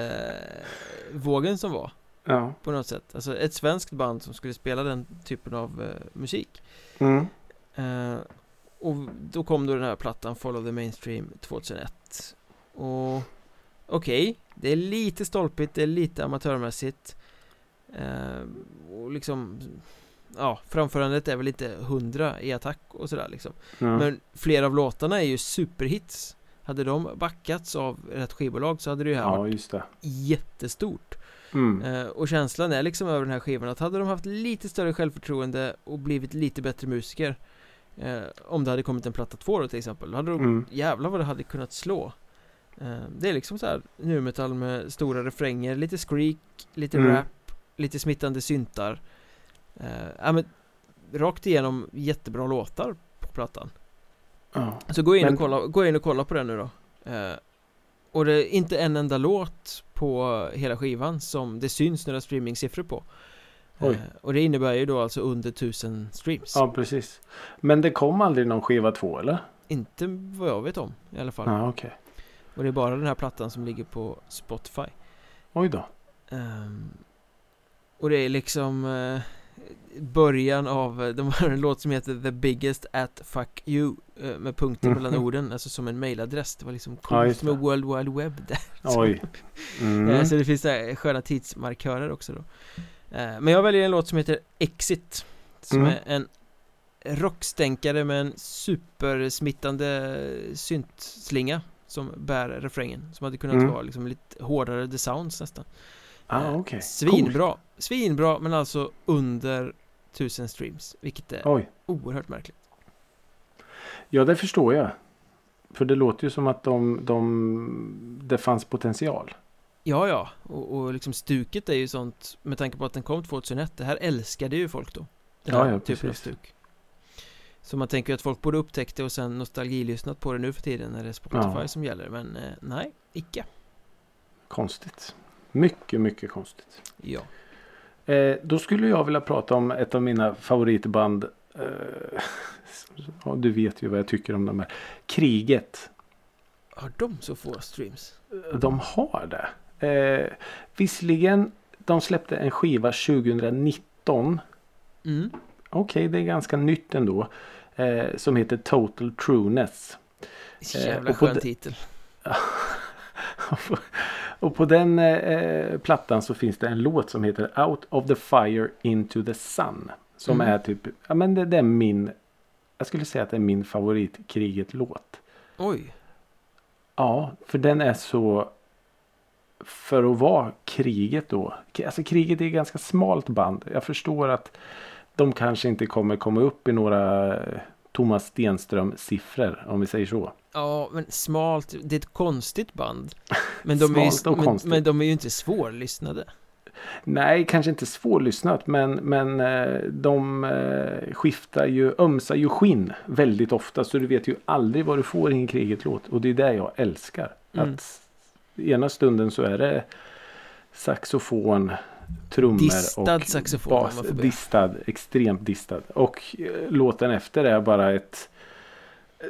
vågen 1.12 1.58
som 1.58 1.72
var 1.72 1.92
Ja. 2.24 2.54
på 2.62 2.70
något 2.70 2.86
sätt 2.86 3.04
Alltså 3.14 3.36
ett 3.36 3.54
svenskt 3.54 3.90
band 3.90 4.22
som 4.22 4.34
skulle 4.34 4.54
spela 4.54 4.82
den 4.82 5.06
typen 5.24 5.54
av 5.54 5.82
eh, 5.82 6.02
musik 6.12 6.62
Mm. 6.98 7.26
Eh, 7.74 8.18
och 8.80 8.94
då 9.20 9.44
kom 9.44 9.66
då 9.66 9.74
den 9.74 9.82
här 9.84 9.96
plattan 9.96 10.36
Follow 10.36 10.64
the 10.64 10.72
Mainstream 10.72 11.32
2001 11.40 12.36
Och 12.74 13.22
okej, 13.87 14.38
det 14.55 14.73
är 14.73 14.77
lite 14.77 15.25
stolpigt, 15.25 15.75
det 15.75 15.83
är 15.83 15.87
lite 15.87 16.25
amatörmässigt 16.25 17.16
eh, 17.94 18.94
Och 18.94 19.12
liksom 19.12 19.59
Ja, 20.37 20.61
framförandet 20.68 21.29
är 21.29 21.37
väl 21.37 21.49
inte 21.49 21.77
hundra 21.81 22.40
i 22.42 22.53
attack 22.53 22.81
och 22.88 23.11
sådär 23.11 23.29
liksom 23.29 23.53
Ja. 23.79 23.99
Men 23.99 24.20
flera 24.35 24.66
av 24.66 24.75
låtarna 24.75 25.20
är 25.23 25.27
ju 25.27 25.38
superhits 25.38 26.37
Hade 26.62 26.85
de 26.85 27.09
backats 27.16 27.77
av 27.77 28.01
rätt 28.12 28.33
skivbolag 28.33 28.81
så 28.81 28.90
hade 28.90 29.05
det 29.05 29.11
ju 29.11 29.16
här 29.16 29.23
ja, 29.23 29.37
varit 29.37 29.53
jättestort 30.01 31.14
Mm. 31.55 31.83
Eh, 31.83 32.07
och 32.07 32.29
känslan 32.29 32.73
är 32.73 32.83
liksom 32.83 33.09
över 33.09 33.20
den 33.20 33.31
här 33.31 33.40
skivan 33.40 33.68
att 33.68 33.79
hade 33.79 33.99
de 33.99 34.09
haft 34.09 34.27
lite 34.27 34.68
större 34.68 34.94
självförtroende 34.94 35.77
och 35.85 35.99
blivit 35.99 36.35
lite 36.35 36.62
bättre 36.62 36.87
musiker 36.87 37.37
eh, 37.97 38.20
Om 38.44 38.64
det 38.64 38.70
hade 38.70 38.83
kommit 38.83 39.07
en 39.07 39.12
platta 39.12 39.37
två 39.37 39.61
då 39.61 39.68
till 39.68 39.79
exempel, 39.79 40.11
då 40.11 40.16
hade 40.16 40.31
de, 40.31 40.40
Mm. 40.40 40.66
jävlar 40.70 41.11
vad 41.11 41.20
det 41.20 41.25
hade 41.25 41.42
kunnat 41.42 41.73
slå 41.73 42.12
Det 43.18 43.28
är 43.28 43.32
liksom 43.32 43.58
så 43.58 43.66
här 43.66 43.82
nu 43.96 44.20
metall 44.20 44.54
med 44.54 44.92
stora 44.92 45.24
refränger, 45.24 45.76
lite 45.76 45.98
skreak, 45.98 46.37
lite 46.74 46.98
Mm. 46.98 47.10
rap, 47.16 47.26
lite 47.76 47.98
smittande 47.98 48.40
syntar 48.40 49.00
eh, 49.80 49.87
Ja 50.18 50.32
men 50.32 50.44
Rakt 51.12 51.46
igenom 51.46 51.88
jättebra 51.92 52.46
låtar 52.46 52.94
på 53.20 53.28
plattan 53.28 53.70
Ja. 54.52 54.78
så 54.90 55.02
gå 55.02 55.16
in, 55.16 55.24
Men- 55.24 55.34
och 55.34 55.40
kolla, 55.40 55.66
gå 55.66 55.87
in 55.87 55.96
och 55.96 56.02
kolla 56.02 56.24
på 56.24 56.34
den 56.34 56.46
nu 56.46 56.56
då 56.56 56.70
eh, 57.12 57.32
Och 58.12 58.24
det 58.24 58.32
är 58.32 58.48
inte 58.54 58.78
en 58.78 58.96
enda 58.96 59.18
låt 59.18 59.84
på 59.92 60.48
hela 60.54 60.76
skivan 60.76 61.20
som 61.20 61.60
det 61.60 61.68
syns 61.68 62.06
några 62.06 62.20
streamingsiffror 62.20 62.82
på 62.82 63.04
Oj. 63.80 63.90
eh, 63.94 64.00
Och 64.20 64.32
det 64.32 64.40
innebär 64.40 64.72
ju 64.72 64.87
då 64.87 65.00
alltså 65.00 65.20
under 65.20 65.50
tusen 65.50 66.08
streams 66.12 66.52
ja, 66.56 66.72
precis. 66.74 67.20
Men 67.60 67.80
det 67.80 67.90
kom 67.90 68.20
aldrig 68.20 68.46
någon 68.46 68.62
skiva 68.62 68.92
två 68.92 69.18
eller? 69.18 69.38
Inte 69.68 70.06
vad 70.08 70.48
jag 70.48 70.62
vet 70.62 70.76
om 70.76 70.94
i 71.10 71.18
alla 71.20 71.32
fall 71.32 71.46
Ja, 71.48 71.68
okej. 71.68 71.92
Och 72.54 72.62
det 72.62 72.68
är 72.68 72.72
bara 72.72 72.96
den 72.96 73.06
här 73.06 73.14
plattan 73.14 73.50
som 73.50 73.64
ligger 73.64 73.84
på 73.84 74.20
Spotify 74.28 74.82
Oj 75.52 75.68
då. 75.68 75.86
Ehm, 76.30 76.90
Och 77.98 78.10
det 78.10 78.16
är 78.16 78.28
liksom 78.28 78.84
eh, 78.84 79.20
Början 80.00 80.66
av, 80.66 81.14
de 81.16 81.32
har 81.32 81.48
en 81.50 81.60
låt 81.60 81.80
som 81.80 81.90
heter 81.90 82.20
The 82.22 82.30
biggest 82.30 82.86
at 82.92 83.20
fuck 83.24 83.62
you 83.66 83.96
eh, 84.22 84.38
Med 84.38 84.56
punkter 84.56 84.88
Mhm. 84.88 84.94
mellan 85.02 85.18
orden, 85.20 85.52
alltså 85.52 85.68
som 85.68 85.88
en 85.88 85.98
mailadress 85.98 86.56
Det 86.56 86.64
var 86.64 86.72
liksom 86.72 86.92
Ja, 87.02 87.08
coolt 87.24 87.40
det. 87.40 87.46
med 87.46 87.58
World 87.58 87.84
Wide 87.84 88.10
Web 88.24 88.46
där 88.48 88.58
Oj. 89.00 89.22
Mm. 89.80 90.08
Eh, 90.08 90.24
Så 90.24 90.34
det 90.34 90.44
finns 90.44 90.62
där 90.62 90.94
sköna 90.94 91.22
tidsmarkörer 91.22 92.10
också 92.10 92.32
då 92.32 92.44
Eh, 93.10 93.40
Men 93.40 93.46
jag 93.48 93.62
väljer 93.62 93.84
en 93.84 93.90
låt 93.90 94.08
som 94.08 94.18
heter 94.18 94.38
Exit 94.58 95.26
Som 95.60 95.78
Mm. 95.80 95.88
är 95.92 96.00
en 96.06 96.28
rockstänkare 97.04 98.04
med 98.04 98.20
en 98.20 98.32
supersmittande 98.36 100.18
syntslinga 100.54 101.60
Som 101.94 102.12
bär 102.16 102.48
refrängen 102.48 103.11
Som 103.12 103.24
hade 103.24 103.37
kunnat 103.37 103.57
Mm. 103.57 103.70
vara 103.72 103.83
liksom 103.83 104.07
lite 104.07 104.44
hårdare 104.44 104.88
the 104.88 104.98
sounds 104.98 105.40
nästan 105.40 105.64
Ah, 106.26 106.40
Eh, 106.44 106.57
okej. 106.59 106.83
Svinbra 106.83 107.57
Svinbra 107.78 108.38
men 108.38 108.54
alltså 108.54 108.90
under 109.04 109.72
1000 110.12 110.48
streams 110.48 110.96
Vilket 111.00 111.33
är 111.33 111.42
Oj. 111.44 111.70
oerhört 111.87 112.28
märkligt 112.28 112.57
Ja, 114.11 114.24
det 114.24 114.37
förstår 114.37 114.74
jag. 114.74 114.90
För 115.70 115.85
det 115.85 115.94
låter 115.94 116.24
ju 116.24 116.30
som 116.30 116.46
att 116.46 116.62
de, 116.62 117.00
de, 117.04 118.18
det 118.22 118.38
fanns 118.38 118.64
potential. 118.64 119.35
Ja 119.83 120.09
ja, 120.09 120.28
och, 120.42 120.76
och 120.78 120.92
liksom 120.94 121.12
stuket 121.12 121.68
är 121.68 121.74
ju 121.74 121.88
sånt 121.88 122.38
Med 122.42 122.59
tanke 122.59 122.76
på 122.78 122.85
att 122.85 122.92
den 122.92 123.02
kom 123.02 123.24
2001 123.24 123.76
Det 123.76 123.85
här 123.85 123.98
älskade 124.00 124.57
ju 124.57 124.68
folk 124.68 124.94
då 124.94 125.07
Den 125.44 125.54
Ja, 125.54 125.64
här 125.64 125.72
ja, 125.72 125.78
typen 125.80 126.09
av 126.09 126.12
precis. 126.12 126.18
stuk 126.20 126.53
Så 127.64 127.77
man 127.77 127.88
tänker 127.88 128.14
att 128.14 128.22
folk 128.22 128.40
borde 128.40 128.59
upptäckt 128.59 128.96
det 128.96 129.05
och 129.05 129.12
sen 129.12 129.38
nostalgilyssnat 129.38 130.20
på 130.20 130.33
det 130.33 130.38
nu 130.38 130.53
för 130.53 130.62
tiden 130.62 130.92
När 130.92 131.03
det 131.03 131.09
är 131.09 131.12
Spotify 131.12 131.61
Ja. 131.61 131.68
som 131.68 131.85
gäller 131.85 132.09
Men 132.09 132.37
eh, 132.37 132.53
nej, 132.61 132.92
icke 133.12 133.44
Konstigt. 134.48 135.14
Mycket, 135.53 136.00
mycket 136.00 136.31
konstigt. 136.31 136.92
Ja 137.03 137.20
Eh, 138.07 138.37
då 138.42 138.59
skulle 138.59 138.88
jag 138.88 139.05
vilja 139.05 139.20
prata 139.20 139.55
om 139.55 139.70
ett 139.70 139.94
av 139.94 140.03
mina 140.03 140.35
favoritband. 140.35 141.24
Eh, 141.55 142.20
ja, 143.24 143.35
du 143.37 143.53
vet 143.53 143.83
ju 143.83 143.88
vad 143.88 143.98
jag 143.98 144.09
tycker 144.09 144.35
om 144.35 144.46
de 144.46 144.59
här. 144.61 144.72
Kriget. 145.07 145.90
Har 146.70 146.92
de 146.96 147.16
så 147.20 147.37
få 147.37 147.61
streams? 147.61 148.18
De 148.55 148.79
har 148.83 149.27
det. 149.27 149.48
Eh, 149.88 150.33
visserligen, 150.77 151.53
de 151.79 152.00
släppte 152.00 152.37
en 152.37 152.50
skiva 152.50 152.92
2019. 152.92 154.40
Mm, 155.05 155.31
Okej, 155.74 156.08
det 156.08 156.18
är 156.18 156.22
ganska 156.22 156.56
nytt 156.56 156.94
ändå. 156.94 157.28
Eh, 157.76 158.16
som 158.16 158.37
heter 158.37 158.56
Total 158.56 159.12
Trueness. 159.14 159.98
jävla 160.60 161.12
på 161.12 161.16
skön 161.26 161.37
titel 161.40 161.74
och 164.40 164.54
på 164.56 164.64
den 164.64 164.98
eh, 164.98 165.78
plattan 165.78 166.22
så 166.22 166.34
finns 166.34 166.58
det 166.58 166.68
en 166.68 166.82
låt 166.82 167.10
som 167.10 167.24
heter 167.24 167.60
Out 167.66 167.87
of 167.88 168.06
the 168.06 168.14
Fire 168.14 168.68
Into 168.82 169.22
the 169.24 169.34
Sun. 169.34 169.90
Som 170.16 170.40
Mm. 170.40 170.52
är 170.54 170.58
typ, 170.58 170.78
ja 171.06 171.14
men 171.14 171.34
det, 171.34 171.44
det 171.44 171.56
är 171.58 171.62
min, 171.62 172.10
jag 172.78 172.87
skulle 172.87 173.04
säga 173.04 173.22
att 173.24 173.30
det 173.30 173.37
är 173.37 173.40
min 173.40 173.64
favoritkriget-låt. 173.64 175.20
Oj, 175.56 175.94
Ja, 176.96 177.30
för 177.46 177.58
den 177.58 177.80
är 177.80 177.94
så 177.94 178.48
för 179.64 180.12
att 180.12 180.18
vara 180.18 180.52
kriget 180.64 181.28
då. 181.28 181.54
Alltså 181.87 182.02
kriget 182.04 182.40
är 182.40 182.46
ett 182.46 182.52
ganska 182.52 182.78
smalt 182.78 183.28
band. 183.28 183.64
Jag 183.72 183.84
förstår 183.84 184.28
att 184.28 184.56
de 185.16 185.33
kanske 185.33 185.68
inte 185.68 185.87
kommer 185.87 186.16
komma 186.16 186.40
upp 186.40 186.68
i 186.68 186.72
några 186.72 187.35
eh, 187.37 187.61
Thomas 187.92 188.27
Stenström-siffror 188.27 189.64
om 189.68 189.81
vi 189.81 189.87
säger 189.87 190.07
så. 190.07 190.33
Ja, 190.53 190.90
men 190.92 191.05
smalt, 191.09 191.74
det 191.83 191.94
är 191.94 191.98
ett 191.98 192.12
konstigt 192.12 192.74
band. 192.74 193.14
Men 193.62 193.79
de, 193.79 193.96
är, 193.96 194.05
ju, 194.05 194.37
men, 194.37 194.59
men 194.64 194.83
de 194.83 195.00
är 195.00 195.05
ju 195.05 195.12
inte 195.12 195.31
svårlyssnade. 195.31 196.24
Nej, 197.05 197.46
kanske 197.46 197.70
inte 197.70 197.87
svårlyssnat 197.87 198.66
men, 198.66 198.92
men 198.92 199.40
eh, 199.40 199.83
de 199.83 200.44
eh, 200.44 201.14
skiftar 201.14 201.66
ju, 201.66 201.94
ömsar 201.98 202.35
ju 202.35 202.48
skinn 202.48 202.92
väldigt 203.07 203.53
ofta. 203.53 203.85
Så 203.85 203.98
du 203.98 204.07
vet 204.07 204.29
ju 204.29 204.37
aldrig 204.44 204.85
vad 204.85 204.98
du 204.98 205.03
får 205.03 205.33
i 205.33 205.35
en 205.35 205.46
kriget-låt. 205.46 206.09
Och 206.09 206.20
det 206.20 206.29
är 206.29 206.35
det 206.35 206.55
jag 206.55 206.72
älskar. 206.77 207.33
Mm. 207.53 207.74
Att 207.74 208.00
ena 208.57 208.88
stunden 208.88 209.31
så 209.31 209.42
är 209.42 209.59
det 209.59 209.85
saxofon, 210.72 211.72
trummor 212.31 212.59
Distad 212.59 213.14
och 213.14 213.22
saxofon, 213.22 213.70
bas. 213.70 214.03
Distad, 214.11 214.70
extremt 214.87 215.46
distad. 215.46 215.81
Och 215.94 216.37
eh, 216.38 216.70
låten 216.70 217.11
efter 217.11 217.44
är 217.44 217.61
bara 217.61 217.92
ett 217.92 218.29
eh, 219.18 219.27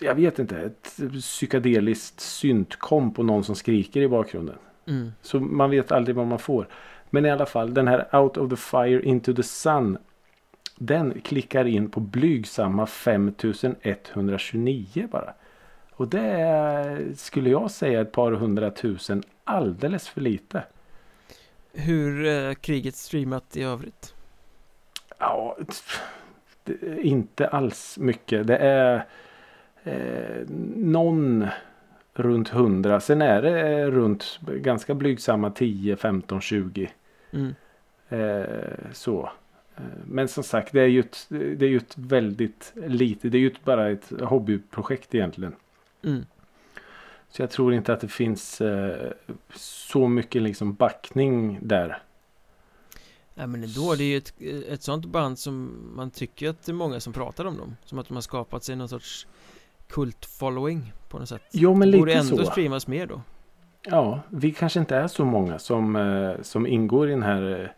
jag 0.00 0.14
vet 0.14 0.38
inte, 0.38 0.58
ett 0.58 0.96
psykedeliskt 1.20 2.20
syntkomp 2.20 3.18
och 3.18 3.24
någon 3.24 3.44
som 3.44 3.54
skriker 3.54 4.00
i 4.00 4.08
bakgrunden. 4.08 4.56
Mm. 4.86 5.12
Så 5.22 5.40
man 5.40 5.70
vet 5.70 5.92
aldrig 5.92 6.16
vad 6.16 6.26
man 6.26 6.38
får. 6.38 6.68
Men 7.10 7.26
i 7.26 7.30
alla 7.30 7.46
fall 7.46 7.74
den 7.74 7.88
här 7.88 8.16
Out 8.16 8.36
of 8.36 8.50
the 8.50 8.56
Fire 8.56 9.02
Into 9.02 9.34
the 9.34 9.42
Sun. 9.42 9.98
Den 10.76 11.20
klickar 11.20 11.64
in 11.64 11.90
på 11.90 12.00
blygsamma 12.00 12.86
5129 12.86 15.08
bara. 15.10 15.32
Och 15.92 16.08
det 16.08 16.20
är, 16.20 17.12
skulle 17.16 17.50
jag 17.50 17.70
säga 17.70 18.00
ett 18.00 18.12
par 18.12 18.32
hundratusen 18.32 19.22
alldeles 19.44 20.08
för 20.08 20.20
lite. 20.20 20.62
Hur 21.78 22.26
eh, 22.26 22.54
kriget 22.54 22.94
streamat 22.94 23.56
i 23.56 23.62
övrigt? 23.62 24.14
Ja, 25.18 25.56
inte 27.02 27.48
alls 27.48 27.98
mycket. 27.98 28.46
Det 28.46 28.56
är 28.56 29.06
eh, 29.84 30.46
någon 30.76 31.46
runt 32.14 32.52
100. 32.52 33.00
Sen 33.00 33.22
är 33.22 33.42
det 33.42 33.90
runt 33.90 34.40
ganska 34.42 34.94
blygsamma 34.94 35.50
10, 35.50 35.96
15, 35.96 36.40
20. 36.40 36.90
Mm. 37.30 37.54
Eh, 38.08 38.92
så. 38.92 39.30
Eh, 39.76 39.82
Men 40.04 40.28
som 40.28 40.44
sagt 40.44 40.72
det 40.72 40.80
är 40.80 40.86
ju 40.86 41.00
ett, 41.00 41.26
det 41.28 41.62
är 41.62 41.70
ju 41.70 41.76
ett 41.76 41.98
väldigt 41.98 42.72
lite. 42.74 43.28
Det 43.28 43.38
är 43.38 43.40
ju 43.40 43.54
bara 43.64 43.90
ett 43.90 44.12
hobbyprojekt 44.20 45.14
egentligen. 45.14 45.56
Mm. 46.04 46.24
Så 47.30 47.42
jag 47.42 47.50
tror 47.50 47.74
inte 47.74 47.92
att 47.92 48.00
det 48.00 48.08
finns 48.08 48.60
eh, 48.60 49.12
så 49.54 50.08
mycket 50.08 50.42
liksom 50.42 50.74
backning 50.74 51.58
där. 51.62 52.02
Ja 53.34 53.46
men 53.46 53.64
ändå, 53.64 53.94
det 53.94 54.04
är 54.04 54.08
ju 54.08 54.16
ett, 54.16 54.34
ett 54.68 54.82
sånt 54.82 55.06
band 55.06 55.38
som 55.38 55.78
man 55.96 56.10
tycker 56.10 56.48
att 56.48 56.62
det 56.62 56.72
är 56.72 56.74
många 56.74 57.00
som 57.00 57.12
pratar 57.12 57.44
om 57.44 57.56
dem 57.56 57.76
Som 57.84 57.98
att 57.98 58.08
de 58.08 58.14
har 58.14 58.22
skapat 58.22 58.64
sig 58.64 58.76
någon 58.76 58.88
sorts 58.88 59.26
kult-following 59.88 60.92
på 61.08 61.18
något 61.18 61.28
sätt 61.28 61.42
Jo 61.50 61.74
men 61.74 61.90
det 61.90 61.98
borde 61.98 62.14
lite 62.14 62.20
ändå 62.20 62.44
så. 62.44 62.50
streamas 62.50 62.86
mer 62.86 63.06
då 63.06 63.22
Ja, 63.82 64.20
vi 64.28 64.52
kanske 64.52 64.80
inte 64.80 64.96
är 64.96 65.06
så 65.08 65.24
många 65.24 65.58
som, 65.58 65.96
eh, 65.96 66.42
som 66.42 66.66
ingår 66.66 67.08
i 67.08 67.10
den 67.10 67.22
här 67.22 67.62
eh, 67.62 67.68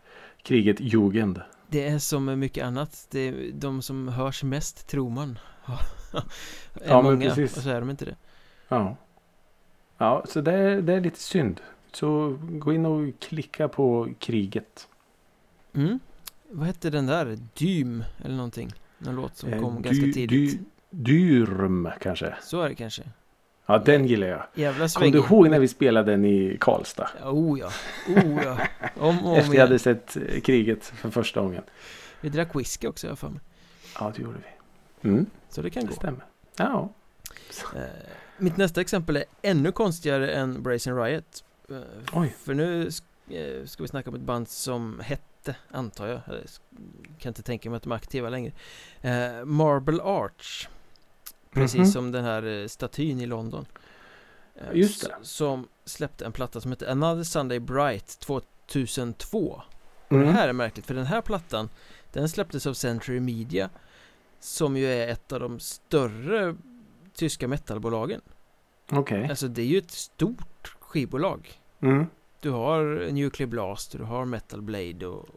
kriget 0.43 0.79
Jugend. 0.79 1.41
Det 1.67 1.87
är 1.87 1.99
som 1.99 2.25
med 2.25 2.39
mycket 2.39 2.65
annat 2.65 3.07
Det 3.11 3.19
är 3.19 3.51
de 3.53 3.81
som 3.81 4.07
hörs 4.07 4.43
mest 4.43 4.87
tror 4.87 5.09
man 5.09 5.39
är 5.65 5.81
Ja, 6.87 7.01
men 7.01 7.03
många 7.03 7.29
precis. 7.29 7.57
och 7.57 7.63
så 7.63 7.69
är 7.69 7.79
de 7.79 7.89
inte 7.89 8.05
det 8.05 8.15
Ja. 8.67 8.97
Ja, 10.01 10.23
så 10.27 10.41
det 10.41 10.51
är, 10.53 10.81
det 10.81 10.93
är 10.93 10.99
lite 11.01 11.19
synd. 11.19 11.61
Så 11.91 12.37
gå 12.41 12.73
in 12.73 12.85
och 12.85 13.19
klicka 13.19 13.67
på 13.67 14.09
kriget. 14.19 14.87
mm. 15.73 15.99
Vad 16.49 16.67
hette 16.67 16.89
den 16.89 17.05
där? 17.07 17.37
Dym 17.53 18.03
eller 18.25 18.35
någonting 18.35 18.71
Någon 18.97 19.15
låt 19.15 19.37
som 19.37 19.53
Eh, 19.53 19.61
kom 19.61 19.77
dy- 19.77 19.81
ganska 19.81 20.03
tidigt 20.13 20.31
dy- 20.31 20.59
Dyrm 20.89 21.89
kanske. 22.01 22.35
Så 22.41 22.61
är 22.61 22.69
det 22.69 22.75
kanske 22.75 23.03
Ja, 23.65 23.77
den 23.77 24.05
gillar 24.07 24.27
jag. 24.27 24.43
Jävla 24.53 24.87
Kommer 24.89 25.11
du 25.11 25.17
ihåg 25.17 25.49
när 25.49 25.59
vi 25.59 25.67
spelade 25.67 26.11
den 26.11 26.25
i 26.25 26.57
Karlstad? 26.59 27.09
Oh 27.25 27.59
ja, 27.59 27.69
oh 28.07 28.43
ja 28.45 28.57
Om 28.99 29.19
och 29.25 29.31
om 29.31 29.37
Efter 29.37 29.53
jag 29.55 29.61
hade 29.61 29.79
sett 29.79 30.17
eh, 30.17 30.41
kriget 30.41 30.85
för 30.85 31.09
första 31.09 31.41
gången. 31.41 31.63
Vi 32.21 32.29
drack 32.29 32.55
whisky 32.55 32.87
också 32.87 33.07
jag 33.07 33.19
för 33.19 33.29
mig 33.29 33.39
Ja, 33.99 34.11
det 34.15 34.21
gjorde 34.21 34.37
vi. 35.01 35.09
Mm, 35.09 35.25
Så 35.49 35.61
det 35.61 35.69
kan 35.69 35.81
det 35.83 35.89
gå 35.89 35.95
stämmer. 35.95 36.25
Ja. 36.57 36.89
Eh, 37.75 37.81
Mitt 38.41 38.57
nästa 38.57 38.81
exempel 38.81 39.15
är 39.17 39.23
ännu 39.41 39.71
konstigare 39.71 40.31
än 40.31 40.63
Brazen 40.63 40.95
Riot 41.03 41.43
Eh, 41.69 41.77
Oj. 42.13 42.35
För 42.43 42.53
nu 42.53 42.87
eh, 43.29 43.65
ska 43.65 43.83
vi 43.83 43.87
snacka 43.87 44.09
om 44.09 44.15
ett 44.15 44.21
band 44.21 44.47
som 44.49 44.99
hette, 44.99 45.55
antar 45.71 46.07
jag, 46.07 46.19
sk- 46.27 46.61
kan 47.19 47.29
inte 47.29 47.41
tänka 47.43 47.69
mig 47.69 47.77
att 47.77 47.83
de 47.83 47.91
är 47.91 47.95
aktiva 47.95 48.29
längre 48.29 48.51
eh, 49.01 49.45
Marble 49.45 50.03
Arch 50.03 50.67
Precis 51.51 51.77
Mhm. 51.77 51.85
som 51.85 52.11
den 52.11 52.23
här 52.23 52.67
statyn 52.67 53.21
i 53.21 53.25
London 53.25 53.65
Just 54.73 55.01
det. 55.05 55.15
Som 55.21 55.67
släppte 55.85 56.25
en 56.25 56.31
platta 56.31 56.61
som 56.61 56.71
heter 56.71 56.87
Another 56.91 57.23
Sunday 57.23 57.59
Bright 57.59 58.19
2002 58.19 59.61
och 60.07 60.17
det 60.17 60.23
Mm. 60.23 60.33
här 60.35 60.47
är 60.49 60.53
märkligt 60.53 60.85
för 60.85 60.93
den 60.93 61.05
här 61.05 61.21
plattan 61.21 61.69
Den 62.13 62.29
släpptes 62.29 62.67
av 62.67 62.73
Century 62.73 63.19
Media 63.19 63.69
Som 64.39 64.77
ju 64.77 64.85
är 64.85 65.07
ett 65.07 65.31
av 65.31 65.39
de 65.39 65.59
större 65.59 66.55
tyska 67.13 67.47
metalbolagen. 67.47 68.21
Okej. 68.91 69.27
Alltså 69.29 69.47
det 69.47 69.61
är 69.61 69.65
ju 69.65 69.77
ett 69.77 69.91
stort 69.91 70.75
skivbolag. 70.79 71.59
Mm. 71.79 72.05
Du 72.39 72.49
har 72.49 73.11
Nuclear 73.11 73.47
Blast, 73.47 73.91
du 73.91 74.03
har 74.03 74.25
Metal 74.25 74.61
Blade 74.61 75.07
och, 75.07 75.29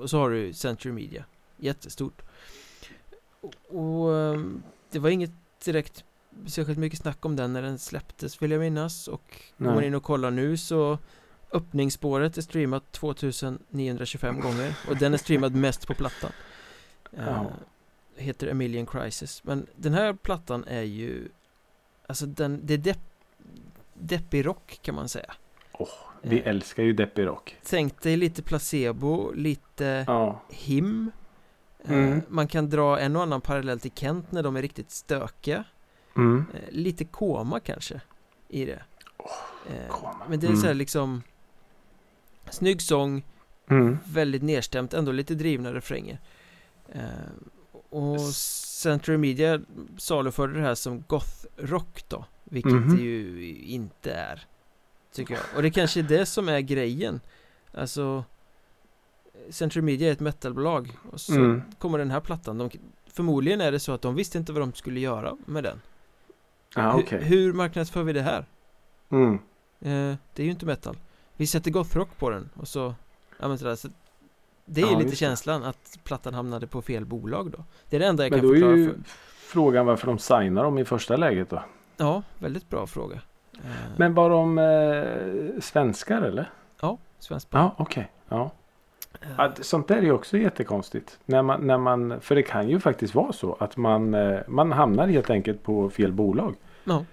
och 0.00 0.10
så 0.10 0.18
har 0.18 0.30
du 0.30 0.52
Century 0.52 0.92
Media. 0.92 1.24
Jättestort. 1.56 2.22
Och, 3.40 3.54
och 3.68 4.16
ehm, 4.16 4.62
det 4.90 4.98
var 4.98 5.10
inget 5.10 5.30
direkt 5.64 6.04
särskilt 6.46 6.78
mycket 6.78 6.98
snack 6.98 7.24
om 7.24 7.36
den 7.36 7.52
när 7.52 7.62
den 7.62 7.78
släpptes 7.78 8.42
vill 8.42 8.50
jag 8.50 8.60
minnas. 8.60 9.08
Och 9.08 9.42
går 9.56 9.74
man 9.74 9.84
in 9.84 9.94
och 9.94 10.02
kollar 10.02 10.30
nu 10.30 10.56
så 10.56 10.98
Öppningsspåret 11.52 12.36
är 12.36 12.42
streamat 12.42 12.92
2925 12.92 14.40
gånger. 14.40 14.78
Och 14.88 14.96
den 14.96 15.14
är 15.14 15.18
streamad 15.18 15.54
mest 15.54 15.86
på 15.86 15.94
plattan. 15.94 16.30
Ja. 17.10 17.46
Eh, 18.16 18.24
Heter 18.24 18.50
A 18.50 18.54
Million 18.54 18.86
Crisis 18.86 19.44
Men 19.44 19.66
den 19.76 19.94
här 19.94 20.12
plattan 20.12 20.64
är 20.64 20.82
ju 20.82 21.28
Alltså 22.08 22.26
den, 22.26 22.60
det 22.64 22.74
är 22.74 22.78
depp, 22.78 22.98
deppig 23.94 24.46
rock 24.46 24.78
kan 24.82 24.94
man 24.94 25.08
säga 25.08 25.34
Vi 26.22 26.40
Eh, 26.40 26.48
älskar 26.48 26.82
ju 26.82 26.92
deppig 26.92 27.26
rock. 27.26 27.56
Tänk 27.64 28.02
dig 28.02 28.16
lite 28.16 28.42
placebo, 28.42 29.32
lite 29.32 30.04
Ja. 30.06 30.42
him 30.50 31.10
Eh, 31.84 31.92
Mm. 31.92 32.22
Man 32.28 32.48
kan 32.48 32.70
dra 32.70 32.98
en 33.00 33.16
och 33.16 33.22
annan 33.22 33.40
parallell 33.40 33.80
till 33.80 33.90
Kent 33.94 34.32
när 34.32 34.42
de 34.42 34.56
är 34.56 34.62
riktigt 34.62 34.90
stökiga 34.90 35.64
Mm. 36.16 36.44
Eh, 36.54 36.60
Lite 36.70 37.04
koma 37.04 37.60
kanske 37.60 38.00
I 38.48 38.64
det 38.64 38.82
Eh, 39.70 39.88
koma. 39.88 40.26
Men 40.28 40.40
det 40.40 40.46
är 40.46 40.50
så 40.54 40.60
här 40.60 40.66
Mm. 40.66 40.78
liksom 40.78 41.22
Snygg 42.50 42.82
sång, 42.82 43.24
Mm. 43.70 43.98
väldigt 44.04 44.42
nedstämt, 44.42 44.94
ändå 44.94 45.12
lite 45.12 45.34
drivna 45.34 45.74
refränger 45.74 46.18
eh, 46.88 47.00
Och 47.96 48.20
Century 48.20 49.16
Media 49.16 49.60
saluförde 49.98 50.52
det 50.54 50.60
här 50.60 50.74
som 50.74 51.00
goth-rock 51.02 52.04
då 52.08 52.24
Vilket 52.44 52.72
Mhm. 52.72 52.96
det 52.96 53.02
ju 53.02 53.56
inte 53.62 54.12
är 54.12 54.46
Tycker 55.12 55.34
jag 55.34 55.42
Och 55.56 55.62
det 55.62 55.70
kanske 55.70 56.00
är 56.00 56.04
det 56.04 56.26
som 56.26 56.48
är 56.48 56.60
grejen 56.60 57.20
Alltså 57.74 58.24
Century 59.50 59.82
Media 59.82 60.08
är 60.08 60.12
ett 60.12 60.20
metalbolag 60.20 60.96
Och 61.12 61.20
så 61.20 61.34
Mm. 61.34 61.62
kommer 61.78 61.98
den 61.98 62.10
här 62.10 62.20
plattan 62.20 62.58
de, 62.58 62.70
Förmodligen 63.06 63.60
är 63.60 63.72
det 63.72 63.80
så 63.80 63.92
att 63.92 64.02
de 64.02 64.14
visste 64.14 64.38
inte 64.38 64.52
vad 64.52 64.62
de 64.62 64.72
skulle 64.72 65.00
göra 65.00 65.36
med 65.46 65.64
den 65.64 65.80
Ja, 66.74 66.82
Hu- 66.92 67.00
okej. 67.02 67.24
Hur 67.24 67.52
marknadsför 67.52 68.02
vi 68.02 68.12
det 68.12 68.22
här? 68.22 68.44
Mm. 69.10 69.34
Eh, 69.80 70.16
det 70.34 70.42
är 70.42 70.44
ju 70.44 70.50
inte 70.50 70.66
metal 70.66 70.96
Vi 71.36 71.46
sätter 71.46 71.70
gothrock 71.70 72.18
på 72.18 72.30
den 72.30 72.48
och 72.54 72.68
så 72.68 72.94
Ja 73.40 73.48
men 73.48 73.58
sådär 73.58 73.74
så 73.76 73.88
Det 74.66 74.80
är 74.80 74.86
Ja, 74.86 74.90
ju 74.98 75.04
lite 75.04 75.16
känslan 75.16 75.64
att 75.64 75.98
plattan 76.04 76.34
hamnade 76.34 76.66
på 76.66 76.82
fel 76.82 77.04
bolag 77.04 77.50
då 77.50 77.64
Det 77.90 77.96
är 77.96 78.00
det 78.00 78.06
enda 78.06 78.22
jag 78.24 78.30
Men 78.30 78.40
kan 78.40 78.48
då 78.48 78.54
är 78.54 78.58
förklara 78.58 78.76
ju 78.76 78.88
för 78.90 78.98
frågan 79.36 79.86
varför 79.86 80.06
de 80.06 80.18
signar 80.18 80.64
dem 80.64 80.78
i 80.78 80.84
första 80.84 81.16
läget 81.16 81.50
då. 81.50 81.62
Ja, 81.96 82.22
väldigt 82.38 82.70
bra 82.70 82.86
fråga 82.86 83.20
eh, 83.54 83.60
Men 83.96 84.14
var 84.14 84.30
de 84.30 84.58
eh, 84.58 85.60
svenskar 85.60 86.22
eller? 86.22 86.50
Ja, 86.80 86.98
svensk 87.18 87.50
band 87.50 87.64
Ja, 87.64 87.74
okej. 87.84 88.10
Eh, 88.30 88.48
Ja, 89.38 89.48
det- 89.56 89.64
Sånt 89.64 89.88
där 89.88 89.96
är 89.96 90.02
ju 90.02 90.12
också 90.12 90.38
jättekonstigt. 90.38 91.18
När 91.24 91.42
man, 91.42 91.66
när 91.66 91.78
man, 91.78 92.20
för 92.20 92.34
det 92.34 92.42
kan 92.42 92.68
ju 92.68 92.80
faktiskt 92.80 93.14
vara 93.14 93.32
så 93.32 93.56
att 93.60 93.76
man, 93.76 94.14
eh, 94.14 94.40
man 94.48 94.72
hamnar 94.72 95.08
helt 95.08 95.30
enkelt 95.30 95.62
på 95.62 95.90
fel 95.90 96.12
bolag. 96.12 96.54
Ja, 96.84 97.04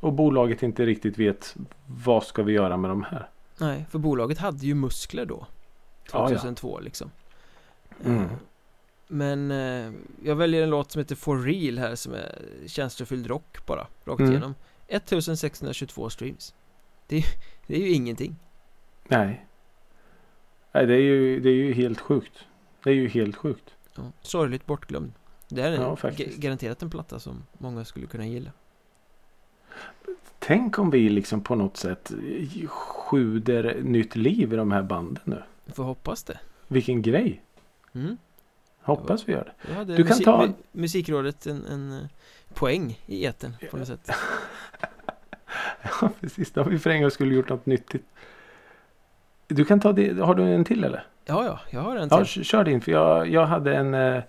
Och 0.00 0.12
bolaget 0.12 0.62
inte 0.62 0.86
riktigt 0.86 1.18
vet 1.18 1.56
vad 2.04 2.24
ska 2.24 2.42
vi 2.42 2.52
göra 2.52 2.76
med 2.76 2.90
de 2.90 3.02
här. 3.02 3.28
nej, 3.58 3.86
för 3.90 3.98
bolaget 3.98 4.38
hade 4.38 4.66
ju 4.66 4.74
muskler 4.74 5.26
då 5.26 5.46
Ja, 6.12 6.18
ja. 6.22 6.28
2002 6.28 6.80
liksom 6.80 7.10
Eh, 8.04 8.06
Mm. 8.10 8.28
Men 9.08 9.50
eh, 9.50 9.92
jag 10.24 10.36
väljer 10.36 10.62
en 10.62 10.70
låt 10.70 10.92
som 10.92 10.98
heter 10.98 11.16
For 11.16 11.38
Real 11.38 11.78
här 11.78 11.94
som 11.94 12.14
är 12.14 12.38
känslofylld 12.66 13.26
rock 13.26 13.66
bara, 13.66 13.86
rakt 14.04 14.20
Mm. 14.20 14.32
igenom 14.32 14.54
1622 14.88 16.10
streams 16.10 16.54
Det, 17.06 17.24
det 17.66 17.74
är 17.74 17.78
ju 17.80 17.88
ingenting. 17.92 18.36
Nej. 19.08 19.46
Nej, 20.72 20.86
det 20.86 20.94
är 20.94 21.00
ju, 21.00 21.40
det 21.40 21.48
är 21.48 21.54
ju 21.54 21.72
helt 21.72 22.00
sjukt. 22.00 22.38
Det 22.82 22.90
är 22.90 22.94
ju 22.94 23.08
helt 23.08 23.36
sjukt. 23.36 23.74
Ja, 23.96 24.02
sorgligt 24.20 24.66
bortglömd. 24.66 25.12
Det 25.48 25.62
här 25.62 25.70
är 25.72 25.76
Ja, 25.76 25.96
en, 26.02 26.14
garanterat 26.40 26.82
en 26.82 26.90
platta 26.90 27.18
som 27.18 27.42
många 27.58 27.84
skulle 27.84 28.06
kunna 28.06 28.26
gilla. 28.26 28.50
Tänk 30.38 30.78
om 30.78 30.90
vi 30.90 31.08
liksom 31.08 31.40
på 31.40 31.54
något 31.54 31.76
sätt 31.76 32.12
sjuder 32.68 33.80
nytt 33.82 34.16
liv 34.16 34.52
i 34.52 34.56
de 34.56 34.72
här 34.72 34.82
banden 34.82 35.22
nu. 35.24 35.42
Får 35.74 35.84
hoppas 35.84 36.24
det. 36.24 36.38
Vilken 36.68 37.02
grej. 37.02 37.42
Mm. 37.94 38.16
Hoppas 38.82 39.28
vi 39.28 39.32
gör 39.32 39.44
det. 39.44 39.68
Då 39.68 39.74
hade 39.74 39.96
Du 39.96 40.04
kan 40.04 40.20
ta- 40.20 40.42
mu- 40.46 40.52
Musikrådet 40.72 41.46
en, 41.46 41.66
en 41.66 41.92
eh, 41.92 42.06
poäng 42.54 43.00
i 43.06 43.24
eten 43.24 43.56
på 43.70 43.76
något 43.76 43.88
sätt. 43.88 44.10
Ja, 46.00 46.10
precis. 46.20 46.50
Då 46.52 46.62
har 46.62 46.70
vi 46.70 46.78
för 46.78 46.90
en 46.90 47.02
gång 47.02 47.10
skulle 47.10 47.34
gjort 47.34 47.48
något 47.48 47.66
nyttigt. 47.66 48.04
Du 49.46 49.64
kan 49.64 49.80
ta 49.80 49.92
det. 49.92 50.20
Har 50.24 50.34
du 50.34 50.42
en 50.44 50.64
till 50.64 50.84
eller? 50.84 51.06
Ja, 51.24 51.44
ja, 51.44 51.60
jag 51.70 51.80
har 51.80 51.96
en 51.96 52.08
till. 52.08 52.18
Ja, 52.18 52.24
kör 52.24 52.64
din. 52.64 52.80
För 52.80 52.92
jag, 52.92 53.28
jag 53.28 53.46
hade 53.46 53.76
en... 53.76 53.94
eh, 53.94 54.22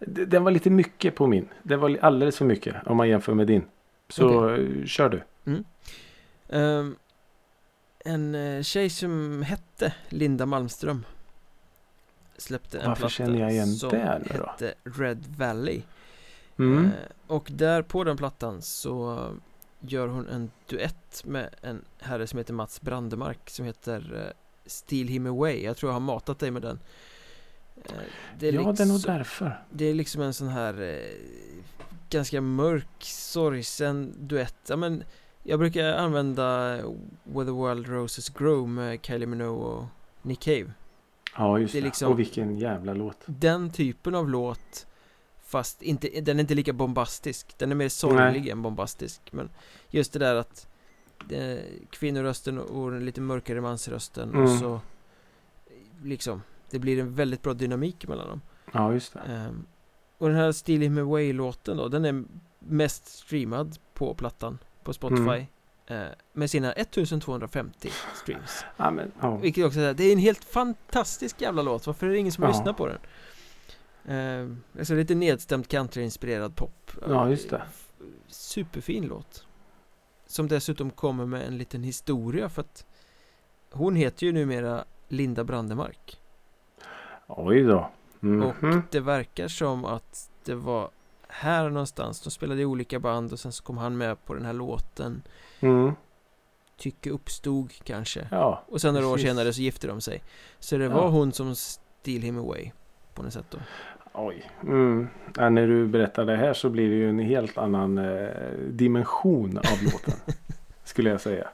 Den 0.00 0.44
var 0.44 0.50
lite 0.50 0.70
mycket 0.70 1.14
på 1.14 1.26
min. 1.26 1.48
Det 1.62 1.76
var 1.76 1.98
alldeles 2.02 2.38
för 2.38 2.44
mycket 2.44 2.76
om 2.86 2.96
man 2.96 3.08
jämför 3.08 3.34
med 3.34 3.46
din. 3.46 3.62
Så 4.08 4.48
eh, 4.54 4.84
kör 4.86 5.08
du. 5.08 5.22
Ehm, 6.48 6.96
en 8.04 8.34
eh, 8.34 8.62
tjej 8.62 8.90
som 8.90 9.42
hette 9.42 9.94
Linda 10.08 10.46
Malmström 10.46 11.04
släppte 12.36 12.78
en 12.78 12.88
Varför 12.88 13.00
platta 13.00 13.10
känner 13.12 13.40
jag 13.40 13.50
igen 13.52 13.74
som 13.74 13.90
det 13.90 14.22
nu 14.32 14.38
då? 14.38 14.46
hette 14.46 14.74
Red 14.84 15.24
Valley. 15.36 15.82
Mm. 16.58 16.84
Eh, 16.84 16.90
och 17.26 17.48
där 17.52 17.82
på 17.82 18.04
den 18.04 18.16
plattan 18.16 18.62
så 18.62 19.28
gör 19.80 20.08
hon 20.08 20.28
en 20.28 20.50
duett 20.66 21.22
med 21.24 21.54
en 21.62 21.84
herre 22.00 22.26
som 22.26 22.38
heter 22.38 22.54
Mats 22.54 22.80
Brandemark 22.80 23.50
som 23.50 23.64
heter 23.64 24.22
eh, 24.26 24.32
Steal 24.66 25.08
Him 25.08 25.26
Away. 25.26 25.62
Jag 25.64 25.76
tror 25.76 25.90
jag 25.90 25.94
har 25.94 26.00
matat 26.00 26.38
dig 26.38 26.50
med 26.50 26.62
den. 26.62 26.78
Eh, 27.76 27.92
det 28.38 28.46
ja, 28.46 28.52
det 28.72 28.82
är 28.82 28.86
nog 28.86 28.94
liksom- 28.94 29.12
därför. 29.14 29.64
det 29.70 29.84
är 29.84 29.94
liksom 29.94 30.22
en 30.22 30.34
sån 30.34 30.48
här 30.48 31.02
ganska 32.10 32.40
mörk, 32.40 32.88
sorgsen 33.00 34.14
duett. 34.18 34.56
Ja, 34.66 34.76
men 34.76 35.04
jag 35.44 35.58
brukar 35.58 35.92
använda 35.92 36.76
Where 37.24 37.44
the 37.44 37.52
Wild 37.74 37.88
Roses 37.88 38.28
Grow 38.28 38.68
med 38.68 38.98
Kylie 39.06 39.26
Minogue 39.26 39.64
och 39.64 39.84
Nick 40.22 40.40
Cave. 40.40 40.72
Ja, 41.36 41.58
just 41.58 41.72
det 41.72 41.80
det. 41.80 41.84
liksom- 41.84 42.12
Och 42.12 42.18
vilken 42.18 42.58
jävla 42.58 42.94
låt. 42.94 43.18
Den 43.26 43.70
typen 43.70 44.14
av 44.14 44.28
låt 44.30 44.86
Fast 45.46 45.82
inte, 45.82 46.08
den 46.20 46.36
är 46.36 46.40
inte 46.40 46.54
lika 46.54 46.72
bombastisk 46.72 47.58
Den 47.58 47.70
är 47.70 47.74
mer 47.74 47.88
sorglig 47.88 48.48
än 48.48 48.62
bombastisk 48.62 49.20
Men 49.32 49.50
just 49.88 50.12
det 50.12 50.18
där 50.18 50.34
att 50.34 50.66
eh, 51.30 51.58
Kvinnorösten 51.90 52.58
och 52.58 52.90
den 52.90 53.04
lite 53.04 53.20
mörkare 53.20 53.60
mansrösten 53.60 54.28
och 54.34 54.44
Mm. 54.46 54.58
så 54.58 54.80
Liksom 56.02 56.42
Det 56.70 56.78
blir 56.78 57.00
en 57.00 57.14
väldigt 57.14 57.42
bra 57.42 57.54
dynamik 57.54 58.08
mellan 58.08 58.28
dem 58.28 58.40
Ja, 58.72 58.92
just 58.92 59.12
det. 59.12 59.20
Ehm, 59.20 59.66
Och 60.18 60.28
den 60.28 60.36
här 60.36 60.52
Steal 60.52 60.80
Him 60.80 60.98
Away-låten 60.98 61.76
då 61.76 61.88
Den 61.88 62.04
är 62.04 62.24
mest 62.58 63.06
streamad 63.06 63.78
på 63.94 64.14
plattan 64.14 64.58
På 64.84 64.92
Spotify 64.92 65.46
Mm. 65.86 66.02
eh, 66.02 66.08
Med 66.32 66.50
sina 66.50 66.72
1250 66.72 67.90
streams 68.22 68.64
Ja, 68.76 68.90
men, 68.90 69.12
ja. 69.20 69.36
Vilket 69.36 69.66
också 69.66 69.80
är 69.80 69.94
Det 69.94 70.04
är 70.04 70.12
en 70.12 70.18
helt 70.18 70.44
fantastisk 70.44 71.40
jävla 71.40 71.62
låt 71.62 71.86
Varför 71.86 72.06
är 72.06 72.10
det 72.10 72.18
ingen 72.18 72.32
som 72.32 72.44
Ja. 72.44 72.48
lyssnar 72.50 72.72
på 72.72 72.86
den? 72.86 72.98
Ehm, 74.08 74.62
alltså 74.78 74.94
lite 74.94 75.14
nedstämd 75.14 75.68
countryinspirerad 75.68 76.56
pop 76.56 76.90
Ja, 77.08 77.30
just 77.30 77.50
det. 77.50 77.62
Superfin 78.28 79.04
låt 79.06 79.46
Som 80.26 80.48
dessutom 80.48 80.90
kommer 80.90 81.26
med 81.26 81.46
en 81.46 81.58
liten 81.58 81.82
historia 81.84 82.48
för 82.48 82.60
att 82.62 82.86
Hon 83.70 83.96
heter 83.96 84.26
ju 84.26 84.32
numera 84.32 84.84
Linda 85.08 85.44
Brandemark 85.44 86.20
Oj 87.26 87.62
då. 87.62 87.90
Mhm. 88.20 88.42
Och 88.42 88.54
det 88.90 89.00
verkar 89.00 89.48
som 89.48 89.84
att 89.84 90.30
det 90.44 90.54
var 90.54 90.90
här 91.34 91.70
någonstans 91.70 92.20
De 92.20 92.30
spelade 92.30 92.60
i 92.62 92.64
olika 92.64 92.98
band 93.00 93.32
och 93.32 93.38
sen 93.40 93.52
så 93.52 93.62
kom 93.62 93.76
han 93.78 93.96
med 93.96 94.24
på 94.24 94.34
den 94.34 94.44
här 94.44 94.52
låten 94.52 95.22
Mm. 95.60 95.92
Tycke 96.76 97.10
uppstod 97.10 97.72
kanske 97.84 98.28
Ja, 98.30 98.62
Och 98.68 98.80
sen 98.80 98.94
några 98.94 99.06
år 99.08 99.18
senare 99.18 99.52
så 99.52 99.60
gifte 99.62 99.86
de 99.86 100.00
sig 100.00 100.22
Så 100.58 100.76
det 100.76 100.84
Ja. 100.84 100.90
var 100.90 101.08
hon 101.08 101.32
som 101.32 101.54
Steal 101.54 102.22
Him 102.22 102.38
Away 102.38 102.70
På 103.14 103.22
något 103.22 103.32
sätt 103.32 103.46
då 103.50 103.58
oj. 104.16 104.50
Mm. 104.62 105.08
Ja, 105.36 105.48
när 105.50 105.66
du 105.66 105.86
berättar 105.86 106.24
det 106.24 106.36
här 106.36 106.52
så 106.52 106.70
blir 106.70 106.88
det 106.90 106.96
ju 106.96 107.08
en 107.08 107.18
helt 107.18 107.58
annan 107.58 107.98
eh, 107.98 108.28
dimension 108.70 109.58
av 109.58 109.82
låten. 109.82 110.14
skulle 110.84 111.10
jag 111.10 111.20
säga. 111.20 111.48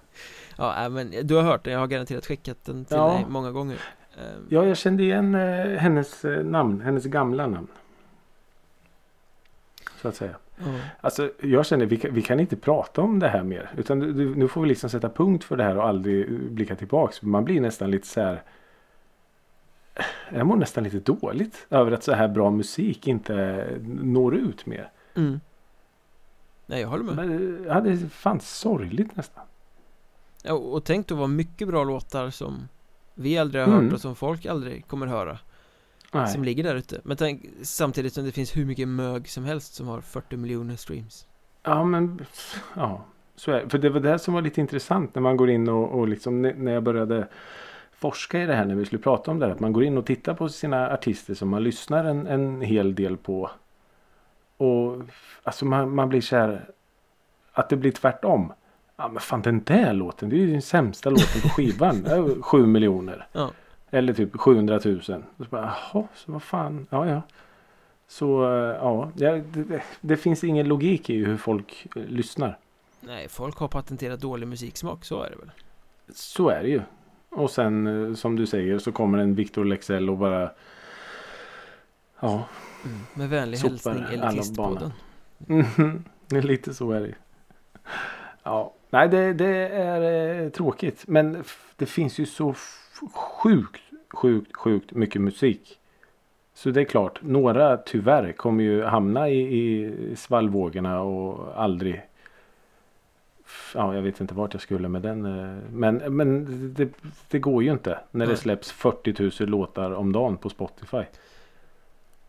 Ja, 0.59 0.85
äh, 0.85 0.91
men 0.91 1.11
du 1.23 1.35
har 1.35 1.43
hört 1.43 1.65
den, 1.65 1.73
jag 1.73 1.81
har 1.81 1.87
garanterat 1.87 2.27
skickat 2.27 2.65
den 2.65 2.85
till 2.85 2.97
Ja. 2.97 3.13
dig 3.13 3.27
många 3.29 3.51
gånger 3.53 3.77
Ehm, 4.19 4.47
Ja, 4.49 4.65
jag 4.65 4.77
kände 4.77 5.03
igen 5.03 5.35
eh, 5.35 5.79
hennes 5.79 6.25
eh, 6.25 6.45
namn. 6.45 6.81
Hennes 6.81 7.05
gamla 7.05 7.47
namn. 7.47 7.67
Så 10.03 10.09
att 10.09 10.17
säga. 10.17 10.37
ja. 10.59 10.65
Alltså, 11.01 11.31
jag 11.41 11.67
känner 11.67 11.87
vi 11.87 11.97
kan, 11.97 12.15
vi 12.15 12.23
kan 12.23 12.41
inte 12.41 12.57
prata 12.57 13.03
om 13.03 13.19
det 13.19 13.29
här 13.29 13.43
mer. 13.43 13.71
Utan 13.77 13.99
nu 13.99 14.49
får 14.49 14.63
vi 14.63 14.69
liksom 14.69 14.91
sätta 14.91 15.09
punkt 15.09 15.45
för 15.45 15.57
det 15.57 15.65
här 15.65 15.77
och 15.77 15.89
aldrig 15.89 16.41
blicka 16.51 16.77
tillbaks. 16.77 17.23
Man 17.23 17.45
blir 17.45 17.61
nästan 17.61 17.91
lite 17.91 18.07
så 18.07 18.21
här. 18.21 18.43
Jag 20.33 20.47
mår 20.47 20.57
nästan 20.57 20.85
lite 20.85 20.99
dåligt 21.13 21.67
över 21.71 21.93
att 21.93 22.03
så 22.05 22.13
här 22.13 22.29
bra 22.29 22.51
musik 22.51 23.07
inte 23.07 23.67
når 23.89 24.35
ut 24.37 24.67
mer. 24.67 24.91
Mm. 25.15 25.41
Nej, 26.67 26.81
jag 26.81 26.89
håller 26.89 27.05
med 27.05 27.17
Men, 27.17 27.65
ja, 27.69 27.81
det 27.81 27.91
är 27.91 27.97
fan 27.97 28.41
sorgligt 28.41 29.17
nästan. 29.17 29.45
ja, 30.43 30.53
Och 30.53 30.85
tänk 30.85 31.07
då 31.07 31.15
vad 31.15 31.31
mycket 31.31 31.69
bra 31.69 31.85
låtar 31.85 32.31
som 32.31 32.69
Vi 33.15 33.39
aldrig 33.39 33.63
har 33.65 33.73
Mm. 33.73 33.85
hört 33.85 33.93
och 33.95 34.01
som 34.01 34.17
folk 34.17 34.47
aldrig 34.47 34.87
kommer 34.87 35.07
höra 35.07 35.39
Nej. 36.13 36.29
Som 36.29 36.45
ligger 36.45 36.65
där 36.65 36.75
ute 36.75 37.01
Men 37.05 37.17
tänk 37.17 37.47
samtidigt 37.63 38.13
som 38.13 38.25
det 38.25 38.33
finns 38.33 38.57
hur 38.57 38.65
mycket 38.65 38.89
mög 38.89 39.29
som 39.29 39.45
helst 39.45 39.75
som 39.75 39.89
har 39.89 40.01
40 40.01 40.37
miljoner 40.37 40.77
streams 40.77 41.27
Ja, 41.63 41.85
men 41.85 42.27
ja, 42.77 43.05
så 43.37 43.53
är. 43.53 43.69
För 43.69 43.79
det 43.79 43.91
var 43.91 44.01
det 44.01 44.19
som 44.19 44.35
var 44.35 44.43
lite 44.43 44.61
intressant 44.61 45.15
när 45.15 45.23
man 45.23 45.37
går 45.37 45.51
in 45.51 45.69
och, 45.69 45.99
och 45.99 46.09
liksom 46.09 46.43
när 46.43 46.73
jag 46.73 46.83
började 46.83 47.29
forska 47.93 48.43
i 48.43 48.47
det 48.47 48.55
här 48.55 48.65
när 48.65 48.75
vi 48.75 48.85
skulle 48.85 49.03
prata 49.03 49.31
om 49.31 49.39
det 49.39 49.47
här. 49.47 49.53
Att 49.53 49.61
man 49.61 49.73
går 49.73 49.85
in 49.85 49.99
och 49.99 50.07
tittar 50.07 50.35
på 50.35 50.49
sina 50.49 50.93
artister 50.93 51.35
som 51.35 51.49
man 51.49 51.65
lyssnar 51.65 52.05
en, 52.05 52.27
en 52.27 52.61
hel 52.61 52.95
del 52.95 53.17
på. 53.17 53.51
Och 54.57 54.97
alltså 55.43 55.65
man, 55.65 55.95
man 55.95 56.09
blir 56.09 56.21
så 56.21 56.37
här 56.37 56.71
att 57.53 57.69
det 57.69 57.77
blir 57.77 57.93
tvärtom. 57.93 58.53
Ja 58.97 59.09
men 59.09 59.21
fan 59.21 59.43
den 59.43 59.65
där 59.65 59.93
låten, 59.93 60.29
det 60.29 60.37
är 60.37 60.39
ju 60.39 60.53
den 60.53 60.63
sämsta 60.63 61.11
låten 61.11 61.41
på 61.43 61.49
skivan. 61.49 62.05
Sju 62.43 62.67
miljoner. 62.67 63.27
Ja. 63.33 63.51
Eller 63.91 64.13
typ 64.15 64.37
700 64.37 64.81
000. 64.85 64.97
Och 64.97 65.03
så 65.05 65.51
bara, 65.51 65.75
jaha, 65.93 66.09
så 66.15 66.33
vad 66.33 66.43
fan, 66.43 66.87
ja 66.91 67.07
ja. 67.07 67.23
Så 68.09 68.45
eh, 68.45 68.77
ja, 68.77 69.11
det, 69.15 69.41
det, 69.41 69.83
det 70.01 70.17
finns 70.17 70.45
ingen 70.45 70.69
logik 70.69 71.11
i 71.11 71.25
hur 71.25 71.37
folk 71.37 71.87
eh, 71.97 72.03
lyssnar. 72.03 72.59
Nej, 73.01 73.29
folk 73.29 73.57
har 73.59 73.69
patenterat 73.69 74.21
dålig 74.21 74.49
musiksmak, 74.49 75.05
så 75.05 75.23
är 75.23 75.31
det 75.31 75.37
väl 75.37 75.51
Så 76.15 76.49
är 76.49 76.63
det 76.63 76.69
ju. 76.69 76.81
Och 77.29 77.51
sen 77.51 77.87
eh, 77.87 78.15
som 78.15 78.37
du 78.37 78.47
säger 78.47 78.79
så 78.79 78.93
kommer 78.93 79.19
en 79.19 79.35
Victor 79.35 79.65
Lexell 79.65 80.11
och 80.11 80.19
bara 80.19 80.51
Ja, 82.21 82.45
Med 83.15 83.29
vänlig 83.29 83.59
hälsning 83.59 84.05
Elitistpodden 84.13 84.93
är 86.31 86.43
lite 86.43 86.75
så 86.75 86.93
är 86.93 87.01
det 87.01 87.07
ju. 87.07 87.15
Ja, 88.43 88.75
nej 88.91 89.09
det, 89.09 89.33
det 89.33 89.69
är 89.69 90.43
eh, 90.43 90.51
tråkigt. 90.51 91.05
Men 91.07 91.45
det 91.77 91.87
finns 91.87 92.19
ju 92.19 92.27
så 92.27 92.55
sjukt, 93.15 93.81
sjukt, 94.15 94.57
sjukt 94.57 94.93
mycket 94.93 95.23
musik. 95.23 95.77
Så 96.55 96.71
det 96.71 96.81
är 96.81 96.85
klart, 96.85 97.19
några 97.23 97.77
tyvärr 97.77 98.33
kommer 98.33 98.65
ju 98.65 98.83
hamna 98.85 99.29
i, 99.29 99.41
i 99.41 100.17
svallvågorna 100.17 101.01
och 101.01 101.63
aldrig 101.63 102.03
Ja, 103.75 103.95
jag 103.95 104.03
vet 104.03 104.21
inte 104.21 104.35
vart 104.35 104.53
jag 104.55 104.63
skulle 104.63 104.89
med 104.89 105.03
den. 105.03 105.25
eh, 105.27 105.59
Men, 105.73 105.97
men 105.97 106.45
det, 106.75 106.89
det 107.31 107.39
går 107.39 107.63
ju 107.63 107.73
inte 107.73 107.99
när 108.11 108.27
det 108.27 108.33
Nej. 108.33 108.41
släpps 108.41 108.73
40 108.73 109.45
000 109.45 109.49
låtar 109.51 109.91
om 109.93 110.13
dagen 110.13 110.37
på 110.37 110.49
Spotify. 110.49 111.03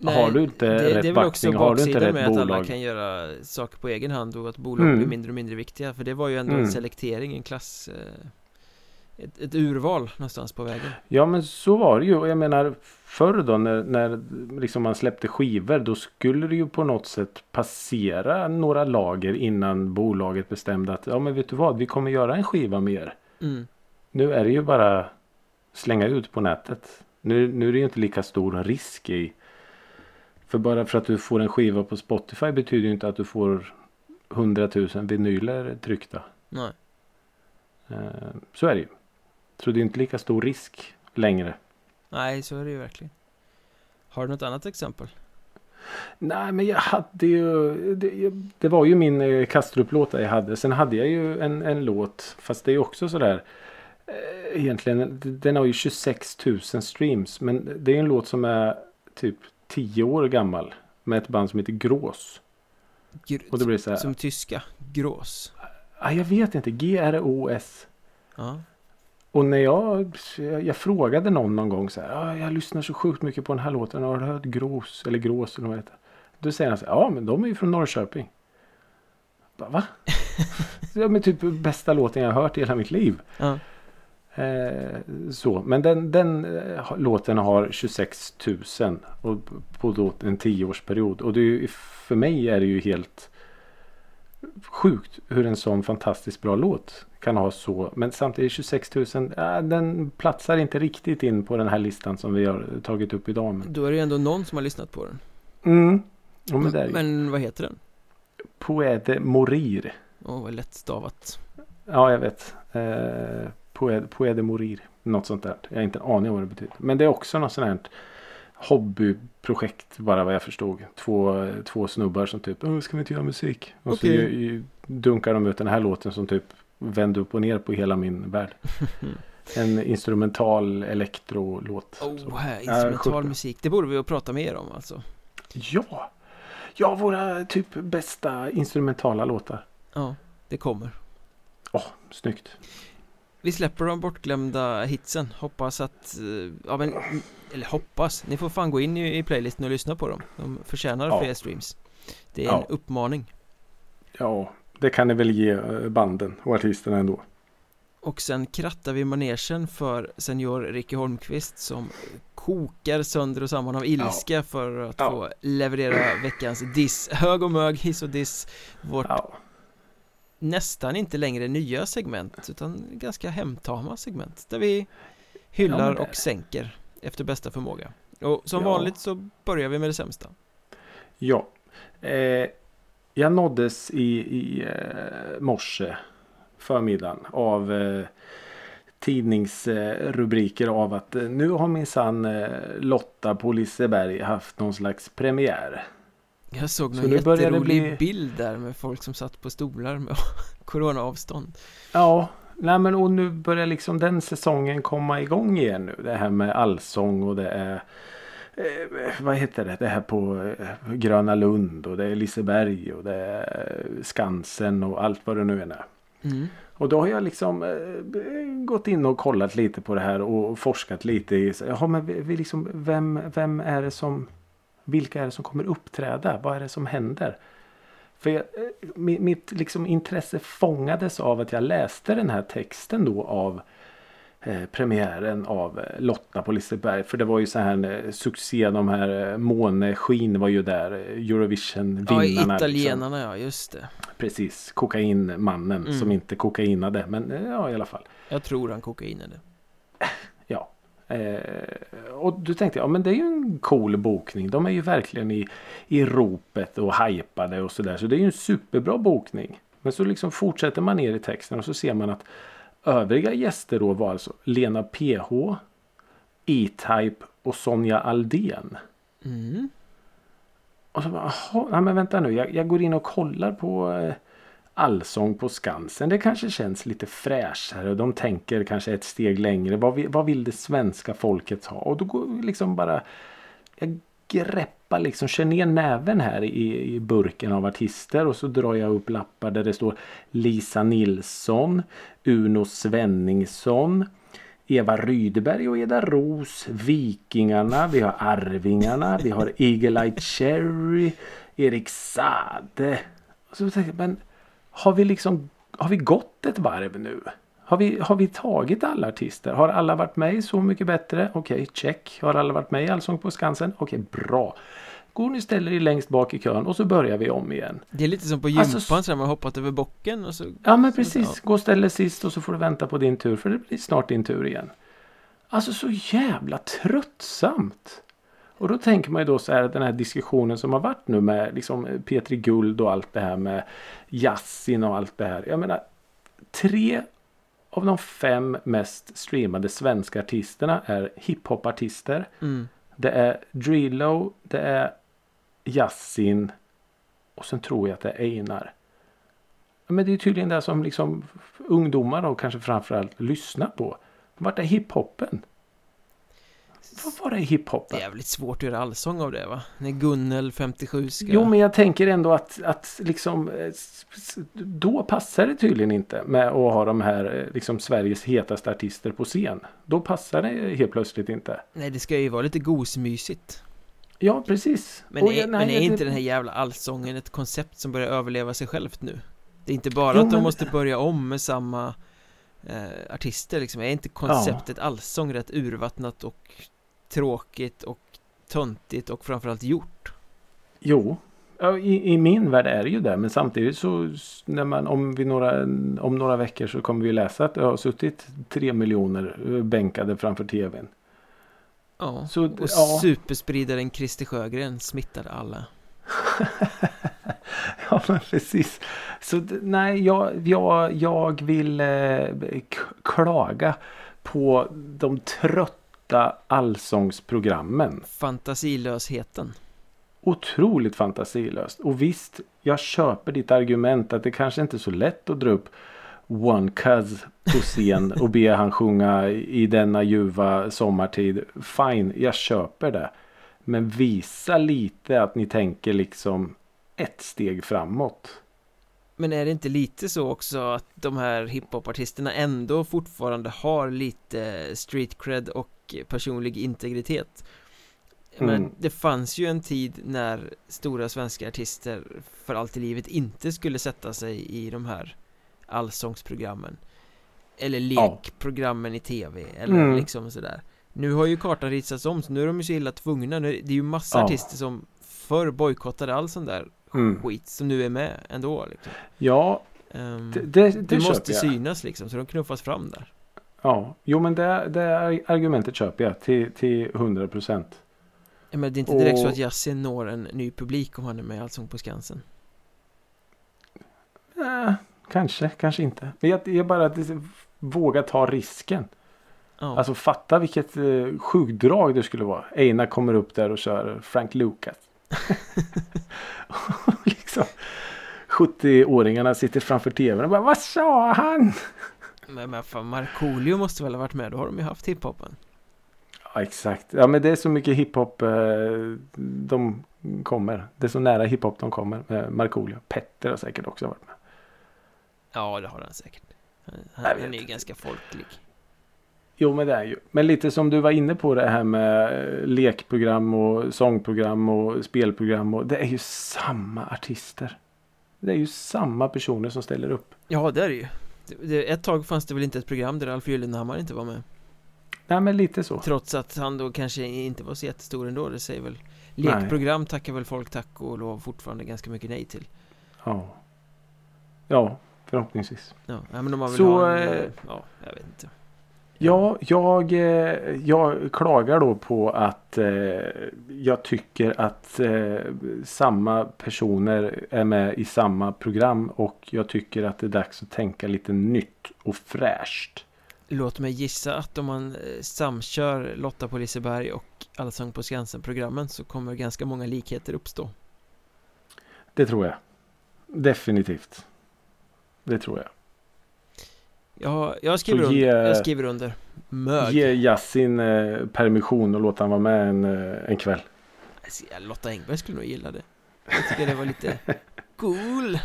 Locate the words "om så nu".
462.06-462.42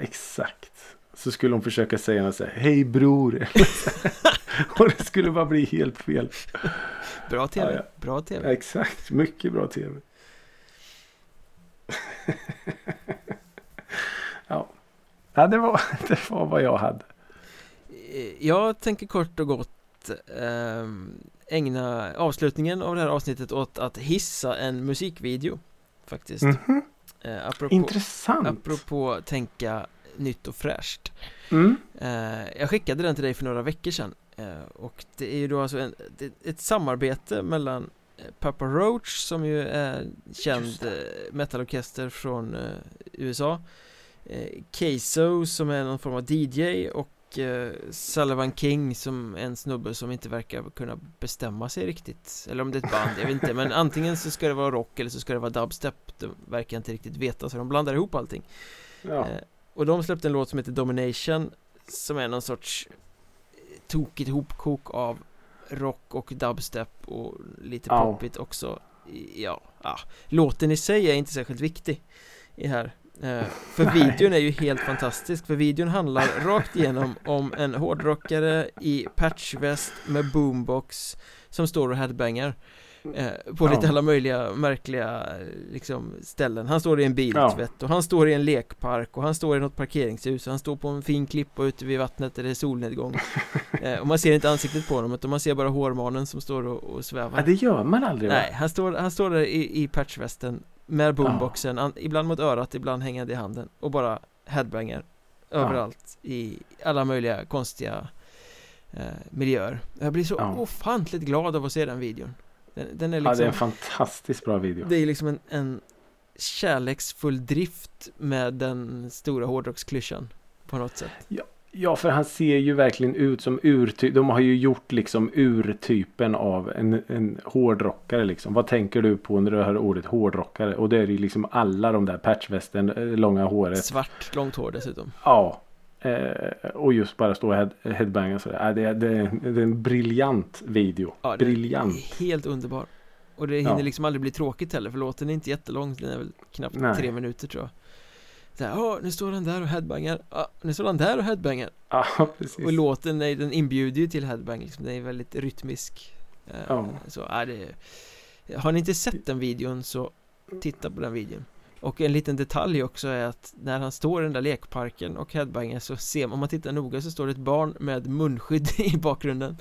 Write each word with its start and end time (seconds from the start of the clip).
exakt. 0.00 0.72
Så 1.14 1.30
skulle 1.32 1.54
hon 1.54 1.62
försöka 1.62 1.98
säga 1.98 2.22
något 2.22 2.36
så 2.36 2.44
här, 2.44 2.52
Hej 2.56 2.84
bror. 2.84 3.46
och 4.78 4.88
det 4.98 5.04
skulle 5.04 5.30
bara 5.30 5.44
bli 5.46 5.64
helt 5.64 5.98
fel. 6.02 6.28
Bra 7.30 7.46
tv, 7.48 7.66
Ja, 7.66 7.72
ja. 7.76 7.82
bra 7.96 8.20
tv 8.20 8.52
Exakt, 8.52 9.10
mycket 9.10 9.52
bra 9.52 9.66
tv. 9.66 9.94
ja. 14.46 14.68
ja, 15.34 15.46
det 15.46 15.58
var, 15.58 15.80
det 16.08 16.30
var 16.30 16.46
vad 16.46 16.62
jag 16.62 16.76
hade. 16.76 17.04
Eh, 18.16 18.46
Jag 18.46 18.80
tänker 18.80 19.06
kort 19.06 19.40
och 19.40 19.46
gott 19.46 20.10
ehm, 20.38 21.14
ägna 21.50 22.14
avslutningen 22.16 22.82
av 22.82 22.94
det 22.94 23.00
här 23.00 23.08
avsnittet 23.08 23.52
åt 23.52 23.78
att 23.78 23.98
hissa 23.98 24.56
en 24.58 24.84
musikvideo 24.84 25.58
Faktiskt 26.06 26.42
Mhm. 26.44 26.82
eh, 27.20 27.46
apropå, 27.48 27.74
Intressant. 27.74 28.48
apropå 28.48 29.18
tänka 29.24 29.86
nytt 30.16 30.48
och 30.48 30.56
fräscht 30.56 31.12
Mm. 31.50 31.76
eh, 31.98 32.58
Jag 32.60 32.70
skickade 32.70 33.02
den 33.02 33.14
till 33.14 33.24
dig 33.24 33.34
för 33.34 33.44
några 33.44 33.62
veckor 33.62 33.90
sedan 33.90 34.14
eh, 34.36 34.62
Och 34.74 35.04
det 35.16 35.34
är 35.34 35.38
ju 35.38 35.48
då 35.48 35.60
alltså 35.60 35.78
en, 35.78 35.94
ett 36.44 36.60
samarbete 36.60 37.42
mellan 37.42 37.90
Papa 38.38 38.64
Roach 38.64 39.18
som 39.18 39.44
ju 39.44 39.60
är 39.68 40.06
känd 40.32 40.78
metalorkester 41.32 42.08
från 42.08 42.56
USA 43.12 43.60
eh, 44.24 45.44
som 45.46 45.70
är 45.70 45.84
någon 45.84 45.98
form 45.98 46.14
av 46.14 46.32
DJ 46.32 46.88
och 46.90 47.08
eh, 47.38 47.72
Sullivan 47.90 48.52
King 48.52 48.94
som 48.94 49.36
en 49.36 49.56
snubbe 49.56 49.94
som 49.94 50.12
inte 50.12 50.28
verkar 50.28 50.70
kunna 50.70 50.98
bestämma 51.20 51.68
sig 51.68 51.86
riktigt 51.86 52.46
Eller 52.50 52.62
om 52.62 52.70
det 52.70 52.78
är 52.78 52.84
ett 52.86 52.92
band, 52.92 53.10
jag 53.18 53.24
vet 53.26 53.32
inte 53.42 53.54
Men 53.54 53.72
antingen 53.72 54.16
så 54.16 54.30
ska 54.30 54.48
det 54.48 54.54
vara 54.54 54.70
rock 54.70 55.00
eller 55.00 55.10
så 55.10 55.20
ska 55.20 55.32
det 55.32 55.38
vara 55.38 55.50
dubstep 55.50 56.18
De 56.18 56.34
verkar 56.48 56.76
inte 56.76 56.92
riktigt 56.92 57.16
veta 57.16 57.48
så 57.48 57.56
de 57.56 57.68
blandar 57.68 57.94
ihop 57.94 58.14
allting 58.14 58.42
Ja. 59.02 59.28
eh, 59.28 59.40
Och 59.74 59.86
de 59.86 60.02
släppte 60.02 60.28
en 60.28 60.32
låt 60.32 60.48
som 60.48 60.58
heter 60.58 60.72
Domination 60.72 61.50
Som 61.88 62.18
är 62.18 62.28
någon 62.28 62.42
sorts 62.42 62.88
tokigt 63.86 64.30
hopkok 64.30 64.94
av 64.94 65.18
rock 65.68 66.14
och 66.14 66.32
dubstep 66.36 66.90
och 67.04 67.34
lite 67.62 67.88
Ja. 67.90 68.04
poppigt 68.04 68.36
också 68.36 68.78
Ja, 69.34 69.60
ah. 69.82 69.98
låten 70.26 70.70
i 70.70 70.76
sig 70.76 71.10
är 71.10 71.14
inte 71.14 71.32
särskilt 71.32 71.60
viktig 71.60 72.02
i 72.56 72.66
här 72.66 72.84
eh, 72.84 72.90
För 73.74 73.84
Nej. 73.84 73.94
videon 73.94 74.32
är 74.32 74.38
ju 74.38 74.50
helt 74.50 74.80
fantastisk 74.80 75.46
För 75.46 75.54
videon 75.56 75.88
handlar 75.88 76.26
rakt 76.44 76.76
igenom 76.76 77.14
om 77.24 77.52
en 77.58 77.74
hårdrockare 77.74 78.70
i 78.80 79.06
patchväst 79.16 79.92
med 80.06 80.32
boombox 80.32 81.16
Som 81.50 81.66
står 81.66 81.88
och 81.90 81.96
headbangar 81.96 82.54
eh, 83.14 83.54
På 83.58 83.66
lite 83.66 83.80
Ja. 83.82 83.88
alla 83.88 84.02
möjliga 84.02 84.52
märkliga 84.52 85.20
eh, 85.20 85.46
liksom, 85.72 86.12
ställen 86.22 86.66
Han 86.66 86.80
står 86.80 87.00
i 87.00 87.04
en 87.04 87.14
biltvätt 87.14 87.82
och 87.82 87.88
han 87.88 88.02
står 88.02 88.28
i 88.28 88.34
en 88.34 88.44
lekpark 88.44 89.16
och 89.16 89.22
han 89.22 89.34
står 89.34 89.56
i 89.56 89.60
något 89.60 89.76
parkeringshus 89.76 90.46
och 90.46 90.50
han 90.52 90.58
står 90.58 90.76
på 90.76 90.88
en 90.88 91.02
fin 91.02 91.26
klippa 91.26 91.64
ute 91.64 91.84
vid 91.84 91.98
vattnet 91.98 92.34
där 92.34 92.42
det 92.42 92.50
är 92.50 92.54
solnedgång 92.54 93.14
eh, 93.82 93.98
Och 93.98 94.06
man 94.06 94.18
ser 94.18 94.32
inte 94.32 94.50
ansiktet 94.50 94.88
på 94.88 94.94
honom 94.94 95.12
utan 95.12 95.30
man 95.30 95.40
ser 95.40 95.54
bara 95.54 95.68
hårmanen 95.68 96.26
som 96.26 96.40
står 96.40 96.66
och, 96.66 96.84
och 96.84 97.04
svävar 97.04 97.38
ja, 97.38 97.44
det 97.46 97.52
gör 97.52 97.84
man 97.84 98.04
aldrig 98.04 98.30
va? 98.30 98.36
Nej, 98.36 98.52
han 98.52 98.68
står, 98.68 98.92
han 98.92 99.10
står 99.10 99.30
där 99.30 99.40
i, 99.40 99.82
i 99.82 99.88
patchvästen 99.88 100.62
med 100.86 101.14
boomboxen, 101.14 101.78
an, 101.78 101.92
ibland 101.96 102.28
mot 102.28 102.40
örat, 102.40 102.74
ibland 102.74 103.02
hängande 103.02 103.32
i 103.32 103.36
handen 103.36 103.68
och 103.80 103.90
bara 103.90 104.18
headbanger 104.44 105.04
överallt 105.50 106.18
i 106.22 106.58
alla 106.84 107.04
möjliga 107.04 107.44
konstiga 107.44 108.08
eh, 108.90 109.00
miljöer. 109.30 109.80
Jag 109.98 110.12
blir 110.12 110.24
så 110.24 110.34
Ja. 110.38 110.54
ofantligt 110.54 111.22
glad 111.22 111.56
av 111.56 111.64
att 111.64 111.72
se 111.72 111.84
den 111.84 111.98
videon. 112.00 112.34
Den, 112.74 112.86
den 112.92 113.14
är 113.14 113.20
Ja, 113.20 113.34
det 113.34 113.42
är 113.42 113.46
liksom, 113.46 113.46
en 113.68 113.72
fantastiskt 113.72 114.44
bra 114.44 114.58
video. 114.58 114.86
det 114.88 114.96
är 114.96 115.06
liksom 115.06 115.28
en, 115.28 115.38
en 115.48 115.80
kärleksfull 116.38 117.46
drift 117.46 118.08
med 118.16 118.54
den 118.54 119.10
stora 119.10 119.46
hårdrocksklyschan 119.46 120.28
på 120.66 120.78
något 120.78 120.96
sätt. 120.96 121.10
Ja, 121.28 121.44
för 121.96 122.08
han 122.10 122.24
ser 122.24 122.56
ju 122.56 122.74
verkligen 122.74 123.14
ut 123.14 123.40
som 123.40 123.60
urtyp. 123.62 124.14
De 124.14 124.28
har 124.30 124.40
ju 124.40 124.56
gjort 124.56 124.92
liksom 124.92 125.30
urtypen 125.34 126.34
av 126.34 126.72
en, 126.76 127.02
en 127.06 127.40
hårdrockare 127.44 128.24
liksom. 128.24 128.54
Vad 128.54 128.66
tänker 128.66 129.02
du 129.02 129.16
på 129.16 129.40
när 129.40 129.50
du 129.50 129.56
hör 129.56 129.76
ordet 129.76 130.06
hårdrockare? 130.06 130.74
Och 130.74 130.88
det 130.88 130.98
är 130.98 131.06
ju 131.06 131.18
liksom 131.18 131.46
alla 131.50 131.92
de 131.92 132.04
där 132.04 132.18
patchvästen, 132.18 132.90
eh, 132.90 133.06
långa 133.06 133.44
håret. 133.44 133.84
Svart, 133.84 134.34
långt 134.36 134.56
hår 134.56 134.70
dessutom. 134.70 135.12
Ja. 135.24 135.62
Eh, 136.00 136.70
och 136.74 136.92
just 136.92 137.16
bara 137.16 137.34
stå 137.34 137.48
och 137.48 137.54
head, 137.54 137.70
headbanga 137.82 138.38
sådär. 138.38 138.58
Ja, 138.66 138.72
det, 138.72 138.82
är- 138.82 138.94
det, 138.94 139.08
är- 139.08 139.30
det 139.42 139.60
är 139.60 139.64
en 139.64 139.82
briljant 139.82 140.62
video. 140.66 141.14
Ja, 141.22 141.36
briljant. 141.38 141.96
Helt 142.18 142.46
underbar. 142.46 142.86
Och 143.36 143.48
det 143.48 143.56
hinner 143.56 143.70
Ja. 143.70 143.78
liksom 143.78 144.04
aldrig 144.04 144.20
bli 144.20 144.30
tråkigt 144.30 144.72
heller 144.72 144.90
för 144.90 144.98
låten 144.98 145.30
är 145.30 145.34
inte 145.34 145.50
jättelång, 145.50 145.94
den 146.00 146.10
är 146.10 146.18
väl 146.18 146.32
knappt 146.52 146.74
Nej. 146.78 146.96
tre 146.96 147.12
minuter 147.12 147.48
tror 147.48 147.62
jag. 147.62 147.70
Så 148.58 148.64
här, 148.64 148.70
ja, 148.70 148.98
nu 149.02 149.10
står 149.10 149.32
han 149.32 149.44
där 149.44 149.62
och 149.62 149.68
headbangar, 149.68 150.22
ja, 150.30 150.48
nu 150.62 150.74
står 150.74 150.84
han 150.84 150.96
där 150.96 151.18
och 151.18 151.24
headbangar. 151.24 151.70
Ja, 151.88 152.06
precis. 152.38 152.64
Och 152.64 152.72
låten, 152.72 153.22
är, 153.22 153.36
den 153.36 153.52
inbjuder 153.52 154.00
ju 154.00 154.06
till 154.06 154.24
headbang 154.24 154.60
liksom, 154.60 154.84
den 154.84 154.94
är 154.94 155.00
väldigt 155.00 155.34
rytmisk. 155.34 156.14
Eh, 156.46 156.54
Ja. 156.68 156.88
Så, 157.06 157.22
är 157.22 157.46
det 157.46 158.56
Har 158.56 158.72
ni 158.72 158.78
inte 158.78 158.94
sett 158.94 159.26
den 159.26 159.38
videon 159.38 159.82
så 159.82 160.10
titta 160.60 160.90
på 160.90 161.00
den 161.00 161.12
videon. 161.12 161.44
Och 161.80 162.00
en 162.00 162.12
liten 162.12 162.36
detalj 162.36 162.82
också 162.82 163.08
är 163.08 163.24
att 163.24 163.54
när 163.62 163.78
han 163.78 163.92
står 163.92 164.22
i 164.22 164.24
den 164.24 164.32
där 164.32 164.40
lekparken 164.40 165.16
och 165.16 165.32
headbangar 165.32 165.78
så 165.78 165.96
ser 165.96 166.26
man, 166.26 166.32
om 166.34 166.40
man 166.40 166.48
tittar 166.48 166.72
noga 166.72 167.02
så 167.02 167.10
står 167.10 167.26
det 167.26 167.32
ett 167.32 167.38
barn 167.38 167.76
med 167.80 168.06
munskydd 168.06 168.68
i 168.78 168.96
bakgrunden. 168.96 169.56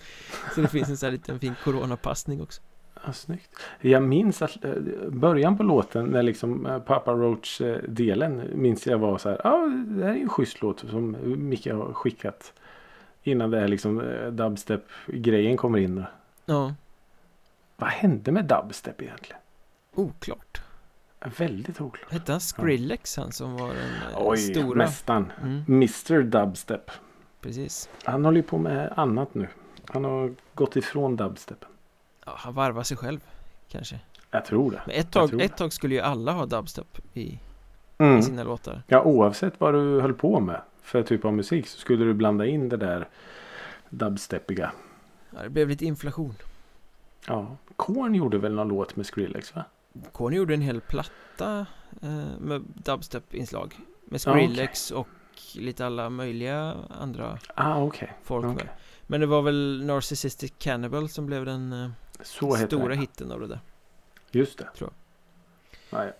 Så 0.55 0.61
det 0.61 0.67
finns 0.67 0.89
en 0.89 0.97
sån 0.97 1.07
här 1.07 1.11
liten 1.11 1.39
fin 1.39 1.55
coronapassning 1.63 2.41
också. 2.41 2.61
Ja, 3.05 3.13
snyggt. 3.13 3.55
Jag 3.81 4.03
minns 4.03 4.41
att 4.41 4.65
eh, 4.65 4.71
början 5.09 5.57
på 5.57 5.63
låten 5.63 6.05
när 6.05 6.23
liksom 6.23 6.65
eh, 6.65 6.79
Papa 6.79 7.11
Roach 7.13 7.61
delen 7.87 8.41
minns 8.53 8.87
jag 8.87 8.97
var 8.97 9.17
så 9.17 9.29
här. 9.29 9.41
Ja, 9.43 9.57
det 9.87 10.03
här 10.03 10.11
är 10.11 10.15
ju 10.15 10.21
en 10.21 10.29
schysst 10.29 10.61
låt 10.61 10.79
som 10.79 11.15
Micke 11.49 11.67
har 11.67 11.93
skickat. 11.93 12.53
Innan 13.23 13.51
det 13.51 13.59
här 13.59 13.67
liksom 13.67 14.01
eh, 14.01 14.27
dubstep 14.27 14.83
grejen 15.07 15.57
kommer 15.57 15.77
in. 15.79 16.03
Ja, 16.45 16.73
Vad 17.77 17.89
hände 17.89 18.31
med 18.31 18.45
dubstep 18.45 19.01
egentligen? 19.01 19.41
oklart. 19.95 20.61
Väldigt 21.37 21.81
oklart. 21.81 22.11
Hette 22.11 22.31
han 22.31 22.41
Skrillex 22.41 23.17
han 23.17 23.31
som 23.31 23.57
var 23.57 23.67
den 23.67 23.75
Oj, 24.15 24.37
stora? 24.37 24.77
mästaren. 24.77 25.31
Mm, 25.43 25.63
Mr 25.67 26.21
Dubstep. 26.23 26.91
precis. 27.41 27.89
Han 28.03 28.25
håller 28.25 28.37
ju 28.37 28.43
på 28.43 28.57
med 28.57 28.93
annat 28.95 29.33
nu. 29.33 29.47
Han 29.85 30.03
har 30.03 30.33
gått 30.53 30.75
ifrån 30.75 31.15
dubstepen. 31.15 31.69
Ja, 32.25 32.33
han 32.37 32.53
varvar 32.53 32.83
sig 32.83 32.97
själv 32.97 33.19
kanske. 33.69 33.99
Jag 34.31 34.45
tror 34.45 34.71
det. 34.71 34.81
Men 34.85 34.95
ett 34.95 35.11
tag, 35.11 35.41
ett 35.41 35.57
tag 35.57 35.73
skulle 35.73 35.95
ju 35.95 36.01
alla 36.01 36.31
ha 36.31 36.45
dubstep 36.45 36.99
i, 37.13 37.39
Mm. 37.97 38.17
i 38.19 38.23
sina 38.23 38.43
låtar. 38.43 38.83
Ja, 38.87 39.01
oavsett 39.03 39.53
vad 39.59 39.73
du 39.73 40.01
höll 40.01 40.13
på 40.13 40.39
med 40.39 40.61
för 40.81 41.03
typ 41.03 41.25
av 41.25 41.33
musik 41.33 41.67
så 41.67 41.77
skulle 41.79 42.05
du 42.05 42.13
blanda 42.13 42.45
in 42.45 42.69
det 42.69 42.77
där 42.77 43.07
dubstepiga. 43.89 44.71
Ja, 45.31 45.43
det 45.43 45.49
blev 45.49 45.69
lite 45.69 45.85
inflation. 45.85 46.35
Ja, 47.27 47.57
Korn 47.75 48.15
gjorde 48.15 48.37
väl 48.37 48.53
någon 48.53 48.67
låt 48.67 48.95
med 48.95 49.05
Skrillex 49.05 49.55
va? 49.55 49.63
Korn 50.11 50.33
gjorde 50.33 50.53
en 50.53 50.61
hel 50.61 50.81
platta 50.81 51.65
eh, 52.01 52.39
med 52.39 52.61
dubstep-inslag. 52.73 53.75
Med 54.05 54.13
Ja, 54.25 54.31
Skrillex 54.31 54.91
och 54.91 55.07
lite 55.55 55.85
alla 55.85 56.09
möjliga 56.09 56.75
andra 57.01 57.37
Ah, 57.55 57.81
okej. 57.81 58.13
folk 58.23 58.45
Okej. 58.45 58.55
med. 58.55 58.67
Men 59.07 59.19
det 59.19 59.25
var 59.25 59.41
väl 59.41 59.83
Narcissistic 59.85 60.53
Cannibal 60.59 61.09
som 61.09 61.25
blev 61.25 61.45
den 61.45 61.73
eh, 61.73 61.89
Så 62.23 62.55
heter 62.55 62.67
stora 62.67 62.87
det. 62.95 62.95
hitten 63.01 63.31
av 63.31 63.39
det 63.39 63.47
där. 63.47 63.59
Just 64.31 64.57
det. 64.57 64.67
Tror 64.77 64.89
Nej. 65.89 66.13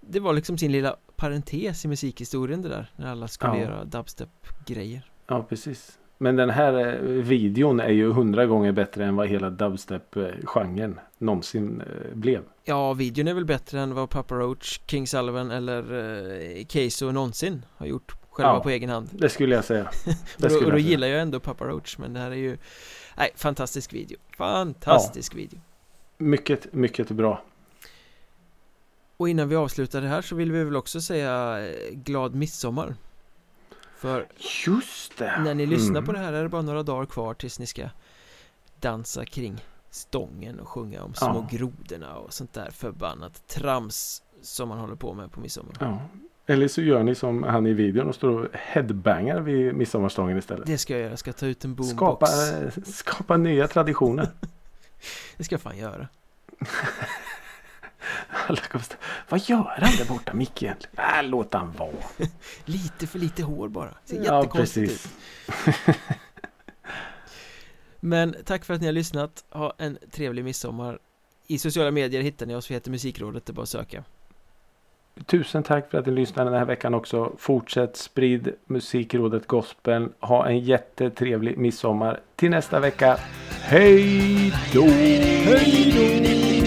Det 0.00 0.20
var 0.20 0.32
liksom 0.32 0.58
sin 0.58 0.72
lilla 0.72 0.96
parentes 1.16 1.84
i 1.84 1.88
musikhistorien 1.88 2.62
det 2.62 2.68
där. 2.68 2.92
När 2.96 3.10
alla 3.10 3.28
skulle 3.28 3.52
Ja. 3.56 3.60
göra 3.60 3.84
dubstep-grejer. 3.84 5.10
Ja, 5.26 5.42
precis. 5.48 5.98
Men 6.18 6.36
den 6.36 6.50
här 6.50 6.74
eh, 6.86 7.00
videon 7.02 7.80
är 7.80 7.88
ju 7.90 8.12
hundra 8.12 8.46
gånger 8.46 8.72
bättre 8.72 9.04
än 9.04 9.16
vad 9.16 9.28
hela 9.28 9.50
dubstep-genren 9.50 11.00
någonsin 11.18 11.80
eh, 11.80 12.14
blev. 12.16 12.42
Ja, 12.64 12.92
videon 12.92 13.28
är 13.28 13.34
väl 13.34 13.44
bättre 13.44 13.80
än 13.80 13.94
vad 13.94 14.10
Papa 14.10 14.34
Roach, 14.34 14.80
King 14.86 15.06
Sullivan 15.06 15.50
eller 15.50 15.78
eh, 16.58 16.66
Keizo 16.66 17.10
någonsin 17.12 17.64
har 17.76 17.86
gjort 17.86 18.12
själva 18.34 18.52
Ja. 18.54 18.60
på 18.62 18.70
egen 18.70 18.90
hand. 18.90 19.08
Det 19.12 19.28
skulle 19.28 19.54
jag 19.54 19.64
säga. 19.64 19.84
Och 20.06 20.12
Det 20.38 20.48
då, 20.48 20.48
skulle 20.48 20.64
och 20.66 20.72
då 20.72 20.78
jag 20.78 20.80
gillar 20.80 21.06
jag 21.06 21.20
ändå 21.20 21.40
Papa 21.40 21.64
Roach 21.64 21.98
men 21.98 22.12
det 22.12 22.20
här 22.20 22.30
är 22.30 22.34
ju 22.34 22.58
Nej, 23.16 23.30
fantastisk 23.36 23.92
video 23.92 24.18
Fantastisk 24.36 25.34
video 25.34 25.60
Mycket, 26.18 26.72
mycket 26.72 27.10
bra. 27.10 27.42
Och 29.16 29.28
innan 29.28 29.48
vi 29.48 29.56
avslutar 29.56 30.00
det 30.00 30.08
här 30.08 30.22
så 30.22 30.34
vill 30.34 30.52
vi 30.52 30.64
väl 30.64 30.76
också 30.76 31.00
säga 31.00 31.60
eh, 31.66 31.90
Glad 31.92 32.34
midsommar 32.34 32.94
För 33.96 34.28
Just 34.66 35.18
det. 35.18 35.40
när 35.44 35.54
ni 35.54 35.66
lyssnar 35.66 35.90
Mm. 35.90 36.04
på 36.04 36.12
det 36.12 36.18
här 36.18 36.32
är 36.32 36.42
det 36.42 36.48
bara 36.48 36.62
några 36.62 36.82
dagar 36.82 37.06
kvar 37.06 37.34
tills 37.34 37.58
ni 37.58 37.66
ska 37.66 37.88
Dansa 38.80 39.24
kring 39.24 39.64
stången 39.90 40.60
och 40.60 40.68
sjunga 40.68 41.02
om 41.02 41.14
små 41.14 41.46
Ja. 41.50 41.56
grodorna 41.58 42.16
och 42.16 42.32
sånt 42.32 42.52
där 42.52 42.70
förbannat 42.70 43.46
trams 43.48 44.22
Som 44.42 44.68
man 44.68 44.78
håller 44.78 44.94
på 44.96 45.14
med 45.14 45.32
på 45.32 45.40
midsommar 45.40 45.74
Ja. 45.80 45.98
Eller 46.46 46.68
så 46.68 46.82
gör 46.82 47.02
ni 47.02 47.14
som 47.14 47.42
han 47.42 47.66
i 47.66 47.72
videon 47.72 48.08
och 48.08 48.14
står 48.14 48.28
och 48.28 48.46
headbangar 48.52 49.40
vid 49.40 49.74
midsommarstången 49.74 50.38
istället. 50.38 50.66
Det 50.66 50.78
ska 50.78 50.92
jag 50.92 51.00
göra, 51.00 51.10
jag 51.10 51.18
ska 51.18 51.32
ta 51.32 51.46
ut 51.46 51.64
en 51.64 51.74
boombox 51.74 51.96
Skapa, 51.96 52.26
eh, 52.26 52.82
skapa 52.84 53.36
nya 53.36 53.68
traditioner. 53.68 54.28
Det 55.36 55.44
ska 55.44 55.54
jag 55.54 55.62
fan 55.62 55.78
göra 55.78 56.08
Alla 58.28 58.60
kommer 58.60 58.84
stå, 58.84 58.94
Vad 59.28 59.40
gör 59.40 59.78
han 59.80 59.96
där 59.98 60.08
borta 60.08 60.34
Micke 60.34 60.62
egentligen? 60.62 60.96
Äh, 61.18 61.22
låt 61.22 61.54
han 61.54 61.72
vara. 61.72 61.90
Lite 62.64 63.06
för 63.06 63.18
lite 63.18 63.42
hår 63.42 63.68
bara 63.68 63.94
Ser 64.04 64.24
Ja, 64.24 64.36
jättekonstigt 64.38 64.90
ut 64.92 65.08
precis. 65.64 65.98
Men 68.00 68.36
tack 68.44 68.64
för 68.64 68.74
att 68.74 68.80
ni 68.80 68.86
har 68.86 68.92
lyssnat. 68.92 69.44
Ha 69.50 69.74
en 69.78 69.98
trevlig 70.10 70.44
midsommar. 70.44 70.98
I 71.46 71.58
sociala 71.58 71.90
medier 71.90 72.22
hittar 72.22 72.46
ni 72.46 72.54
oss. 72.54 72.70
Vi 72.70 72.74
heter 72.74 72.90
Musikrådet. 72.90 73.46
Det 73.46 73.50
är 73.50 73.54
bara 73.54 73.62
att 73.62 73.68
söka. 73.68 74.04
Tusen 75.26 75.62
tack 75.62 75.90
för 75.90 75.98
att 75.98 76.06
ni 76.06 76.12
lyssnade 76.12 76.50
den 76.50 76.58
här 76.58 76.66
veckan 76.66 76.94
också. 76.94 77.32
Fortsätt 77.38 77.96
sprid 77.96 78.52
Musikrådet 78.66 79.46
Gospel. 79.46 80.08
Ha 80.20 80.46
en 80.48 80.58
jättetrevlig 80.58 81.58
midsommar. 81.58 82.20
Till 82.36 82.50
nästa 82.50 82.80
vecka. 82.80 83.16
Hej 83.62 84.52
då! 84.74 84.82
Hej 84.84 85.92
då! 86.60 86.63